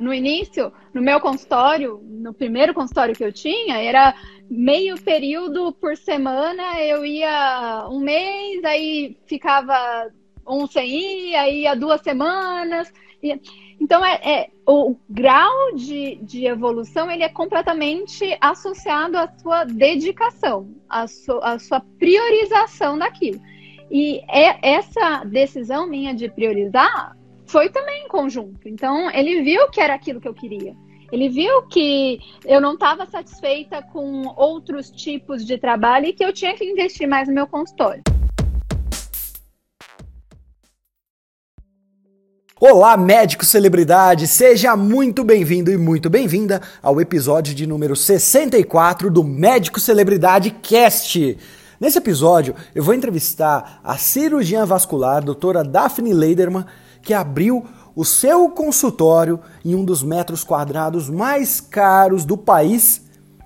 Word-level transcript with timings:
no 0.00 0.12
início, 0.14 0.72
no 0.94 1.02
meu 1.02 1.20
consultório, 1.20 2.00
no 2.02 2.32
primeiro 2.32 2.72
consultório 2.72 3.14
que 3.14 3.22
eu 3.22 3.32
tinha, 3.32 3.76
era 3.76 4.14
meio 4.50 5.00
período 5.00 5.72
por 5.74 5.96
semana, 5.96 6.80
eu 6.80 7.04
ia 7.04 7.86
um 7.90 8.00
mês, 8.00 8.64
aí 8.64 9.16
ficava 9.26 10.10
um 10.48 10.66
sem 10.66 10.88
ir, 10.88 11.36
aí 11.36 11.62
ia 11.62 11.76
duas 11.76 12.00
semanas. 12.00 12.90
Então, 13.78 14.04
é, 14.04 14.14
é, 14.24 14.50
o 14.66 14.96
grau 15.08 15.74
de, 15.74 16.16
de 16.22 16.46
evolução 16.46 17.10
ele 17.10 17.22
é 17.22 17.28
completamente 17.28 18.36
associado 18.40 19.18
à 19.18 19.28
sua 19.38 19.64
dedicação, 19.64 20.74
à, 20.88 21.06
su, 21.06 21.38
à 21.42 21.58
sua 21.58 21.80
priorização 21.98 22.98
daquilo. 22.98 23.40
E 23.90 24.20
é, 24.28 24.76
essa 24.76 25.24
decisão 25.24 25.86
minha 25.86 26.14
de 26.14 26.28
priorizar 26.28 27.16
foi 27.50 27.68
também 27.68 28.04
em 28.04 28.08
conjunto. 28.08 28.68
Então, 28.68 29.10
ele 29.10 29.42
viu 29.42 29.68
que 29.70 29.80
era 29.80 29.92
aquilo 29.92 30.20
que 30.20 30.28
eu 30.28 30.34
queria. 30.34 30.72
Ele 31.10 31.28
viu 31.28 31.62
que 31.62 32.20
eu 32.44 32.60
não 32.60 32.74
estava 32.74 33.04
satisfeita 33.06 33.82
com 33.82 34.32
outros 34.36 34.88
tipos 34.88 35.44
de 35.44 35.58
trabalho 35.58 36.06
e 36.06 36.12
que 36.12 36.24
eu 36.24 36.32
tinha 36.32 36.54
que 36.54 36.64
investir 36.64 37.08
mais 37.08 37.26
no 37.26 37.34
meu 37.34 37.48
consultório. 37.48 38.02
Olá, 42.60 42.96
médico 42.96 43.44
celebridade, 43.44 44.28
seja 44.28 44.76
muito 44.76 45.24
bem-vindo 45.24 45.72
e 45.72 45.78
muito 45.78 46.08
bem-vinda 46.08 46.60
ao 46.80 47.00
episódio 47.00 47.54
de 47.54 47.66
número 47.66 47.96
64 47.96 49.10
do 49.10 49.24
Médico 49.24 49.80
Celebridade 49.80 50.50
Cast. 50.62 51.36
Nesse 51.80 51.96
episódio, 51.96 52.54
eu 52.74 52.84
vou 52.84 52.92
entrevistar 52.92 53.80
a 53.82 53.96
cirurgiã 53.96 54.66
vascular, 54.66 55.24
doutora 55.24 55.64
Daphne 55.64 56.12
Leiderman, 56.12 56.66
que 57.02 57.14
abriu 57.14 57.64
o 57.94 58.04
seu 58.04 58.48
consultório 58.50 59.40
em 59.64 59.74
um 59.74 59.84
dos 59.84 60.02
metros 60.02 60.44
quadrados 60.44 61.08
mais 61.08 61.60
caros 61.60 62.24
do 62.24 62.36
país 62.36 63.02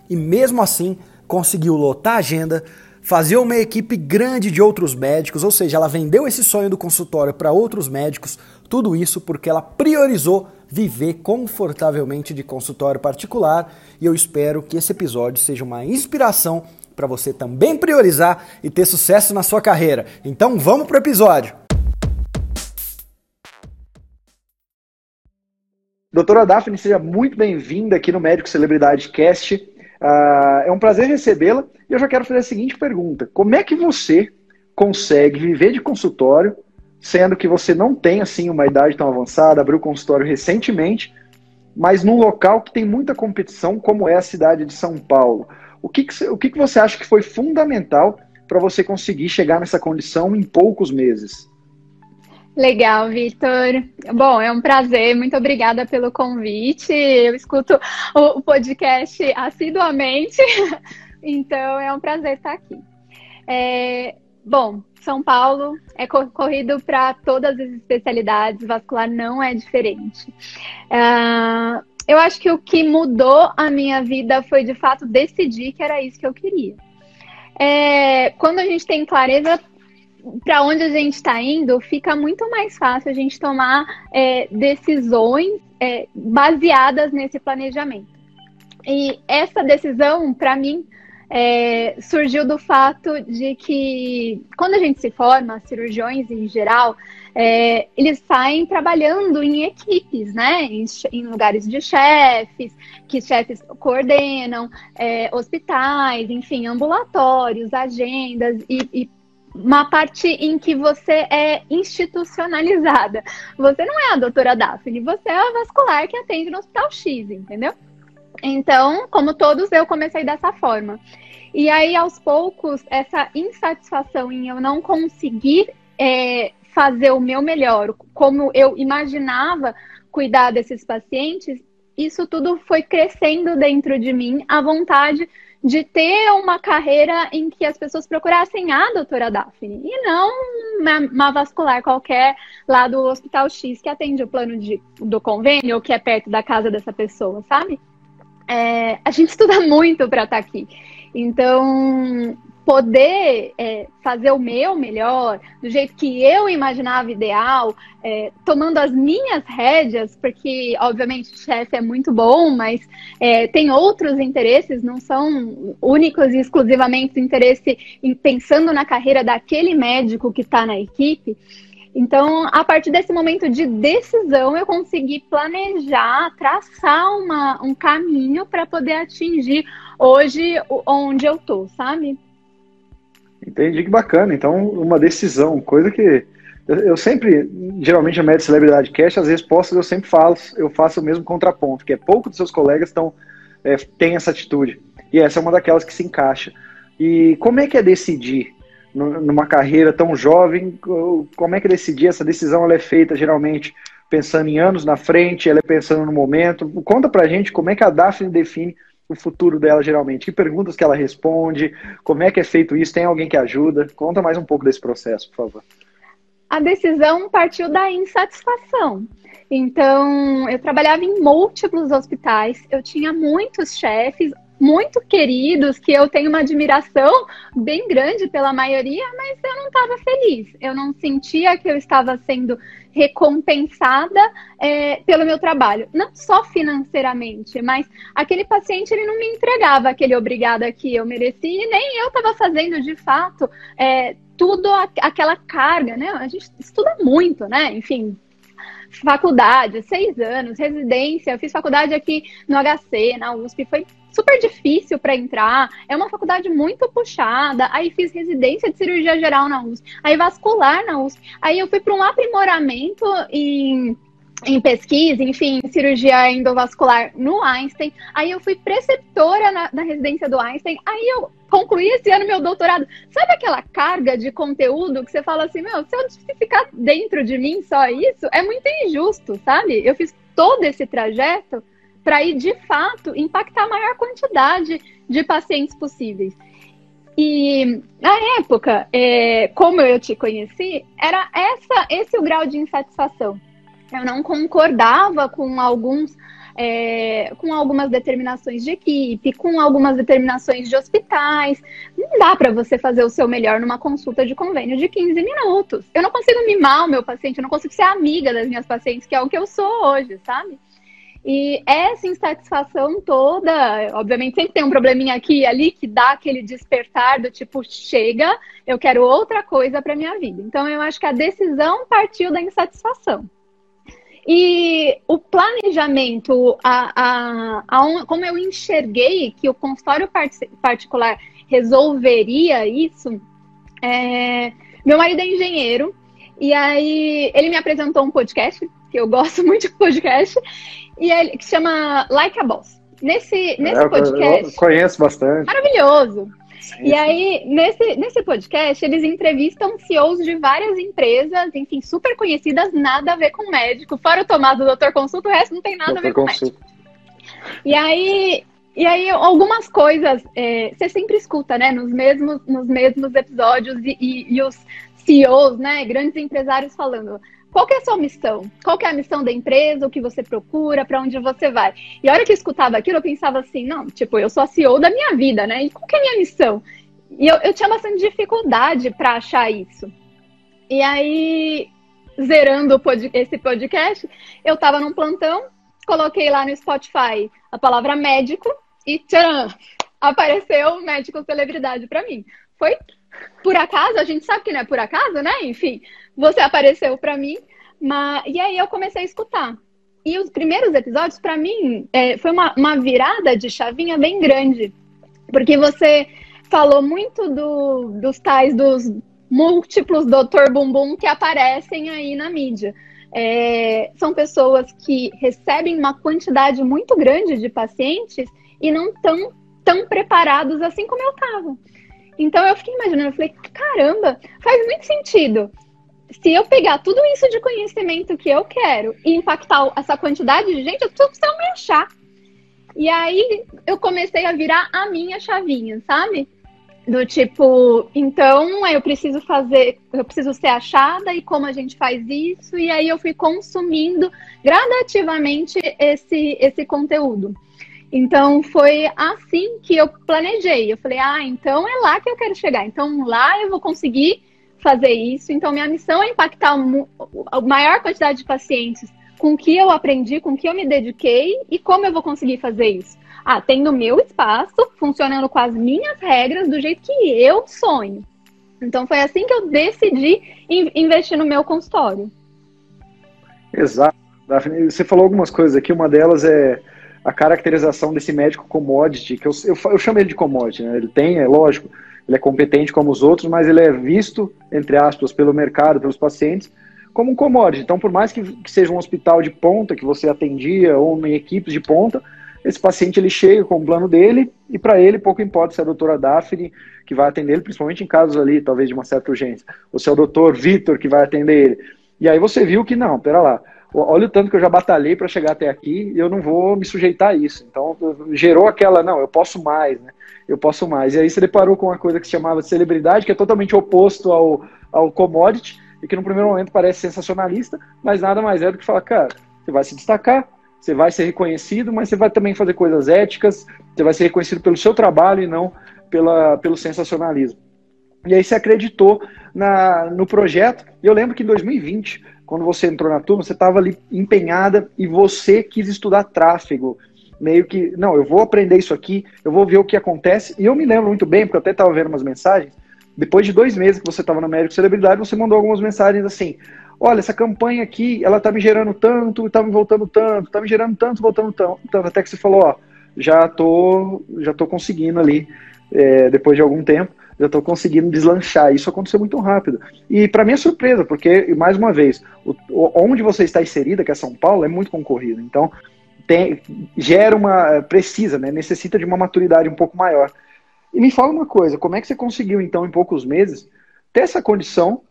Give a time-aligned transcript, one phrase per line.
[0.09, 2.63] e, mesmo assim, conseguiu lotar a agenda,
[3.03, 7.35] fazer uma equipe grande de outros médicos, ou seja, ela vendeu esse sonho do consultório
[7.35, 8.39] para outros médicos,
[8.69, 14.93] tudo isso porque ela priorizou viver confortavelmente de consultório particular e eu espero que esse
[14.93, 16.65] episódio seja uma inspiração
[16.97, 20.07] para você também priorizar e ter sucesso na sua carreira.
[20.25, 21.64] Então vamos para o episódio!
[26.15, 29.57] Doutora Daphne, seja muito bem-vinda aqui no Médico Celebridade Cast.
[29.57, 33.65] Uh, é um prazer recebê-la e eu já quero fazer a seguinte pergunta: Como é
[33.65, 34.29] que você
[34.77, 36.55] consegue viver de consultório,
[37.01, 41.13] sendo que você não tem assim uma idade tão avançada, abriu consultório recentemente,
[41.77, 45.49] mas num local que tem muita competição, como é a cidade de São Paulo?
[45.83, 49.59] O que, que, o que, que você acha que foi fundamental para você conseguir chegar
[49.59, 51.51] nessa condição em poucos meses?
[52.57, 53.83] Legal, Vitor.
[54.15, 56.93] Bom, é um prazer, muito obrigada pelo convite.
[56.93, 57.79] Eu escuto
[58.15, 60.41] o podcast assiduamente,
[61.21, 62.79] então é um prazer estar aqui.
[63.47, 70.31] É, bom, São Paulo é corrido para todas as especialidades, vascular não é diferente.
[70.91, 75.83] Uh, eu acho que o que mudou a minha vida foi de fato decidir que
[75.83, 76.77] era isso que eu queria.
[77.59, 79.59] É, quando a gente tem clareza
[80.45, 85.61] para onde a gente está indo, fica muito mais fácil a gente tomar é, decisões
[85.81, 88.09] é, baseadas nesse planejamento.
[88.87, 90.87] E essa decisão, para mim,
[91.31, 96.97] é, surgiu do fato de que quando a gente se forma, cirurgiões em geral,
[97.35, 100.63] é, eles saem trabalhando em equipes, né?
[100.65, 102.77] Em, em lugares de chefes,
[103.09, 109.11] que chefes coordenam, é, hospitais, enfim, ambulatórios, agendas e, e
[109.55, 113.23] uma parte em que você é institucionalizada.
[113.57, 117.31] Você não é a doutora Daphne, você é a vascular que atende no Hospital X,
[117.31, 117.73] entendeu?
[118.43, 120.99] Então, como todos, eu comecei dessa forma.
[121.55, 127.95] E aí, aos poucos, essa insatisfação em eu não conseguir é, fazer o meu melhor,
[128.13, 129.75] como eu imaginava
[130.11, 131.63] cuidar desses pacientes,
[131.97, 135.29] isso tudo foi crescendo dentro de mim, a vontade
[135.65, 140.31] de ter uma carreira em que as pessoas procurassem a doutora Daphne e não
[141.11, 142.37] uma, vascular qualquer
[142.69, 146.29] lá do Hospital X que atende o plano de, do convênio ou que é perto
[146.29, 147.81] da casa dessa pessoa, sabe?
[148.47, 150.69] É, a gente estuda muito para estar tá aqui.
[151.15, 158.79] Então, poder é, fazer o meu melhor, do jeito que eu imaginava ideal, é, tomando
[158.79, 162.81] as minhas rédeas, porque, obviamente, o chefe é muito bom, mas
[163.21, 169.75] é, tem outros interesses, não são únicos e exclusivamente interesse em pensando na carreira daquele
[169.75, 171.37] médico que está na equipe.
[171.95, 178.67] Então, a partir desse momento de decisão, eu consegui planejar, traçar uma, um caminho para
[178.67, 179.65] poder atingir
[179.97, 182.19] hoje onde eu tô, sabe?
[183.47, 184.35] Entendi que bacana.
[184.35, 186.25] Então, uma decisão, coisa que
[186.67, 187.49] eu sempre,
[187.81, 191.85] geralmente a média celebridade cast, as respostas eu sempre faço, eu faço o mesmo contraponto,
[191.85, 193.13] que é pouco dos seus colegas estão
[193.63, 194.81] é, têm essa atitude.
[195.13, 196.53] E essa é uma daquelas que se encaixa.
[196.99, 198.55] E como é que é decidir
[198.95, 200.79] numa carreira tão jovem?
[201.37, 202.09] Como é que é decidir?
[202.09, 203.75] Essa decisão ela é feita geralmente
[204.09, 206.69] pensando em anos na frente, ela é pensando no momento.
[206.85, 208.77] Conta pra gente como é que a Daphne define
[209.09, 210.27] o futuro dela geralmente?
[210.27, 211.75] Que perguntas que ela responde?
[212.03, 212.95] Como é que é feito isso?
[212.95, 213.87] Tem alguém que ajuda?
[213.95, 215.63] Conta mais um pouco desse processo, por favor.
[216.49, 219.07] A decisão partiu da insatisfação.
[219.51, 226.29] Então, eu trabalhava em múltiplos hospitais, eu tinha muitos chefes, muito queridos, que eu tenho
[226.29, 227.11] uma admiração
[227.55, 230.57] bem grande pela maioria, mas eu não estava feliz.
[230.61, 232.59] Eu não sentia que eu estava sendo
[232.95, 234.21] recompensada
[234.59, 240.15] é, pelo meu trabalho, não só financeiramente, mas aquele paciente ele não me entregava aquele
[240.15, 245.37] obrigada que eu merecia e nem eu estava fazendo de fato é, tudo a, aquela
[245.37, 246.11] carga, né?
[246.11, 247.73] A gente estuda muito, né?
[247.73, 248.17] Enfim,
[248.91, 253.85] faculdade, seis anos, residência, eu fiz faculdade aqui no HC, na USP, foi
[254.15, 257.69] super difícil para entrar, é uma faculdade muito puxada.
[257.73, 261.21] Aí fiz residência de cirurgia geral na USP, aí vascular na USP.
[261.43, 263.97] Aí eu fui para um aprimoramento em
[264.47, 267.93] em pesquisa, enfim, cirurgia endovascular no Einstein.
[268.13, 270.77] Aí eu fui preceptora na, residência do Einstein.
[270.85, 272.87] Aí eu concluí esse ano meu doutorado.
[273.11, 277.39] Sabe aquela carga de conteúdo que você fala assim, meu, se eu ficar dentro de
[277.39, 279.87] mim só isso, é muito injusto, sabe?
[279.87, 281.63] Eu fiz todo esse trajeto
[282.05, 286.37] para ir de fato impactar a maior quantidade de pacientes possíveis.
[287.17, 293.41] E na época, é, como eu te conheci, era essa, esse o grau de insatisfação.
[293.93, 296.15] Eu não concordava com alguns
[296.57, 301.61] é, com algumas determinações de equipe, com algumas determinações de hospitais.
[301.97, 305.85] Não dá para você fazer o seu melhor numa consulta de convênio de 15 minutos.
[305.93, 309.07] Eu não consigo mimar o meu paciente, eu não consigo ser amiga das minhas pacientes,
[309.07, 310.59] que é o que eu sou hoje, sabe?
[311.25, 316.43] E essa insatisfação toda, obviamente sempre tem um probleminha aqui e ali que dá aquele
[316.43, 320.43] despertar do tipo, chega, eu quero outra coisa para minha vida.
[320.43, 323.29] Então eu acho que a decisão partiu da insatisfação.
[324.27, 330.09] E o planejamento, a, a, a, como eu enxerguei que o consultório
[330.61, 333.21] particular resolveria isso,
[333.83, 334.53] é,
[334.85, 335.95] meu marido é engenheiro,
[336.41, 338.61] e aí ele me apresentou um podcast,
[338.91, 340.39] que eu gosto muito de podcast,
[340.99, 342.81] e ele, que chama Like a Boss.
[343.03, 344.45] Nesse, nesse podcast.
[344.45, 345.47] Eu conheço bastante.
[345.47, 346.31] Maravilhoso.
[346.61, 352.73] Sim, e aí, nesse, nesse podcast, eles entrevistam CEOs de várias empresas, enfim, super conhecidas,
[352.73, 353.99] nada a ver com médico.
[353.99, 356.27] Fora o Tomás do Doutor Consulta, o resto não tem nada Doutor a ver com
[356.27, 356.59] Consulta.
[356.59, 356.75] médico.
[357.65, 358.45] E aí,
[358.75, 361.71] e aí, algumas coisas é, você sempre escuta, né?
[361.71, 364.59] Nos mesmos, nos mesmos episódios e, e, e os
[365.05, 365.85] CEOs, né?
[365.85, 367.21] Grandes empresários falando.
[367.53, 368.51] Qual é a sua missão?
[368.65, 369.87] Qual é a missão da empresa?
[369.87, 370.85] O que você procura?
[370.85, 371.73] Para onde você vai?
[372.03, 374.47] E a hora que eu escutava aquilo, eu pensava assim, não, tipo, eu sou a
[374.47, 375.65] CEO da minha vida, né?
[375.65, 376.61] E qual é a minha missão?
[377.17, 379.87] E eu, eu tinha bastante dificuldade para achar isso.
[380.69, 381.69] E aí,
[382.21, 384.09] zerando pod esse podcast,
[384.45, 385.45] eu estava num plantão,
[385.87, 388.53] coloquei lá no Spotify a palavra médico
[388.85, 389.49] e tcharam,
[390.01, 392.25] apareceu médico celebridade para mim.
[392.59, 392.77] Foi
[393.43, 395.33] por acaso, a gente sabe que não é por acaso, né?
[395.43, 395.81] Enfim,
[396.17, 397.37] você apareceu para mim,
[397.81, 398.23] mas...
[398.27, 399.57] e aí eu comecei a escutar.
[400.05, 404.73] E os primeiros episódios, para mim, é, foi uma, uma virada de chavinha bem grande,
[405.33, 406.07] porque você
[406.51, 408.85] falou muito do, dos tais dos
[409.31, 412.75] múltiplos doutor bumbum que aparecem aí na mídia.
[413.13, 418.29] É, são pessoas que recebem uma quantidade muito grande de pacientes
[418.61, 419.33] e não estão
[419.65, 421.57] tão preparados assim como eu estava.
[422.19, 425.51] Então eu fiquei imaginando, eu falei, caramba, faz muito sentido.
[426.23, 430.63] Se eu pegar tudo isso de conhecimento que eu quero e impactar essa quantidade de
[430.63, 431.89] gente, eu preciso me achar.
[432.77, 436.29] E aí eu comecei a virar a minha chavinha, sabe?
[436.87, 442.05] Do tipo, então eu preciso fazer, eu preciso ser achada e como a gente faz
[442.07, 444.13] isso, e aí eu fui consumindo
[444.45, 447.35] gradativamente esse, esse conteúdo.
[447.97, 450.73] Então foi assim que eu planejei.
[450.73, 452.67] Eu falei, ah, então é lá que eu quero chegar.
[452.67, 454.21] Então lá eu vou conseguir
[454.59, 455.31] fazer isso.
[455.31, 456.57] Então minha missão é impactar
[457.31, 460.67] a maior quantidade de pacientes com o que eu aprendi, com o que eu me
[460.67, 462.99] dediquei e como eu vou conseguir fazer isso.
[463.25, 468.05] Ah, tendo o meu espaço, funcionando com as minhas regras, do jeito que eu sonho.
[468.61, 470.21] Então foi assim que eu decidi
[470.51, 472.11] investir no meu consultório.
[473.57, 473.97] Exato.
[474.27, 476.61] Daphne, você falou algumas coisas aqui, uma delas é
[477.05, 480.77] a caracterização desse médico commodity, que eu, eu, eu chamo ele de commodity, né?
[480.77, 481.69] Ele tem, é lógico,
[482.09, 485.97] ele é competente como os outros, mas ele é visto, entre aspas, pelo mercado, pelos
[485.97, 486.51] pacientes,
[486.93, 487.63] como um commodity.
[487.63, 491.15] Então, por mais que, que seja um hospital de ponta que você atendia ou em
[491.15, 492.03] equipes de ponta,
[492.45, 495.63] esse paciente ele chega com o plano dele e para ele pouco importa se é
[495.63, 496.53] a doutora Daphne
[496.87, 499.89] que vai atender ele, principalmente em casos ali, talvez de uma certa urgência, ou se
[499.89, 501.59] é o doutor Vitor que vai atender ele.
[501.99, 503.41] E aí você viu que não, pera lá,
[503.75, 506.57] olha o tanto que eu já batalhei para chegar até aqui e eu não vou
[506.57, 507.47] me sujeitar a isso.
[507.51, 507.77] Então,
[508.13, 509.91] gerou aquela, não, eu posso mais, né?
[510.29, 510.95] Eu posso mais.
[510.95, 513.55] E aí você deparou com uma coisa que se chamava de celebridade, que é totalmente
[513.55, 518.51] oposto ao, ao commodity, e que no primeiro momento parece sensacionalista, mas nada mais é
[518.51, 519.09] do que falar, cara,
[519.45, 520.27] você vai se destacar,
[520.59, 524.41] você vai ser reconhecido, mas você vai também fazer coisas éticas, você vai ser reconhecido
[524.41, 525.53] pelo seu trabalho e não
[525.91, 527.39] pela, pelo sensacionalismo.
[528.07, 529.03] E aí você acreditou
[529.35, 530.65] na, no projeto.
[530.83, 534.87] Eu lembro que em 2020, quando você entrou na turma, você estava ali empenhada e
[534.87, 536.79] você quis estudar tráfego.
[537.21, 540.35] Meio que, não, eu vou aprender isso aqui, eu vou ver o que acontece.
[540.39, 542.53] E eu me lembro muito bem, porque eu até estava vendo umas mensagens.
[542.97, 546.37] Depois de dois meses que você estava na Médico Celebridade, você mandou algumas mensagens assim:
[546.79, 550.49] olha, essa campanha aqui, ela tá me gerando tanto, tá me voltando tanto, tá me
[550.49, 552.55] gerando tanto, voltando tanto, até que você falou, ó,
[552.97, 555.27] já tô, já tô conseguindo ali,
[555.73, 558.55] é, depois de algum tempo, já estou conseguindo deslanchar.
[558.55, 559.61] Isso aconteceu muito rápido.
[559.89, 562.35] E para minha surpresa, porque, mais uma vez, o,
[562.75, 565.21] onde você está inserida, que é São Paulo, é muito concorrido.
[565.21, 565.51] Então,
[566.07, 566.41] tem,
[566.77, 567.63] gera uma.
[567.63, 568.31] precisa, né?
[568.31, 570.11] Necessita de uma maturidade um pouco maior.
[570.73, 573.49] E me fala uma coisa, como é que você conseguiu, então, em poucos meses,
[573.93, 574.83] ter essa condição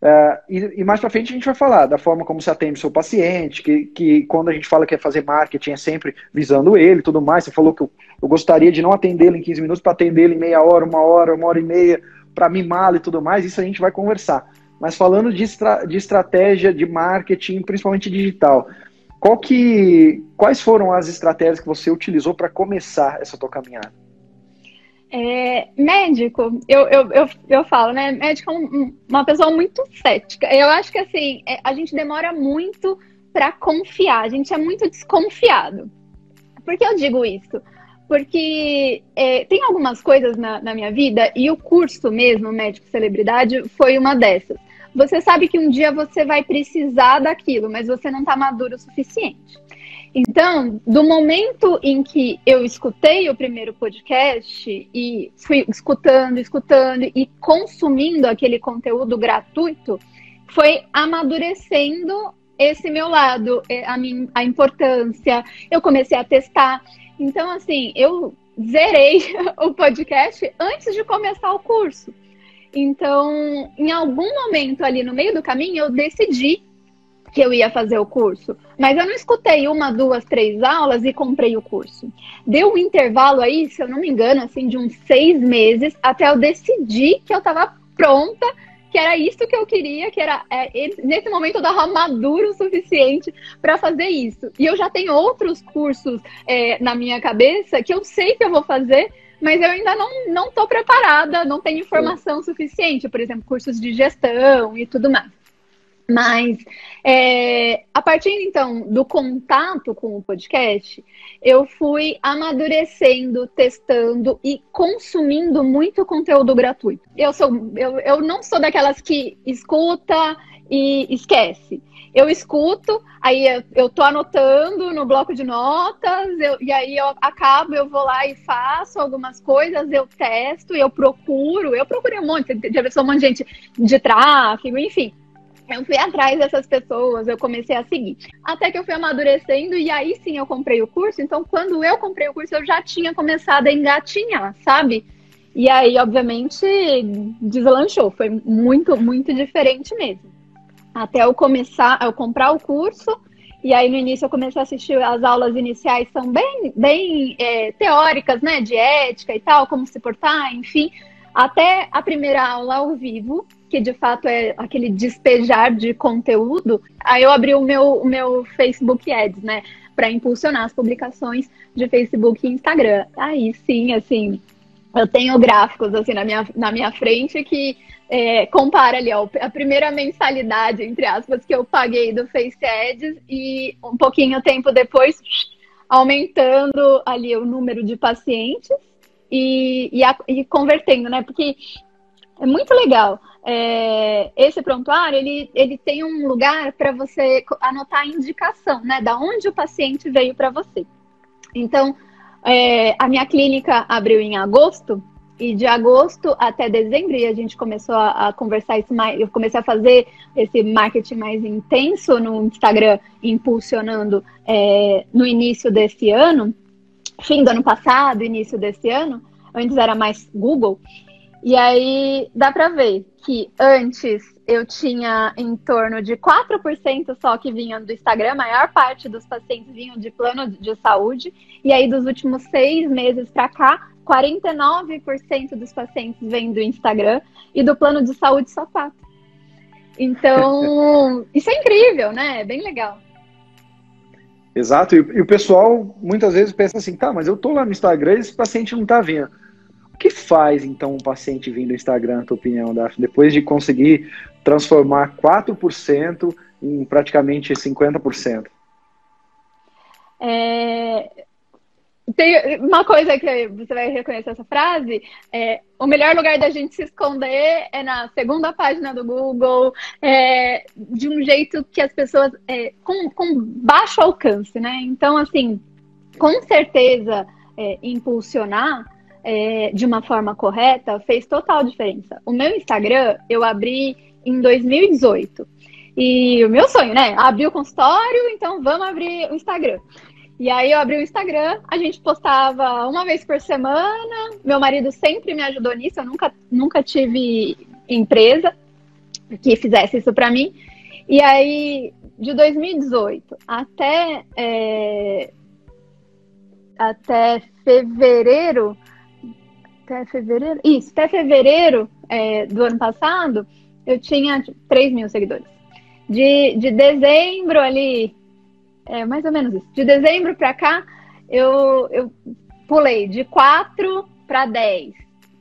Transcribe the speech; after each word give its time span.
Uh, 0.00 0.38
e, 0.48 0.80
e, 0.80 0.84
mais 0.84 1.00
para 1.00 1.10
frente 1.10 1.32
a 1.32 1.34
gente 1.34 1.44
vai 1.44 1.56
falar 1.56 1.86
da 1.86 1.98
forma 1.98 2.24
como 2.24 2.40
se 2.40 2.48
atende 2.48 2.74
o 2.74 2.80
seu 2.80 2.90
paciente, 2.90 3.64
que, 3.64 3.86
que 3.86 4.22
quando 4.26 4.48
a 4.48 4.52
gente 4.52 4.68
fala 4.68 4.86
que 4.86 4.94
é 4.94 4.98
fazer 4.98 5.24
marketing 5.24 5.72
é 5.72 5.76
sempre 5.76 6.14
visando 6.32 6.76
ele 6.76 7.02
tudo 7.02 7.20
mais. 7.20 7.44
Você 7.44 7.50
falou 7.50 7.74
que 7.74 7.82
eu, 7.82 7.90
eu 8.22 8.28
gostaria 8.28 8.70
de 8.70 8.80
não 8.80 8.92
atendê-lo 8.92 9.36
em 9.36 9.42
15 9.42 9.60
minutos 9.60 9.82
para 9.82 9.92
atendê-lo 9.92 10.34
em 10.34 10.38
meia 10.38 10.62
hora, 10.62 10.84
uma 10.84 11.00
hora, 11.00 11.34
uma 11.34 11.48
hora 11.48 11.58
e 11.58 11.64
meia, 11.64 12.00
para 12.32 12.48
mimá-lo 12.48 12.96
e 12.96 13.00
tudo 13.00 13.20
mais. 13.20 13.44
Isso 13.44 13.60
a 13.60 13.64
gente 13.64 13.80
vai 13.80 13.90
conversar. 13.90 14.48
Mas 14.80 14.96
falando 14.96 15.32
de, 15.32 15.42
estra 15.42 15.84
de 15.84 15.96
estratégia 15.96 16.72
de 16.72 16.86
marketing, 16.86 17.62
principalmente 17.62 18.08
digital, 18.08 18.68
qual 19.18 19.36
que, 19.36 20.22
quais 20.36 20.60
foram 20.60 20.92
as 20.92 21.08
estratégias 21.08 21.58
que 21.58 21.66
você 21.66 21.90
utilizou 21.90 22.34
para 22.34 22.48
começar 22.48 23.20
essa 23.20 23.36
tua 23.36 23.48
caminhada? 23.48 23.92
É, 25.10 25.68
médico, 25.76 26.60
eu, 26.68 26.86
eu, 26.88 27.12
eu, 27.12 27.28
eu 27.48 27.64
falo, 27.64 27.92
né? 27.92 28.12
Médico 28.12 28.50
é 28.50 28.54
um, 28.54 28.94
uma 29.08 29.24
pessoa 29.24 29.50
muito 29.50 29.82
cética. 30.02 30.46
Eu 30.54 30.68
acho 30.68 30.92
que 30.92 30.98
assim, 30.98 31.42
é, 31.46 31.58
a 31.64 31.72
gente 31.72 31.94
demora 31.94 32.32
muito 32.32 32.98
para 33.32 33.52
confiar, 33.52 34.24
a 34.24 34.28
gente 34.28 34.52
é 34.52 34.58
muito 34.58 34.88
desconfiado. 34.88 35.90
Por 36.64 36.76
que 36.76 36.84
eu 36.84 36.96
digo 36.96 37.24
isso? 37.24 37.62
Porque 38.06 39.02
é, 39.16 39.44
tem 39.44 39.62
algumas 39.62 40.02
coisas 40.02 40.36
na, 40.36 40.60
na 40.60 40.74
minha 40.74 40.90
vida, 40.90 41.32
e 41.34 41.50
o 41.50 41.56
curso 41.56 42.10
mesmo, 42.10 42.52
Médico 42.52 42.88
Celebridade, 42.88 43.66
foi 43.70 43.96
uma 43.96 44.14
dessas. 44.14 44.58
Você 44.94 45.20
sabe 45.20 45.48
que 45.48 45.58
um 45.58 45.70
dia 45.70 45.92
você 45.92 46.24
vai 46.24 46.42
precisar 46.42 47.20
daquilo, 47.20 47.70
mas 47.70 47.86
você 47.86 48.10
não 48.10 48.20
está 48.20 48.36
maduro 48.36 48.74
o 48.74 48.78
suficiente. 48.78 49.58
Então, 50.20 50.80
do 50.84 51.04
momento 51.04 51.78
em 51.80 52.02
que 52.02 52.40
eu 52.44 52.64
escutei 52.64 53.30
o 53.30 53.36
primeiro 53.36 53.72
podcast 53.72 54.90
e 54.92 55.30
fui 55.36 55.64
escutando, 55.68 56.38
escutando 56.38 57.04
e 57.04 57.30
consumindo 57.38 58.26
aquele 58.26 58.58
conteúdo 58.58 59.16
gratuito, 59.16 59.96
foi 60.48 60.82
amadurecendo 60.92 62.34
esse 62.58 62.90
meu 62.90 63.06
lado, 63.06 63.62
é, 63.68 63.84
a, 63.86 63.96
minha, 63.96 64.26
a 64.34 64.42
importância. 64.42 65.44
Eu 65.70 65.80
comecei 65.80 66.18
a 66.18 66.24
testar. 66.24 66.82
Então, 67.16 67.52
assim, 67.52 67.92
eu 67.94 68.34
zerei 68.60 69.22
o 69.56 69.72
podcast 69.72 70.52
antes 70.58 70.96
de 70.96 71.04
começar 71.04 71.52
o 71.52 71.60
curso. 71.60 72.12
Então, 72.74 73.72
em 73.78 73.92
algum 73.92 74.28
momento 74.46 74.82
ali 74.82 75.04
no 75.04 75.14
meio 75.14 75.32
do 75.32 75.44
caminho, 75.44 75.84
eu 75.84 75.92
decidi 75.92 76.60
que 77.32 77.40
eu 77.40 77.52
ia 77.52 77.70
fazer 77.70 77.98
o 77.98 78.06
curso. 78.06 78.56
Mas 78.78 78.96
eu 78.96 79.06
não 79.06 79.12
escutei 79.12 79.68
uma, 79.68 79.90
duas, 79.90 80.24
três 80.24 80.62
aulas 80.62 81.04
e 81.04 81.12
comprei 81.12 81.56
o 81.56 81.62
curso. 81.62 82.10
Deu 82.46 82.72
um 82.72 82.78
intervalo 82.78 83.40
aí, 83.40 83.68
se 83.68 83.82
eu 83.82 83.88
não 83.88 84.00
me 84.00 84.08
engano, 84.08 84.42
assim, 84.42 84.68
de 84.68 84.78
uns 84.78 84.94
seis 85.06 85.40
meses, 85.40 85.96
até 86.02 86.28
eu 86.28 86.38
decidir 86.38 87.20
que 87.24 87.34
eu 87.34 87.38
estava 87.38 87.74
pronta, 87.96 88.46
que 88.90 88.98
era 88.98 89.16
isso 89.16 89.38
que 89.38 89.54
eu 89.54 89.66
queria, 89.66 90.10
que 90.10 90.20
era 90.20 90.42
é, 90.50 90.70
nesse 91.02 91.28
momento 91.28 91.56
eu 91.56 91.60
estava 91.60 91.86
maduro 91.86 92.50
o 92.50 92.54
suficiente 92.54 93.34
para 93.60 93.76
fazer 93.76 94.08
isso. 94.08 94.50
E 94.58 94.66
eu 94.66 94.76
já 94.76 94.88
tenho 94.88 95.12
outros 95.12 95.60
cursos 95.60 96.20
é, 96.46 96.82
na 96.82 96.94
minha 96.94 97.20
cabeça 97.20 97.82
que 97.82 97.92
eu 97.92 98.04
sei 98.04 98.34
que 98.34 98.44
eu 98.44 98.50
vou 98.50 98.62
fazer, 98.62 99.12
mas 99.40 99.60
eu 99.60 99.68
ainda 99.68 99.94
não 99.94 100.08
não 100.32 100.48
estou 100.48 100.66
preparada, 100.66 101.44
não 101.44 101.60
tenho 101.60 101.80
informação 101.80 102.42
suficiente, 102.42 103.08
por 103.08 103.20
exemplo, 103.20 103.44
cursos 103.44 103.80
de 103.80 103.92
gestão 103.92 104.76
e 104.76 104.86
tudo 104.86 105.10
mais. 105.10 105.37
Mas 106.10 106.56
é, 107.04 107.84
a 107.92 108.00
partir 108.00 108.30
então 108.30 108.80
do 108.80 109.04
contato 109.04 109.94
com 109.94 110.16
o 110.16 110.22
podcast, 110.22 111.04
eu 111.42 111.66
fui 111.66 112.16
amadurecendo, 112.22 113.46
testando 113.46 114.40
e 114.42 114.62
consumindo 114.72 115.62
muito 115.62 116.06
conteúdo 116.06 116.54
gratuito. 116.54 117.02
Eu 117.14 117.30
sou, 117.34 117.50
eu, 117.76 118.00
eu 118.00 118.22
não 118.22 118.42
sou 118.42 118.58
daquelas 118.58 119.02
que 119.02 119.36
escuta 119.44 120.34
e 120.70 121.06
esquece. 121.14 121.82
Eu 122.14 122.30
escuto, 122.30 123.04
aí 123.20 123.46
eu, 123.46 123.62
eu 123.74 123.88
tô 123.90 124.02
anotando 124.02 124.90
no 124.94 125.04
bloco 125.04 125.34
de 125.34 125.44
notas, 125.44 126.40
eu, 126.40 126.56
e 126.58 126.72
aí 126.72 126.96
eu 126.96 127.08
acabo, 127.20 127.74
eu 127.74 127.86
vou 127.86 128.02
lá 128.02 128.26
e 128.26 128.34
faço 128.34 128.98
algumas 128.98 129.42
coisas, 129.42 129.92
eu 129.92 130.08
testo, 130.16 130.74
eu 130.74 130.88
procuro, 130.88 131.76
eu 131.76 131.84
procurei 131.84 132.18
um 132.18 132.26
monte, 132.26 132.58
já 132.72 133.02
um 133.02 133.06
monte 133.06 133.20
de 133.20 133.26
gente 133.26 133.46
de 133.78 133.98
tráfego, 134.00 134.78
enfim 134.78 135.12
eu 135.68 135.84
fui 135.84 135.96
atrás 135.96 136.38
dessas 136.38 136.66
pessoas, 136.66 137.28
eu 137.28 137.36
comecei 137.36 137.76
a 137.76 137.84
seguir. 137.84 138.16
Até 138.42 138.70
que 138.70 138.78
eu 138.78 138.84
fui 138.84 138.94
amadurecendo 138.94 139.76
e 139.76 139.90
aí 139.90 140.14
sim 140.22 140.38
eu 140.38 140.46
comprei 140.46 140.80
o 140.80 140.86
curso. 140.86 141.20
Então, 141.20 141.44
quando 141.44 141.84
eu 141.84 141.98
comprei 141.98 142.28
o 142.28 142.34
curso, 142.34 142.54
eu 142.54 142.64
já 142.64 142.82
tinha 142.82 143.14
começado 143.14 143.66
a 143.66 143.72
engatinhar, 143.72 144.54
sabe? 144.64 145.04
E 145.54 145.68
aí, 145.68 145.98
obviamente, 145.98 146.64
deslanchou. 147.40 148.10
Foi 148.10 148.30
muito, 148.30 148.96
muito 148.96 149.34
diferente 149.34 149.94
mesmo. 149.94 150.32
Até 150.94 151.24
eu 151.24 151.34
começar, 151.34 151.98
eu 152.02 152.12
comprar 152.12 152.52
o 152.52 152.60
curso. 152.60 153.18
E 153.62 153.74
aí, 153.74 153.88
no 153.90 153.96
início, 153.96 154.24
eu 154.24 154.30
comecei 154.30 154.60
a 154.60 154.62
assistir 154.62 155.02
as 155.02 155.22
aulas 155.22 155.56
iniciais, 155.56 156.08
são 156.12 156.30
bem, 156.30 156.72
bem 156.76 157.36
é, 157.38 157.72
teóricas, 157.72 158.40
né? 158.40 158.60
De 158.60 158.76
ética 158.76 159.34
e 159.34 159.40
tal, 159.40 159.66
como 159.66 159.86
se 159.86 159.98
portar, 159.98 160.54
enfim. 160.54 160.90
Até 161.34 161.88
a 161.90 162.02
primeira 162.02 162.46
aula 162.46 162.76
ao 162.76 162.96
vivo, 162.96 163.46
que 163.68 163.80
de 163.80 163.92
fato 163.92 164.26
é 164.26 164.54
aquele 164.56 164.88
despejar 164.88 165.74
de 165.74 165.94
conteúdo, 165.94 166.82
aí 167.04 167.22
eu 167.22 167.30
abri 167.30 167.54
o 167.54 167.60
meu, 167.60 168.00
o 168.00 168.06
meu 168.06 168.44
Facebook 168.56 169.10
Ads, 169.12 169.42
né? 169.42 169.62
Para 169.94 170.10
impulsionar 170.10 170.64
as 170.64 170.72
publicações 170.72 171.50
de 171.74 171.88
Facebook 171.88 172.46
e 172.46 172.50
Instagram. 172.50 173.04
Aí 173.16 173.52
sim, 173.66 173.92
assim, 173.92 174.40
eu 174.94 175.06
tenho 175.06 175.38
gráficos 175.38 175.94
assim 175.94 176.14
na 176.14 176.24
minha, 176.24 176.46
na 176.54 176.72
minha 176.72 176.90
frente 176.92 177.42
que 177.44 177.76
é, 178.08 178.46
compara 178.46 178.96
ali, 178.96 179.12
ó, 179.12 179.28
a 179.40 179.50
primeira 179.50 179.90
mensalidade, 179.90 180.82
entre 180.82 181.04
aspas, 181.04 181.44
que 181.44 181.54
eu 181.54 181.64
paguei 181.64 182.12
do 182.12 182.26
Face 182.28 182.64
Ads 182.64 183.18
e 183.28 183.76
um 183.84 183.96
pouquinho 183.96 184.40
tempo 184.40 184.72
depois 184.72 185.20
aumentando 185.88 187.02
ali 187.04 187.36
o 187.36 187.44
número 187.44 187.84
de 187.84 187.96
pacientes 187.96 188.70
e, 189.30 189.90
e, 189.92 190.02
a, 190.02 190.16
e 190.26 190.44
convertendo, 190.44 191.08
né? 191.08 191.22
Porque 191.22 191.56
é 192.40 192.46
muito 192.46 192.72
legal. 192.74 193.20
É, 193.44 194.30
esse 194.36 194.60
prontuário, 194.62 195.18
ele, 195.18 195.50
ele 195.54 195.78
tem 195.78 196.04
um 196.04 196.26
lugar 196.26 196.72
para 196.72 196.92
você 196.92 197.44
anotar 197.60 198.00
a 198.00 198.06
indicação, 198.06 198.82
né? 198.82 199.00
Da 199.00 199.18
onde 199.18 199.48
o 199.48 199.52
paciente 199.52 200.10
veio 200.10 200.34
para 200.34 200.50
você. 200.50 200.86
Então, 201.54 201.96
é, 202.44 202.94
a 202.98 203.08
minha 203.08 203.26
clínica 203.26 203.84
abriu 203.88 204.20
em 204.20 204.36
agosto, 204.36 205.02
e 205.38 205.54
de 205.54 205.66
agosto 205.66 206.34
até 206.38 206.68
dezembro, 206.68 207.14
e 207.14 207.26
a 207.26 207.32
gente 207.32 207.56
começou 207.56 207.94
a, 207.94 208.28
a, 208.28 208.32
conversar 208.32 208.78
isso 208.78 208.92
mais, 208.92 209.20
eu 209.20 209.28
comecei 209.28 209.60
a 209.60 209.62
fazer 209.62 210.08
esse 210.34 210.62
marketing 210.62 211.14
mais 211.14 211.44
intenso 211.44 212.18
no 212.18 212.46
Instagram, 212.46 212.98
impulsionando 213.22 214.24
é, 214.44 215.06
no 215.14 215.24
início 215.24 215.70
desse 215.70 216.10
ano, 216.10 216.52
fim 217.22 217.44
do 217.44 217.50
ano 217.50 217.62
passado, 217.62 218.24
início 218.24 218.58
desse 218.58 218.90
ano, 218.90 219.22
antes 219.54 219.76
era 219.76 219.94
mais 219.94 220.28
Google, 220.34 220.80
e 221.42 221.56
aí 221.56 222.28
dá 222.34 222.50
para 222.52 222.68
ver 222.68 223.06
que 223.24 223.50
antes 223.58 224.22
eu 224.46 224.64
tinha 224.64 225.32
em 225.36 225.56
torno 225.56 226.02
de 226.02 226.16
4% 226.16 227.16
só 227.20 227.36
que 227.36 227.52
vinham 227.52 227.84
do 227.84 227.92
Instagram, 227.92 228.32
a 228.32 228.34
maior 228.34 228.72
parte 228.72 229.08
dos 229.08 229.26
pacientes 229.26 229.72
vinham 229.72 229.96
de 229.96 230.10
plano 230.10 230.48
de 230.48 230.74
saúde, 230.76 231.32
e 231.62 231.72
aí 231.72 231.88
dos 231.88 232.06
últimos 232.06 232.42
seis 232.44 232.90
meses 232.90 233.30
para 233.30 233.48
cá, 233.48 233.88
49% 234.06 235.54
dos 235.56 235.72
pacientes 235.72 236.18
vêm 236.28 236.52
do 236.52 236.60
Instagram 236.60 237.20
e 237.54 237.62
do 237.62 237.76
plano 237.76 238.02
de 238.02 238.14
saúde 238.14 238.50
só 238.50 238.66
4%. 238.66 238.92
Então, 239.98 241.26
isso 241.34 241.50
é 241.50 241.60
incrível, 241.60 242.12
né? 242.12 242.40
É 242.40 242.44
bem 242.44 242.62
legal. 242.62 242.98
Exato, 244.54 244.96
e, 244.96 244.98
e, 244.98 245.20
o 245.20 245.26
pessoal 245.26 245.94
muitas 246.00 246.34
vezes 246.34 246.52
pensa 246.52 246.78
assim, 246.78 246.96
tá, 246.96 247.12
mas 247.12 247.28
eu 247.28 247.36
tô 247.36 247.52
lá 247.52 247.64
no 247.64 247.70
Instagram 247.70 248.14
e 248.14 248.20
esse 248.20 248.34
paciente 248.34 248.74
não 248.74 248.86
tá 248.86 249.00
vendo. 249.00 249.30
O 249.98 250.00
que 250.00 250.10
faz 250.10 250.64
então 250.64 250.94
um 250.94 250.98
paciente 250.98 251.50
vir 251.50 251.66
do 251.66 251.74
Instagram, 251.74 252.18
na 252.18 252.24
tua 252.24 252.36
opinião, 252.36 252.72
Daphne, 252.72 253.04
depois 253.04 253.32
de 253.32 253.42
conseguir 253.42 254.08
transformar 254.44 255.16
4% 255.16 256.32
em 256.62 256.84
praticamente 256.84 257.52
50%? 257.52 258.46
É, 260.20 261.10
tem 262.14 262.60
uma 262.60 262.84
coisa 262.84 263.18
que 263.18 263.48
você 263.48 263.74
vai 263.74 263.88
reconhecer 263.88 264.30
essa 264.30 264.44
frase: 264.44 265.02
é, 265.32 265.62
o 265.80 265.86
melhor 265.88 266.14
lugar 266.14 266.38
da 266.38 266.48
gente 266.48 266.76
se 266.76 266.84
esconder 266.84 267.66
é 267.72 267.82
na 267.82 268.08
segunda 268.10 268.52
página 268.52 268.94
do 268.94 269.04
Google, 269.04 269.72
é, 270.00 270.64
de 270.76 271.08
um 271.08 271.20
jeito 271.24 271.64
que 271.64 271.80
as 271.80 271.92
pessoas. 271.92 272.30
É, 272.46 272.72
com, 272.84 273.10
com, 273.10 273.34
baixo 273.36 274.00
alcance, 274.00 274.60
né? 274.60 274.78
Então, 274.84 275.16
assim, 275.16 275.60
com 276.20 276.40
certeza, 276.42 277.26
é, 277.56 277.80
impulsionar 277.82 278.96
é, 279.24 279.70
de 279.72 279.84
uma 279.84 280.02
forma 280.02 280.34
correta 280.34 281.00
fez 281.00 281.26
total 281.26 281.64
diferença. 281.64 282.20
O 282.24 282.32
meu 282.32 282.56
Instagram 282.56 283.16
eu 283.28 283.44
abri 283.44 283.96
em 284.24 284.40
2018. 284.40 285.46
E 285.96 286.44
o 286.44 286.48
meu 286.48 286.68
sonho, 286.68 286.94
né? 286.94 287.14
Abrir 287.18 287.48
o 287.48 287.50
consultório, 287.50 288.28
então 288.30 288.62
vamos 288.62 288.86
abrir 288.86 289.30
o 289.30 289.34
Instagram. 289.34 289.78
E 290.38 290.48
aí 290.48 290.70
eu 290.70 290.78
abri 290.78 290.96
o 290.96 291.02
Instagram, 291.02 291.60
a 291.66 291.76
gente 291.76 292.00
postava 292.00 292.86
uma 292.86 293.04
vez 293.04 293.24
por 293.24 293.40
semana. 293.40 294.30
Meu 294.44 294.60
marido 294.60 294.92
sempre 294.92 295.34
me 295.34 295.42
ajudou 295.42 295.74
nisso, 295.74 295.98
eu 295.98 296.04
nunca, 296.04 296.32
nunca 296.50 296.82
tive 296.82 297.56
empresa 297.88 298.54
que 299.42 299.56
fizesse 299.56 299.96
isso 299.96 300.12
para 300.12 300.30
mim. 300.30 300.54
E 301.08 301.20
aí, 301.20 301.92
de 302.18 302.34
2018 302.34 303.36
até, 303.46 304.24
é, 304.36 305.32
até 306.78 307.42
fevereiro, 307.64 308.76
até 309.88 310.04
fevereiro, 310.04 310.60
isso, 310.62 310.90
até 310.90 311.08
fevereiro 311.08 311.88
é, 312.08 312.46
do 312.46 312.64
ano 312.64 312.78
passado, 312.78 313.46
eu 313.86 313.98
tinha 313.98 314.44
3 314.68 314.92
mil 314.92 315.08
seguidores. 315.08 315.46
De, 316.08 316.56
de 316.56 316.70
dezembro 316.70 317.58
ali, 317.58 318.14
é 318.86 319.04
mais 319.04 319.24
ou 319.24 319.32
menos 319.32 319.54
isso. 319.54 319.66
De 319.72 319.84
dezembro 319.84 320.34
para 320.36 320.52
cá, 320.54 320.84
eu, 321.28 321.88
eu 321.90 322.12
pulei 322.66 323.08
de 323.08 323.24
4 323.24 324.08
para 324.26 324.46
10. 324.46 324.94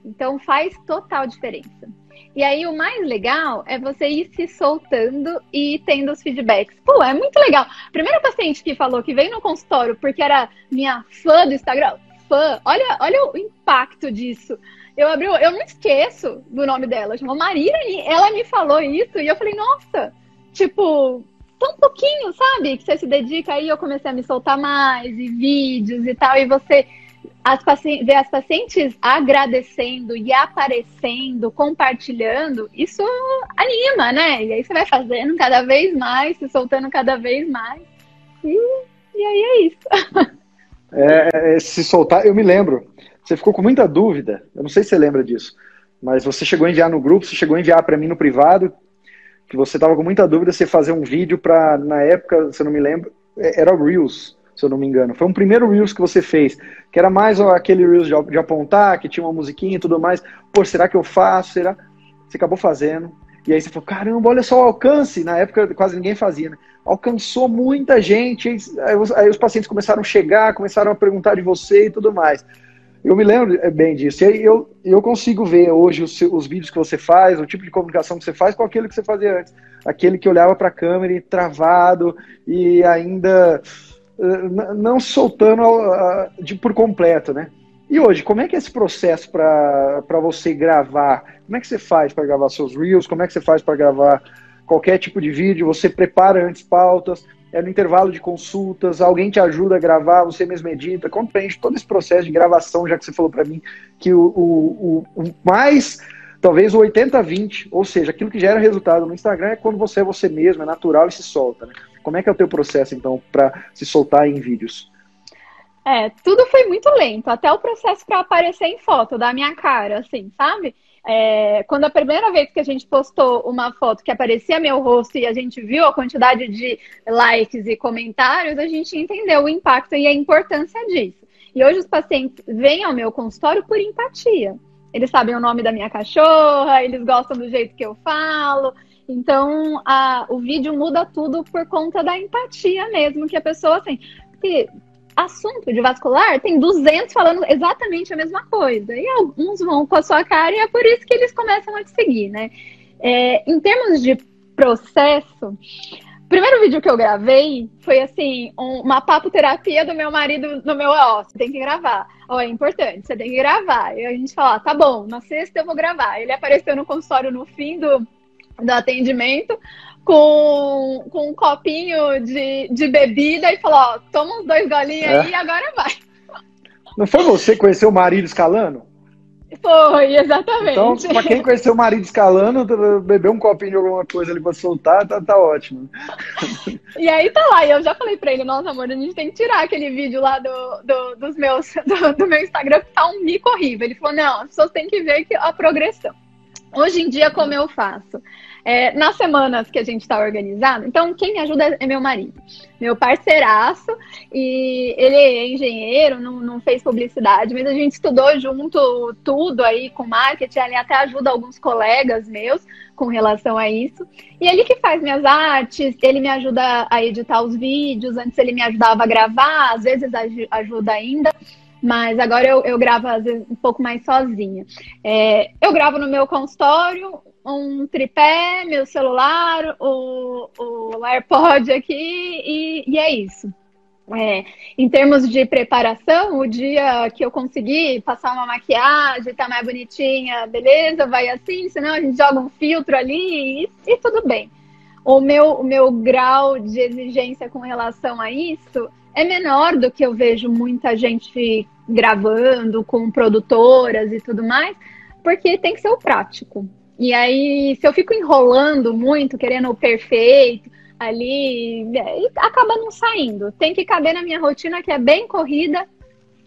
Então 0.05 0.39
faz 0.39 0.73
total 0.85 1.27
diferença. 1.27 1.87
E 2.35 2.43
aí 2.43 2.67
o 2.67 2.77
mais 2.77 3.05
legal 3.05 3.63
é 3.65 3.79
você 3.79 4.07
ir 4.07 4.29
se 4.35 4.47
soltando 4.47 5.41
e 5.51 5.81
tendo 5.85 6.11
os 6.11 6.21
feedbacks. 6.21 6.77
Pô, 6.85 7.03
é 7.03 7.13
muito 7.13 7.35
legal. 7.37 7.65
Primeira 7.91 8.21
paciente 8.21 8.63
que 8.63 8.75
falou 8.75 9.01
que 9.01 9.13
veio 9.13 9.31
no 9.31 9.41
consultório 9.41 9.95
porque 9.95 10.21
era 10.21 10.47
minha 10.71 11.03
fã 11.09 11.47
do 11.47 11.53
Instagram. 11.53 11.97
Fã. 12.27 12.59
Olha, 12.65 12.97
olha 12.99 13.31
o 13.31 13.37
impacto 13.37 14.11
disso. 14.11 14.57
Eu 14.95 15.09
abri, 15.09 15.27
eu 15.27 15.51
não 15.51 15.61
esqueço 15.61 16.43
do 16.47 16.65
nome 16.65 16.87
dela. 16.87 17.17
Chamou 17.17 17.35
Maria 17.35 17.73
e 17.85 18.01
ela 18.01 18.31
me 18.31 18.43
falou 18.43 18.81
isso 18.81 19.19
e 19.19 19.27
eu 19.27 19.35
falei, 19.35 19.53
nossa, 19.53 20.13
tipo, 20.51 21.23
tão 21.59 21.75
pouquinho, 21.77 22.33
sabe? 22.33 22.77
Que 22.77 22.83
você 22.83 22.97
se 22.97 23.07
dedica 23.07 23.53
aí, 23.53 23.67
eu 23.67 23.77
comecei 23.77 24.09
a 24.09 24.13
me 24.13 24.23
soltar 24.23 24.57
mais, 24.57 25.07
e 25.17 25.27
vídeos 25.27 26.05
e 26.05 26.15
tal, 26.15 26.35
e 26.37 26.45
você 26.45 26.87
as 27.43 27.63
ver 28.03 28.15
as 28.15 28.29
pacientes 28.29 28.97
agradecendo 29.01 30.17
e 30.17 30.33
aparecendo, 30.33 31.49
compartilhando, 31.49 32.69
isso 32.73 33.01
anima, 33.55 34.11
né? 34.11 34.43
E 34.43 34.53
aí 34.53 34.63
você 34.63 34.73
vai 34.73 34.85
fazendo 34.85 35.35
cada 35.37 35.61
vez 35.61 35.95
mais, 35.95 36.37
se 36.37 36.49
soltando 36.49 36.89
cada 36.89 37.15
vez 37.15 37.47
mais. 37.49 37.81
E, 38.43 38.83
e 39.15 39.23
aí 39.23 39.43
é 39.43 39.61
isso. 39.61 40.37
É, 40.91 41.55
é, 41.55 41.59
se 41.59 41.83
soltar, 41.83 42.25
eu 42.25 42.33
me 42.33 42.43
lembro. 42.43 42.87
Você 43.23 43.35
ficou 43.35 43.53
com 43.53 43.61
muita 43.61 43.87
dúvida, 43.87 44.43
eu 44.55 44.63
não 44.63 44.69
sei 44.69 44.83
se 44.83 44.89
você 44.89 44.97
lembra 44.97 45.23
disso, 45.23 45.53
mas 46.01 46.23
você 46.23 46.45
chegou 46.45 46.65
a 46.65 46.69
enviar 46.69 46.89
no 46.89 47.01
grupo, 47.01 47.25
você 47.25 47.35
chegou 47.35 47.57
a 47.57 47.59
enviar 47.59 47.83
para 47.83 47.97
mim 47.97 48.07
no 48.07 48.15
privado, 48.15 48.71
que 49.49 49.57
você 49.57 49.77
estava 49.77 49.95
com 49.95 50.03
muita 50.03 50.27
dúvida 50.27 50.51
se 50.51 50.65
fazer 50.65 50.93
um 50.93 51.03
vídeo 51.03 51.37
para, 51.37 51.77
na 51.77 52.01
época, 52.03 52.51
se 52.53 52.61
eu 52.61 52.65
não 52.65 52.71
me 52.71 52.79
lembro, 52.79 53.11
é, 53.37 53.61
era 53.61 53.73
o 53.75 53.83
Reels, 53.83 54.37
se 54.55 54.65
eu 54.65 54.69
não 54.69 54.77
me 54.77 54.87
engano. 54.87 55.13
Foi 55.13 55.27
um 55.27 55.33
primeiro 55.33 55.69
Reels 55.69 55.91
que 55.91 56.01
você 56.01 56.21
fez, 56.21 56.57
que 56.91 56.97
era 56.99 57.09
mais 57.09 57.39
aquele 57.39 57.85
Reels 57.85 58.07
de, 58.07 58.31
de 58.31 58.37
apontar, 58.37 58.97
que 58.99 59.09
tinha 59.09 59.25
uma 59.25 59.33
musiquinha 59.33 59.75
e 59.75 59.79
tudo 59.79 59.99
mais. 59.99 60.23
Pô, 60.53 60.63
será 60.63 60.87
que 60.87 60.95
eu 60.95 61.03
faço? 61.03 61.53
Será? 61.53 61.75
Você 62.27 62.37
acabou 62.37 62.57
fazendo. 62.57 63.11
E 63.47 63.53
aí 63.53 63.61
você 63.61 63.69
falou, 63.69 63.85
caramba, 63.85 64.29
olha 64.29 64.43
só 64.43 64.61
o 64.61 64.65
alcance. 64.65 65.23
Na 65.23 65.37
época 65.37 65.73
quase 65.73 65.95
ninguém 65.95 66.15
fazia, 66.15 66.49
né? 66.49 66.57
Alcançou 66.83 67.47
muita 67.47 68.01
gente. 68.01 68.49
Aí, 68.79 68.95
os, 68.95 69.11
aí 69.13 69.29
os 69.29 69.37
pacientes 69.37 69.67
começaram 69.67 70.01
a 70.01 70.03
chegar, 70.03 70.53
começaram 70.53 70.91
a 70.91 70.95
perguntar 70.95 71.35
de 71.35 71.41
você 71.41 71.87
e 71.87 71.89
tudo 71.89 72.13
mais. 72.13 72.45
Eu 73.03 73.15
me 73.15 73.23
lembro 73.23 73.57
é, 73.61 73.71
bem 73.71 73.95
disso. 73.95 74.25
E 74.25 74.43
eu, 74.43 74.69
eu 74.83 75.01
consigo 75.01 75.45
ver 75.45 75.71
hoje 75.71 76.03
os, 76.03 76.19
os 76.21 76.45
vídeos 76.45 76.69
que 76.69 76.77
você 76.77 76.97
faz, 76.97 77.39
o 77.39 77.45
tipo 77.45 77.63
de 77.63 77.71
comunicação 77.71 78.17
que 78.17 78.25
você 78.25 78.33
faz 78.33 78.53
com 78.53 78.63
aquele 78.63 78.89
que 78.89 78.95
você 78.95 79.03
fazia 79.03 79.39
antes. 79.39 79.53
Aquele 79.85 80.17
que 80.17 80.27
olhava 80.27 80.53
para 80.53 80.67
a 80.67 80.71
câmera 80.71 81.13
e 81.13 81.21
travado 81.21 82.17
e 82.45 82.83
ainda 82.83 83.61
uh, 84.17 84.73
não 84.75 84.99
soltando 84.99 85.63
de, 86.37 86.55
por 86.55 86.73
completo, 86.73 87.33
né? 87.33 87.47
E 87.89 87.99
hoje, 87.99 88.21
como 88.23 88.41
é 88.41 88.47
que 88.47 88.55
é 88.55 88.59
esse 88.59 88.71
processo 88.71 89.31
para 89.31 90.19
você 90.21 90.53
gravar? 90.53 91.39
Como 91.45 91.55
é 91.55 91.59
que 91.61 91.67
você 91.67 91.77
faz 91.77 92.11
para 92.11 92.25
gravar 92.25 92.49
seus 92.49 92.75
reels? 92.75 93.07
Como 93.07 93.23
é 93.23 93.27
que 93.27 93.33
você 93.33 93.41
faz 93.41 93.61
para 93.61 93.75
gravar 93.75 94.21
qualquer 94.65 94.97
tipo 94.97 95.21
de 95.21 95.31
vídeo? 95.31 95.67
Você 95.67 95.89
prepara 95.89 96.45
antes 96.45 96.61
pautas? 96.61 97.25
é 97.51 97.61
no 97.61 97.69
intervalo 97.69 98.11
de 98.11 98.19
consultas, 98.19 99.01
alguém 99.01 99.29
te 99.29 99.39
ajuda 99.39 99.75
a 99.75 99.79
gravar, 99.79 100.23
você 100.23 100.45
mesmo 100.45 100.67
edita, 100.67 101.09
compreende 101.09 101.57
todo 101.57 101.75
esse 101.75 101.85
processo 101.85 102.25
de 102.25 102.31
gravação, 102.31 102.87
já 102.87 102.97
que 102.97 103.05
você 103.05 103.13
falou 103.13 103.31
para 103.31 103.45
mim 103.45 103.61
que 103.97 104.13
o, 104.13 104.21
o, 104.21 105.05
o, 105.15 105.23
o 105.23 105.35
mais, 105.43 105.99
talvez 106.41 106.73
o 106.73 106.79
80-20, 106.79 107.67
ou 107.71 107.85
seja, 107.85 108.11
aquilo 108.11 108.29
que 108.29 108.39
gera 108.39 108.59
resultado 108.59 109.05
no 109.05 109.13
Instagram 109.13 109.47
é 109.47 109.55
quando 109.55 109.77
você 109.77 110.01
é 110.01 110.03
você 110.03 110.27
mesmo, 110.27 110.63
é 110.63 110.65
natural 110.65 111.07
e 111.07 111.11
se 111.11 111.23
solta. 111.23 111.65
Né? 111.65 111.73
Como 112.03 112.17
é 112.17 112.23
que 112.23 112.29
é 112.29 112.31
o 112.31 112.35
teu 112.35 112.47
processo, 112.47 112.93
então, 112.93 113.21
para 113.31 113.65
se 113.73 113.85
soltar 113.85 114.27
em 114.27 114.35
vídeos? 114.35 114.91
É, 115.87 116.09
tudo 116.21 116.45
foi 116.47 116.65
muito 116.65 116.89
lento, 116.89 117.29
até 117.29 117.49
o 117.49 117.59
processo 117.59 118.05
para 118.05 118.19
aparecer 118.19 118.65
em 118.65 118.77
foto 118.77 119.17
da 119.17 119.31
minha 119.31 119.55
cara, 119.55 119.99
assim, 119.99 120.29
sabe? 120.35 120.75
É, 121.07 121.63
quando 121.63 121.85
a 121.85 121.89
primeira 121.89 122.29
vez 122.29 122.51
que 122.51 122.59
a 122.59 122.63
gente 122.63 122.85
postou 122.85 123.39
uma 123.49 123.71
foto 123.71 124.03
que 124.03 124.11
aparecia 124.11 124.59
meu 124.59 124.81
rosto 124.81 125.17
e 125.17 125.25
a 125.25 125.31
gente 125.31 125.61
viu 125.61 125.85
a 125.85 125.93
quantidade 125.93 126.45
de 126.49 126.77
likes 127.07 127.65
e 127.65 127.77
comentários, 127.77 128.59
a 128.59 128.67
gente 128.67 128.97
entendeu 128.97 129.45
o 129.45 129.47
impacto 129.47 129.95
e 129.95 130.05
a 130.05 130.13
importância 130.13 130.77
disso. 130.87 131.25
E 131.55 131.63
hoje 131.63 131.79
os 131.79 131.87
pacientes 131.87 132.43
vêm 132.45 132.83
ao 132.83 132.93
meu 132.93 133.09
consultório 133.09 133.65
por 133.65 133.79
empatia. 133.79 134.57
Eles 134.93 135.09
sabem 135.09 135.37
o 135.37 135.39
nome 135.39 135.63
da 135.63 135.71
minha 135.71 135.89
cachorra, 135.89 136.83
eles 136.83 137.01
gostam 137.05 137.37
do 137.37 137.49
jeito 137.49 137.73
que 137.75 137.85
eu 137.85 137.95
falo. 138.03 138.73
Então, 139.07 139.81
a, 139.85 140.25
o 140.27 140.39
vídeo 140.39 140.77
muda 140.77 141.05
tudo 141.05 141.45
por 141.45 141.65
conta 141.69 142.03
da 142.03 142.19
empatia 142.19 142.89
mesmo 142.89 143.25
que 143.25 143.37
a 143.37 143.41
pessoa 143.41 143.79
tem. 143.79 144.01
Porque 144.33 144.67
assunto 145.17 145.73
de 145.73 145.81
vascular, 145.81 146.39
tem 146.39 146.59
200 146.59 147.11
falando 147.11 147.43
exatamente 147.49 148.13
a 148.13 148.15
mesma 148.15 148.45
coisa. 148.45 148.95
E 148.95 149.07
alguns 149.07 149.59
vão 149.59 149.85
com 149.87 149.95
a 149.95 150.03
sua 150.03 150.23
cara 150.23 150.55
e 150.55 150.59
é 150.59 150.67
por 150.67 150.85
isso 150.85 151.05
que 151.05 151.15
eles 151.15 151.31
começam 151.31 151.75
a 151.75 151.83
te 151.83 151.89
seguir, 151.89 152.29
né? 152.29 152.51
É, 152.99 153.49
em 153.49 153.59
termos 153.59 154.01
de 154.01 154.15
processo, 154.55 155.47
o 155.47 156.29
primeiro 156.29 156.61
vídeo 156.61 156.81
que 156.81 156.89
eu 156.89 156.97
gravei 156.97 157.69
foi 157.79 157.99
assim, 157.99 158.51
um, 158.59 158.81
uma 158.81 159.01
papoterapia 159.01 159.83
do 159.83 159.95
meu 159.95 160.11
marido 160.11 160.61
no 160.63 160.75
meu, 160.75 160.89
ó, 160.89 161.23
você 161.23 161.37
tem 161.37 161.51
que 161.51 161.59
gravar. 161.59 162.07
Ó, 162.29 162.39
é 162.39 162.45
importante, 162.45 163.07
você 163.07 163.15
tem 163.15 163.31
que 163.31 163.37
gravar. 163.37 163.97
E 163.97 164.05
a 164.05 164.11
gente 164.11 164.33
fala, 164.35 164.59
tá 164.59 164.73
bom, 164.73 165.07
na 165.07 165.19
sexta 165.21 165.59
eu 165.59 165.65
vou 165.65 165.75
gravar. 165.75 166.21
Ele 166.21 166.31
apareceu 166.31 166.75
no 166.75 166.85
consultório 166.85 167.31
no 167.31 167.45
fim 167.45 167.79
do, 167.79 168.05
do 168.61 168.71
atendimento 168.71 169.57
com, 170.07 171.05
com 171.11 171.29
um 171.31 171.33
copinho 171.33 172.23
de, 172.23 172.69
de 172.71 172.87
bebida 172.87 173.51
e 173.51 173.57
falou: 173.57 173.77
ó, 173.77 173.99
toma 174.09 174.39
uns 174.39 174.45
dois 174.45 174.69
golinhos 174.69 175.05
é. 175.05 175.19
aí 175.19 175.31
e 175.31 175.35
agora 175.35 175.73
vai. 175.75 175.91
Não 176.97 177.05
foi 177.05 177.23
você 177.25 177.51
que 177.51 177.59
conheceu 177.59 177.89
o 177.89 177.91
marido 177.91 178.23
escalando? 178.23 178.83
Foi, 179.61 180.15
exatamente. 180.15 180.71
Então, 180.71 180.95
pra 180.95 181.23
quem 181.23 181.41
conheceu 181.41 181.73
o 181.73 181.77
marido 181.77 182.03
escalando, 182.03 183.01
beber 183.01 183.29
um 183.29 183.39
copinho 183.39 183.71
de 183.71 183.77
alguma 183.77 184.05
coisa 184.05 184.31
ali 184.31 184.41
pra 184.41 184.53
soltar, 184.53 185.05
tá, 185.05 185.21
tá 185.21 185.37
ótimo. 185.37 185.89
E 186.97 187.07
aí 187.07 187.29
tá 187.29 187.45
lá, 187.51 187.65
e 187.65 187.71
eu 187.71 187.81
já 187.81 187.93
falei 187.93 188.17
pra 188.17 188.33
ele, 188.33 188.43
nossa 188.43 188.69
amor, 188.69 188.89
a 188.89 188.95
gente 188.95 189.13
tem 189.13 189.29
que 189.29 189.35
tirar 189.35 189.63
aquele 189.63 189.89
vídeo 189.89 190.21
lá 190.21 190.39
do, 190.39 190.81
do 190.83 191.15
dos 191.15 191.35
meus, 191.35 191.73
do, 191.85 192.13
do, 192.13 192.27
meu 192.27 192.41
Instagram 192.41 192.79
que 192.79 192.93
tá 192.93 193.07
um 193.07 193.23
mico 193.23 193.49
horrível. 193.49 193.85
Ele 193.85 193.95
falou, 193.95 194.15
não, 194.15 194.41
as 194.41 194.47
pessoas 194.47 194.71
têm 194.71 194.87
que 194.87 195.01
ver 195.01 195.25
que 195.25 195.35
a 195.35 195.51
progressão. 195.53 196.13
Hoje 196.73 197.01
em 197.01 197.09
dia, 197.09 197.31
como 197.31 197.53
eu 197.53 197.67
faço? 197.67 198.21
É, 198.69 198.91
nas 198.91 199.15
semanas 199.15 199.71
que 199.71 199.79
a 199.79 199.83
gente 199.83 200.01
está 200.01 200.19
organizado, 200.19 200.85
então 200.85 201.13
quem 201.13 201.31
me 201.31 201.39
ajuda 201.39 201.77
é 201.79 201.87
meu 201.87 202.01
marido, 202.01 202.33
meu 202.81 202.97
parceiraço, 202.97 203.89
e 204.29 204.93
ele 204.97 205.15
é 205.15 205.47
engenheiro, 205.47 206.19
não, 206.19 206.41
não 206.41 206.59
fez 206.59 206.83
publicidade, 206.83 207.53
mas 207.53 207.65
a 207.65 207.71
gente 207.71 207.93
estudou 207.93 208.37
junto 208.41 209.15
tudo 209.23 209.63
aí 209.63 209.89
com 209.89 210.05
marketing, 210.05 210.59
ele 210.59 210.75
até 210.75 210.95
ajuda 210.95 211.29
alguns 211.29 211.57
colegas 211.57 212.27
meus, 212.27 212.61
com 212.93 213.05
relação 213.05 213.57
a 213.57 213.69
isso. 213.69 214.05
E 214.41 214.49
ele 214.49 214.65
que 214.65 214.75
faz 214.77 215.01
minhas 215.01 215.23
artes, 215.23 215.95
ele 216.03 216.19
me 216.19 216.27
ajuda 216.27 216.87
a 216.89 217.01
editar 217.01 217.41
os 217.43 217.55
vídeos. 217.55 218.17
Antes 218.17 218.37
ele 218.37 218.51
me 218.51 218.61
ajudava 218.63 219.03
a 219.03 219.07
gravar, 219.07 219.75
às 219.75 219.83
vezes 219.83 220.11
ajuda 220.51 220.91
ainda. 220.91 221.33
Mas 221.81 222.17
agora 222.19 222.47
eu, 222.47 222.63
eu 222.63 222.77
gravo 222.77 223.07
às 223.07 223.23
vezes 223.23 223.45
um 223.49 223.55
pouco 223.55 223.81
mais 223.81 224.03
sozinha. 224.03 224.65
É, 225.03 225.51
eu 225.61 225.71
gravo 225.71 225.99
no 225.99 226.07
meu 226.07 226.25
consultório, 226.25 227.21
um 227.45 227.87
tripé, 227.87 228.65
meu 228.65 228.85
celular, 228.85 229.75
o, 229.79 230.49
o 230.57 231.05
AirPod 231.05 231.71
aqui 231.71 231.93
e, 231.93 232.83
e 232.87 232.97
é 232.97 233.11
isso. 233.13 233.51
É, 234.09 234.45
em 234.77 234.87
termos 234.87 235.29
de 235.29 235.45
preparação, 235.45 236.39
o 236.39 236.47
dia 236.47 237.09
que 237.09 237.25
eu 237.25 237.29
conseguir 237.29 238.01
passar 238.01 238.31
uma 238.31 238.45
maquiagem, 238.45 239.35
tá 239.35 239.49
mais 239.49 239.65
bonitinha, 239.65 240.47
beleza, 240.47 241.05
vai 241.05 241.27
assim, 241.27 241.67
senão 241.67 241.93
a 241.93 241.99
gente 241.99 242.17
joga 242.17 242.39
um 242.39 242.49
filtro 242.49 242.95
ali 242.95 243.63
e, 243.63 243.69
e 243.85 243.97
tudo 243.97 244.25
bem. 244.25 244.49
O 245.03 245.19
meu, 245.19 245.55
o 245.55 245.63
meu 245.63 245.91
grau 245.91 246.57
de 246.57 246.79
exigência 246.79 247.49
com 247.49 247.59
relação 247.59 248.19
a 248.21 248.31
isso 248.31 248.89
é 249.17 249.23
menor 249.23 249.75
do 249.75 249.89
que 249.89 250.05
eu 250.05 250.13
vejo 250.13 250.47
muita 250.47 250.95
gente 250.95 251.67
gravando 251.89 252.83
com 252.83 253.09
produtoras 253.09 254.11
e 254.11 254.21
tudo 254.21 254.43
mais, 254.43 254.77
porque 255.23 255.57
tem 255.57 255.73
que 255.73 255.81
ser 255.81 255.89
o 255.89 255.97
prático. 255.97 256.69
E 256.99 257.11
aí, 257.13 257.75
se 257.81 257.87
eu 257.87 257.93
fico 257.93 258.13
enrolando 258.13 258.93
muito, 258.93 259.35
querendo 259.35 259.71
o 259.71 259.75
perfeito, 259.75 260.69
ali 260.99 261.81
e 261.83 262.29
acaba 262.37 262.75
não 262.77 262.91
saindo. 262.91 263.51
Tem 263.53 263.73
que 263.73 263.85
caber 263.85 264.13
na 264.13 264.21
minha 264.21 264.39
rotina 264.39 264.83
que 264.83 264.91
é 264.91 264.99
bem 264.99 265.27
corrida. 265.27 265.87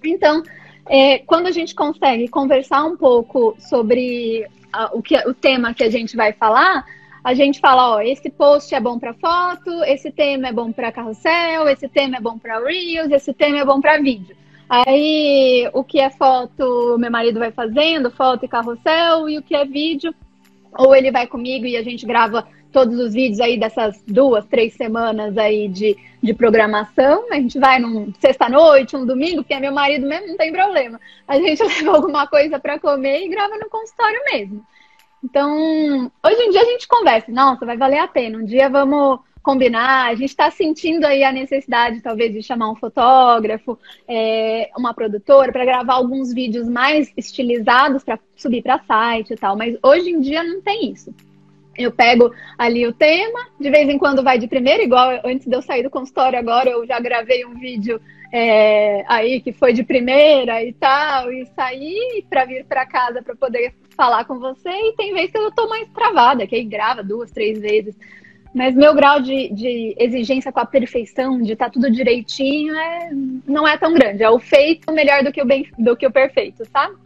Então, 0.05 0.41
é, 0.89 1.19
quando 1.19 1.49
a 1.49 1.53
gente 1.53 1.75
consegue 1.75 2.29
conversar 2.29 2.85
um 2.85 2.97
pouco 2.97 3.57
sobre 3.59 4.47
a, 4.73 4.97
o, 4.97 5.03
que, 5.03 5.17
o 5.29 5.35
tema 5.35 5.75
que 5.75 5.83
a 5.83 5.91
gente 5.91 6.17
vai 6.17 6.33
falar, 6.33 6.87
a 7.23 7.35
gente 7.35 7.61
fala, 7.61 7.97
ó, 7.97 8.01
esse 8.01 8.31
post 8.31 8.75
é 8.75 8.81
bom 8.81 8.99
para 8.99 9.15
foto, 9.15 9.85
esse 9.85 10.11
tema 10.11 10.49
é 10.49 10.53
bom 10.53 10.73
para 10.73 10.93
carrossel, 10.93 11.69
esse 11.69 11.89
tema 11.89 12.17
é 12.17 12.21
bom 12.21 12.39
para 12.39 12.59
reels, 12.59 13.11
esse 13.11 13.33
tema 13.33 13.59
é 13.59 13.65
bom 13.65 13.81
para 13.81 13.99
vídeo. 13.99 14.37
Aí, 14.69 15.69
o 15.73 15.83
que 15.83 16.01
é 16.01 16.11
foto, 16.11 16.97
meu 16.99 17.11
marido 17.11 17.41
vai 17.41 17.51
fazendo, 17.51 18.11
foto 18.11 18.45
e 18.45 18.49
carrossel, 18.49 19.29
e 19.29 19.37
o 19.37 19.43
que 19.43 19.55
é 19.55 19.65
vídeo, 19.65 20.15
ou 20.79 20.95
ele 20.95 21.11
vai 21.11 21.27
comigo 21.27 21.67
e 21.67 21.77
a 21.77 21.83
gente 21.83 22.07
grava 22.07 22.47
todos 22.73 22.99
os 22.99 23.13
vídeos 23.13 23.41
aí 23.41 23.59
dessas 23.59 24.01
duas, 24.07 24.47
três 24.47 24.75
semanas 24.75 25.37
aí 25.37 25.69
de, 25.69 25.97
de 26.23 26.33
programação. 26.33 27.27
A 27.31 27.35
gente 27.35 27.59
vai 27.59 27.79
num 27.81 28.13
sexta-noite, 28.21 28.97
um 28.97 29.05
domingo, 29.05 29.39
porque 29.43 29.55
é 29.55 29.61
meu 29.61 29.73
marido 29.73 30.07
mesmo, 30.07 30.29
não 30.29 30.37
tem 30.37 30.53
problema. 30.53 31.01
A 31.27 31.37
gente 31.37 31.63
leva 31.65 31.97
alguma 31.97 32.27
coisa 32.27 32.59
para 32.59 32.79
comer 32.79 33.25
e 33.25 33.29
grava 33.29 33.59
no 33.59 33.69
consultório 33.69 34.21
mesmo. 34.33 34.65
Então, 35.23 36.11
hoje 36.25 36.43
em 36.43 36.51
dia 36.51 36.63
a 36.63 36.65
gente 36.65 36.89
conversa, 36.89 37.31
nossa, 37.31 37.67
vai 37.67 37.77
valer 37.77 37.99
a 37.99 38.09
pena. 38.09 38.39
Um 38.39 38.45
dia 38.45 38.69
vamos 38.69 39.21
combinar. 39.43 40.09
A 40.09 40.15
gente 40.15 40.31
está 40.31 40.51
sentindo 40.51 41.05
aí 41.05 41.23
a 41.25 41.33
necessidade, 41.33 42.01
talvez, 42.01 42.33
de 42.33 42.43
chamar 42.43 42.71
um 42.71 42.77
fotógrafo, 42.77 43.79
é, 44.09 44.71
uma 44.77 44.95
produtora, 44.95 45.53
para 45.53 45.65
gravar 45.65 45.95
alguns 45.95 46.33
vídeos 46.33 46.69
mais 46.69 47.13
estilizados 47.17 48.05
para 48.05 48.19
subir 48.37 48.63
para 48.63 48.81
site 48.81 49.33
e 49.33 49.37
tal. 49.37 49.57
Mas 49.57 49.77
hoje 49.83 50.11
em 50.11 50.21
dia 50.21 50.43
não 50.43 50.61
tem 50.61 50.93
isso. 50.93 51.15
Eu 51.77 51.93
pego 51.93 52.31
ali 52.59 52.87
o 52.87 52.93
tema, 52.93 53.47
de 53.59 53.71
vez 53.71 53.89
em 53.89 53.99
quando 53.99 54.23
vai 54.23 54.39
de 54.39 54.49
primeira, 54.49 54.83
igual 54.83 55.21
antes 55.25 55.47
de 55.47 55.55
eu 55.55 55.63
sair 55.63 55.83
do 55.83 55.91
consultório 55.91 56.39
agora, 56.39 56.69
eu 56.69 56.87
já 56.87 56.99
gravei 57.01 57.45
um 57.47 57.55
vídeo 57.55 58.01
é, 58.33 59.05
aí 59.09 59.41
que 59.41 59.53
foi 59.53 59.73
de 59.73 59.83
primeira 59.83 60.63
e 60.63 60.73
tal, 60.75 61.33
e 61.33 61.47
saí 61.47 62.25
para 62.29 62.45
vir 62.45 62.65
para 62.65 62.87
casa 62.87 63.23
para 63.23 63.35
poder 63.35 63.73
falar 63.95 64.25
com 64.25 64.39
você. 64.39 64.69
E 64.69 64.95
tem 64.97 65.13
vezes 65.13 65.31
que 65.31 65.39
eu 65.39 65.51
tô 65.51 65.69
mais 65.69 65.89
travada, 65.91 66.47
que 66.47 66.55
aí 66.55 66.65
grava 66.65 67.03
duas, 67.03 67.31
três 67.31 67.59
vezes. 67.59 67.95
Mas 68.55 68.75
meu 68.75 68.95
grau 68.95 69.21
de, 69.21 69.49
de 69.53 69.95
exigência 69.99 70.51
com 70.51 70.61
a 70.61 70.67
perfeição, 70.67 71.41
de 71.41 71.53
estar 71.53 71.67
tá 71.67 71.71
tudo 71.71 71.91
direitinho, 71.91 72.75
é, 72.75 73.11
não 73.47 73.67
é 73.67 73.79
tão 73.79 73.95
grande. 73.95 74.23
É 74.23 74.31
o 74.31 74.41
feito 74.41 74.93
melhor 74.93 75.23
do 75.23 75.31
que 75.31 75.41
o, 75.41 75.47
bem, 75.47 75.71
do 75.79 75.97
que 75.97 76.07
o 76.07 76.11
perfeito, 76.11 76.65
sabe? 76.73 76.97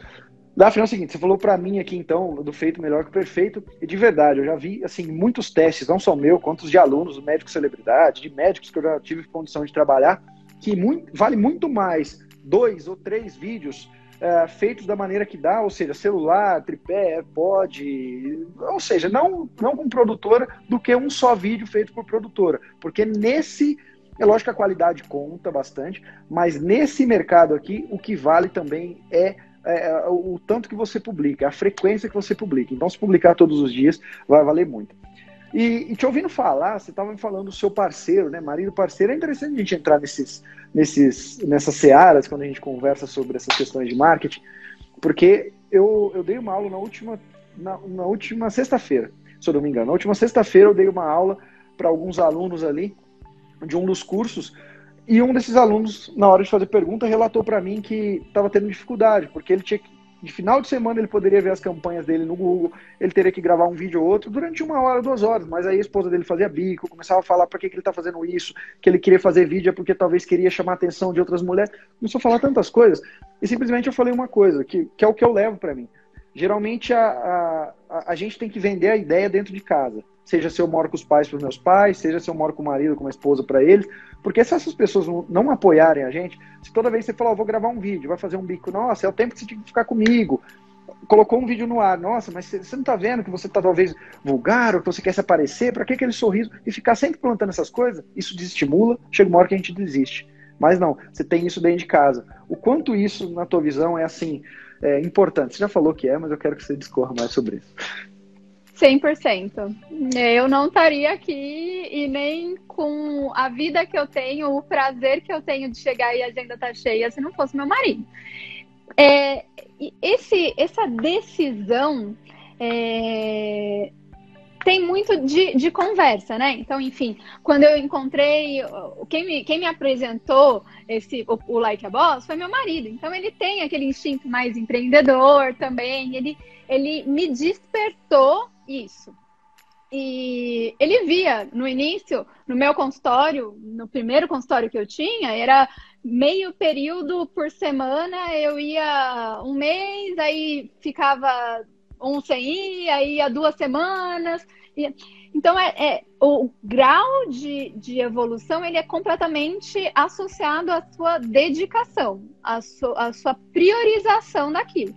Daphne, 0.56 0.82
é 0.82 0.84
o 0.84 0.88
seguinte, 0.88 1.12
você 1.12 1.18
falou 1.18 1.36
para 1.36 1.58
mim 1.58 1.80
aqui 1.80 1.96
então 1.96 2.36
do 2.36 2.52
feito 2.52 2.80
melhor 2.80 3.02
que 3.02 3.10
o 3.10 3.12
perfeito, 3.12 3.62
e 3.82 3.86
de 3.86 3.96
verdade, 3.96 4.38
eu 4.38 4.44
já 4.44 4.54
vi 4.54 4.84
assim 4.84 5.04
muitos 5.04 5.50
testes, 5.50 5.88
não 5.88 5.98
só 5.98 6.14
meu, 6.14 6.38
quanto 6.38 6.62
os 6.62 6.70
de 6.70 6.78
alunos, 6.78 7.20
médicos 7.20 7.52
celebridade, 7.52 8.22
de 8.22 8.30
médicos 8.30 8.70
que 8.70 8.78
eu 8.78 8.82
já 8.84 9.00
tive 9.00 9.24
condição 9.24 9.64
de 9.64 9.72
trabalhar, 9.72 10.22
que 10.60 10.76
muito, 10.76 11.10
vale 11.12 11.34
muito 11.34 11.68
mais 11.68 12.20
dois 12.44 12.86
ou 12.86 12.94
três 12.94 13.36
vídeos 13.36 13.90
é, 14.20 14.46
feitos 14.46 14.86
da 14.86 14.96
maneira 14.96 15.26
que 15.26 15.36
dá, 15.36 15.60
ou 15.60 15.70
seja, 15.70 15.94
celular, 15.94 16.62
tripé, 16.62 17.16
AirPod, 17.16 18.46
ou 18.58 18.80
seja, 18.80 19.08
não, 19.08 19.48
não 19.60 19.76
com 19.76 19.88
produtora, 19.88 20.48
do 20.68 20.78
que 20.78 20.94
um 20.94 21.10
só 21.10 21.34
vídeo 21.34 21.66
feito 21.66 21.92
por 21.92 22.04
produtora. 22.04 22.60
Porque 22.80 23.04
nesse 23.04 23.78
é 24.18 24.24
lógico 24.24 24.44
que 24.44 24.50
a 24.50 24.54
qualidade 24.54 25.02
conta 25.04 25.50
bastante, 25.50 26.02
mas 26.30 26.60
nesse 26.60 27.04
mercado 27.04 27.54
aqui, 27.54 27.86
o 27.90 27.98
que 27.98 28.14
vale 28.14 28.48
também 28.48 29.02
é 29.10 29.36
é, 29.66 29.88
é, 29.88 30.08
o 30.08 30.38
tanto 30.46 30.68
que 30.68 30.74
você 30.74 31.00
publica, 31.00 31.48
a 31.48 31.50
frequência 31.50 32.08
que 32.08 32.14
você 32.14 32.34
publica. 32.34 32.74
Então, 32.74 32.88
se 32.88 32.98
publicar 32.98 33.34
todos 33.34 33.60
os 33.60 33.72
dias, 33.72 33.98
vai 34.28 34.44
valer 34.44 34.66
muito. 34.66 34.94
E, 35.54 35.92
e 35.92 35.96
te 35.96 36.04
ouvindo 36.04 36.28
falar, 36.28 36.80
você 36.80 36.90
estava 36.90 37.12
me 37.12 37.16
falando 37.16 37.44
do 37.44 37.52
seu 37.52 37.70
parceiro, 37.70 38.28
né? 38.28 38.40
Marido 38.40 38.72
parceiro. 38.72 39.12
É 39.12 39.16
interessante 39.16 39.54
a 39.54 39.58
gente 39.58 39.74
entrar 39.76 40.00
nesses, 40.00 40.42
nesses, 40.74 41.38
nessas 41.38 41.76
searas 41.76 42.26
quando 42.26 42.42
a 42.42 42.46
gente 42.46 42.60
conversa 42.60 43.06
sobre 43.06 43.36
essas 43.36 43.54
questões 43.54 43.88
de 43.88 43.94
marketing, 43.94 44.42
porque 45.00 45.52
eu, 45.70 46.10
eu 46.12 46.24
dei 46.24 46.38
uma 46.38 46.52
aula 46.52 46.68
na 46.68 46.76
última, 46.76 47.20
na, 47.56 47.78
na 47.86 48.04
última 48.04 48.50
sexta-feira, 48.50 49.12
se 49.40 49.48
eu 49.48 49.54
não 49.54 49.60
me 49.60 49.68
engano. 49.68 49.86
Na 49.86 49.92
última 49.92 50.12
sexta-feira 50.16 50.70
eu 50.70 50.74
dei 50.74 50.88
uma 50.88 51.08
aula 51.08 51.38
para 51.76 51.88
alguns 51.88 52.18
alunos 52.18 52.64
ali 52.64 52.96
de 53.64 53.76
um 53.76 53.86
dos 53.86 54.02
cursos 54.02 54.52
e 55.06 55.22
um 55.22 55.32
desses 55.32 55.54
alunos, 55.54 56.12
na 56.16 56.28
hora 56.28 56.42
de 56.42 56.50
fazer 56.50 56.66
pergunta, 56.66 57.06
relatou 57.06 57.44
para 57.44 57.60
mim 57.60 57.80
que 57.80 58.22
estava 58.26 58.50
tendo 58.50 58.66
dificuldade, 58.66 59.28
porque 59.28 59.52
ele 59.52 59.62
tinha 59.62 59.78
que, 59.78 59.88
de 60.24 60.32
final 60.32 60.60
de 60.60 60.68
semana 60.68 60.98
ele 60.98 61.06
poderia 61.06 61.40
ver 61.40 61.50
as 61.50 61.60
campanhas 61.60 62.06
dele 62.06 62.24
no 62.24 62.34
Google, 62.34 62.72
ele 62.98 63.12
teria 63.12 63.30
que 63.30 63.40
gravar 63.40 63.68
um 63.68 63.74
vídeo 63.74 64.02
ou 64.02 64.08
outro 64.08 64.30
durante 64.30 64.62
uma 64.62 64.80
hora, 64.80 65.02
duas 65.02 65.22
horas, 65.22 65.46
mas 65.46 65.66
aí 65.66 65.76
a 65.76 65.80
esposa 65.80 66.10
dele 66.10 66.24
fazia 66.24 66.48
bico, 66.48 66.88
começava 66.88 67.20
a 67.20 67.22
falar 67.22 67.46
para 67.46 67.58
que, 67.58 67.68
que 67.68 67.74
ele 67.74 67.80
está 67.80 67.92
fazendo 67.92 68.24
isso, 68.24 68.54
que 68.80 68.88
ele 68.88 68.98
queria 68.98 69.20
fazer 69.20 69.46
vídeo 69.46 69.70
é 69.70 69.72
porque 69.72 69.94
talvez 69.94 70.24
queria 70.24 70.50
chamar 70.50 70.72
a 70.72 70.74
atenção 70.76 71.12
de 71.12 71.20
outras 71.20 71.42
mulheres, 71.42 71.70
começou 71.98 72.18
a 72.18 72.22
falar 72.22 72.38
tantas 72.38 72.70
coisas, 72.70 73.00
e 73.40 73.46
simplesmente 73.46 73.86
eu 73.86 73.92
falei 73.92 74.12
uma 74.12 74.26
coisa, 74.26 74.64
que, 74.64 74.88
que 74.96 75.04
é 75.04 75.08
o 75.08 75.14
que 75.14 75.24
eu 75.24 75.32
levo 75.32 75.58
para 75.58 75.74
mim. 75.74 75.88
Geralmente 76.34 76.92
a, 76.92 77.72
a, 77.88 78.04
a 78.12 78.14
gente 78.14 78.38
tem 78.38 78.48
que 78.48 78.58
vender 78.58 78.88
a 78.88 78.96
ideia 78.96 79.28
dentro 79.28 79.52
de 79.52 79.60
casa 79.60 80.02
seja 80.24 80.48
se 80.48 80.60
eu 80.60 80.66
moro 80.66 80.88
com 80.88 80.96
os 80.96 81.04
pais 81.04 81.28
para 81.28 81.36
os 81.36 81.42
meus 81.42 81.58
pais, 81.58 81.98
seja 81.98 82.18
se 82.18 82.30
eu 82.30 82.34
moro 82.34 82.52
com 82.52 82.62
o 82.62 82.66
marido, 82.66 82.96
com 82.96 83.06
a 83.06 83.10
esposa 83.10 83.42
para 83.42 83.62
eles, 83.62 83.86
porque 84.22 84.42
se 84.42 84.54
essas 84.54 84.74
pessoas 84.74 85.06
não 85.28 85.50
apoiarem 85.50 86.04
a 86.04 86.10
gente, 86.10 86.38
se 86.62 86.72
toda 86.72 86.90
vez 86.90 87.04
você 87.04 87.12
falar, 87.12 87.32
oh, 87.32 87.36
vou 87.36 87.44
gravar 87.44 87.68
um 87.68 87.78
vídeo, 87.78 88.08
vai 88.08 88.16
fazer 88.16 88.36
um 88.36 88.42
bico, 88.42 88.70
nossa, 88.70 89.06
é 89.06 89.08
o 89.08 89.12
tempo 89.12 89.34
que 89.34 89.40
você 89.40 89.46
tinha 89.46 89.60
que 89.60 89.66
ficar 89.66 89.84
comigo, 89.84 90.40
colocou 91.06 91.38
um 91.38 91.46
vídeo 91.46 91.66
no 91.66 91.80
ar, 91.80 91.98
nossa, 91.98 92.30
mas 92.30 92.46
você 92.46 92.76
não 92.76 92.80
está 92.80 92.96
vendo 92.96 93.22
que 93.22 93.30
você 93.30 93.46
está 93.46 93.60
talvez 93.60 93.94
vulgar, 94.24 94.74
ou 94.74 94.80
que 94.80 94.86
você 94.86 95.02
quer 95.02 95.12
se 95.12 95.20
aparecer, 95.20 95.72
para 95.72 95.84
que 95.84 95.92
aquele 95.92 96.12
sorriso? 96.12 96.50
E 96.66 96.72
ficar 96.72 96.94
sempre 96.94 97.18
plantando 97.18 97.50
essas 97.50 97.70
coisas, 97.70 98.04
isso 98.16 98.36
desestimula, 98.36 98.98
chega 99.10 99.28
uma 99.28 99.38
hora 99.38 99.48
que 99.48 99.54
a 99.54 99.58
gente 99.58 99.74
desiste. 99.74 100.26
Mas 100.58 100.78
não, 100.78 100.96
você 101.12 101.24
tem 101.24 101.46
isso 101.46 101.60
dentro 101.60 101.78
de 101.78 101.86
casa. 101.86 102.24
O 102.48 102.56
quanto 102.56 102.94
isso, 102.94 103.32
na 103.34 103.44
tua 103.44 103.60
visão, 103.60 103.98
é 103.98 104.04
assim, 104.04 104.42
é 104.80 105.00
importante. 105.00 105.54
Você 105.54 105.60
já 105.60 105.68
falou 105.68 105.92
que 105.92 106.08
é, 106.08 106.16
mas 106.16 106.30
eu 106.30 106.38
quero 106.38 106.56
que 106.56 106.64
você 106.64 106.76
discorra 106.76 107.12
mais 107.16 107.32
sobre 107.32 107.56
isso. 107.56 107.74
100%. 108.74 109.74
Eu 110.16 110.48
não 110.48 110.66
estaria 110.66 111.12
aqui 111.12 111.88
e 111.90 112.08
nem 112.08 112.56
com 112.66 113.32
a 113.34 113.48
vida 113.48 113.86
que 113.86 113.98
eu 113.98 114.06
tenho, 114.06 114.56
o 114.56 114.62
prazer 114.62 115.22
que 115.22 115.32
eu 115.32 115.40
tenho 115.40 115.70
de 115.70 115.78
chegar 115.78 116.14
e 116.14 116.22
a 116.22 116.26
agenda 116.26 116.58
tá 116.58 116.74
cheia 116.74 117.10
se 117.10 117.20
não 117.20 117.32
fosse 117.32 117.56
meu 117.56 117.66
marido. 117.66 118.04
É, 118.96 119.44
esse, 120.02 120.52
essa 120.56 120.86
decisão 120.86 122.16
é, 122.58 123.92
tem 124.64 124.84
muito 124.84 125.20
de, 125.20 125.54
de, 125.54 125.70
conversa, 125.70 126.38
né? 126.38 126.52
Então, 126.52 126.80
enfim, 126.80 127.16
quando 127.42 127.64
eu 127.64 127.76
encontrei, 127.76 128.62
quem 129.08 129.26
me, 129.26 129.44
quem 129.44 129.60
me 129.60 129.66
apresentou 129.66 130.64
esse, 130.88 131.24
o, 131.28 131.38
o 131.46 131.58
Like 131.58 131.86
a 131.86 131.90
Boss 131.90 132.26
foi 132.26 132.34
meu 132.34 132.48
marido. 132.48 132.88
Então, 132.88 133.14
ele 133.14 133.30
tem 133.30 133.62
aquele 133.62 133.84
instinto 133.84 134.28
mais 134.28 134.56
empreendedor 134.56 135.54
também. 135.54 136.16
Ele, 136.16 136.36
ele 136.68 137.04
me 137.04 137.28
despertou 137.28 138.48
isso. 138.68 139.14
E 139.92 140.74
ele 140.80 141.04
via 141.04 141.48
no 141.52 141.68
início, 141.68 142.26
no 142.48 142.56
meu 142.56 142.74
consultório, 142.74 143.56
no 143.62 143.86
primeiro 143.86 144.26
consultório 144.26 144.68
que 144.68 144.78
eu 144.78 144.86
tinha, 144.86 145.30
era 145.30 145.68
meio 146.04 146.52
período 146.52 147.26
por 147.26 147.50
semana, 147.50 148.34
eu 148.34 148.58
ia 148.58 149.40
um 149.44 149.54
mês, 149.54 150.18
aí 150.18 150.72
ficava 150.80 151.64
um 152.02 152.20
sem 152.20 152.42
ir, 152.42 152.90
aí 152.90 153.16
ia 153.16 153.30
duas 153.30 153.54
semanas. 153.54 154.44
Então, 155.32 155.58
é, 155.58 155.68
é, 155.78 156.04
o 156.20 156.50
grau 156.62 157.28
de, 157.28 157.70
de 157.76 158.00
evolução 158.00 158.64
ele 158.64 158.76
é 158.76 158.82
completamente 158.82 159.90
associado 159.94 160.70
à 160.70 160.82
sua 160.92 161.18
dedicação, 161.18 162.28
à, 162.42 162.60
su, 162.60 162.92
à 162.96 163.12
sua 163.12 163.34
priorização 163.52 164.52
daquilo. 164.52 164.94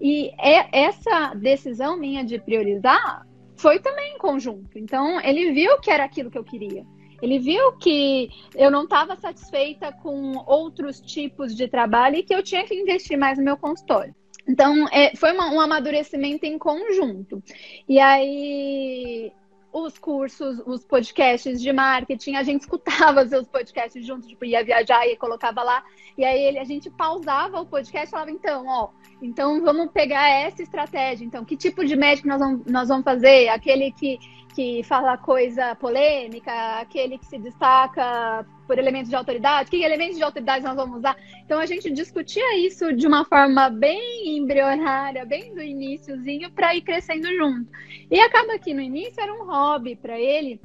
E 0.00 0.30
é 0.38 0.84
essa 0.86 1.34
decisão 1.34 1.96
minha 1.96 2.24
de 2.24 2.38
priorizar 2.38 3.26
foi 3.56 3.78
também 3.78 4.14
em 4.14 4.18
conjunto. 4.18 4.78
Então, 4.78 5.20
ele 5.20 5.52
viu 5.52 5.78
que 5.80 5.90
era 5.90 6.04
aquilo 6.04 6.30
que 6.30 6.38
eu 6.38 6.44
queria. 6.44 6.84
Ele 7.20 7.38
viu 7.38 7.72
que 7.72 8.30
eu 8.54 8.70
não 8.70 8.84
estava 8.84 9.14
satisfeita 9.16 9.92
com 9.92 10.42
outros 10.46 11.00
tipos 11.00 11.54
de 11.54 11.68
trabalho 11.68 12.16
e 12.16 12.22
que 12.22 12.34
eu 12.34 12.42
tinha 12.42 12.64
que 12.64 12.74
investir 12.74 13.18
mais 13.18 13.36
no 13.36 13.44
meu 13.44 13.58
consultório. 13.58 14.14
Então, 14.48 14.88
é, 14.88 15.14
foi 15.14 15.32
uma, 15.32 15.52
um 15.52 15.60
amadurecimento 15.60 16.46
em 16.46 16.58
conjunto. 16.58 17.42
E 17.86 18.00
aí, 18.00 19.30
os 19.72 19.98
cursos, 19.98 20.60
os 20.66 20.84
podcasts 20.84 21.60
de 21.60 21.72
marketing, 21.72 22.34
a 22.34 22.42
gente 22.42 22.62
escutava 22.62 23.22
os 23.38 23.48
podcasts 23.48 24.04
juntos, 24.04 24.28
tipo, 24.28 24.44
ia 24.44 24.64
viajar 24.64 25.06
e 25.06 25.16
colocava 25.16 25.62
lá, 25.62 25.84
e 26.18 26.24
aí 26.24 26.42
ele, 26.42 26.58
a 26.58 26.64
gente 26.64 26.90
pausava 26.90 27.60
o 27.60 27.66
podcast 27.66 28.08
e 28.08 28.10
falava, 28.10 28.30
então, 28.30 28.66
ó, 28.66 28.88
então 29.22 29.62
vamos 29.62 29.90
pegar 29.92 30.28
essa 30.28 30.62
estratégia, 30.62 31.24
então, 31.24 31.44
que 31.44 31.56
tipo 31.56 31.84
de 31.84 31.94
médico 31.94 32.28
nós 32.28 32.40
vamos, 32.40 32.66
nós 32.66 32.88
vamos 32.88 33.04
fazer? 33.04 33.48
Aquele 33.48 33.92
que 33.92 34.18
que 34.54 34.82
fala 34.84 35.16
coisa 35.16 35.74
polêmica, 35.74 36.80
aquele 36.80 37.18
que 37.18 37.26
se 37.26 37.38
destaca 37.38 38.46
por 38.66 38.78
elementos 38.78 39.10
de 39.10 39.16
autoridade, 39.16 39.70
que 39.70 39.82
elementos 39.82 40.16
de 40.16 40.22
autoridade 40.22 40.64
nós 40.64 40.76
vamos 40.76 40.98
usar. 40.98 41.16
Então 41.44 41.58
a 41.58 41.66
gente 41.66 41.90
discutia 41.90 42.58
isso 42.58 42.92
de 42.92 43.06
uma 43.06 43.24
forma 43.24 43.68
bem 43.68 44.36
embrionária, 44.36 45.24
bem 45.24 45.54
do 45.54 45.62
iníciozinho, 45.62 46.50
para 46.50 46.74
ir 46.74 46.82
crescendo 46.82 47.26
junto. 47.34 47.68
E 48.10 48.20
acaba 48.20 48.58
que 48.58 48.72
no 48.72 48.80
início 48.80 49.20
era 49.20 49.32
um 49.32 49.46
hobby 49.46 49.96
para 49.96 50.18
ele 50.18 50.60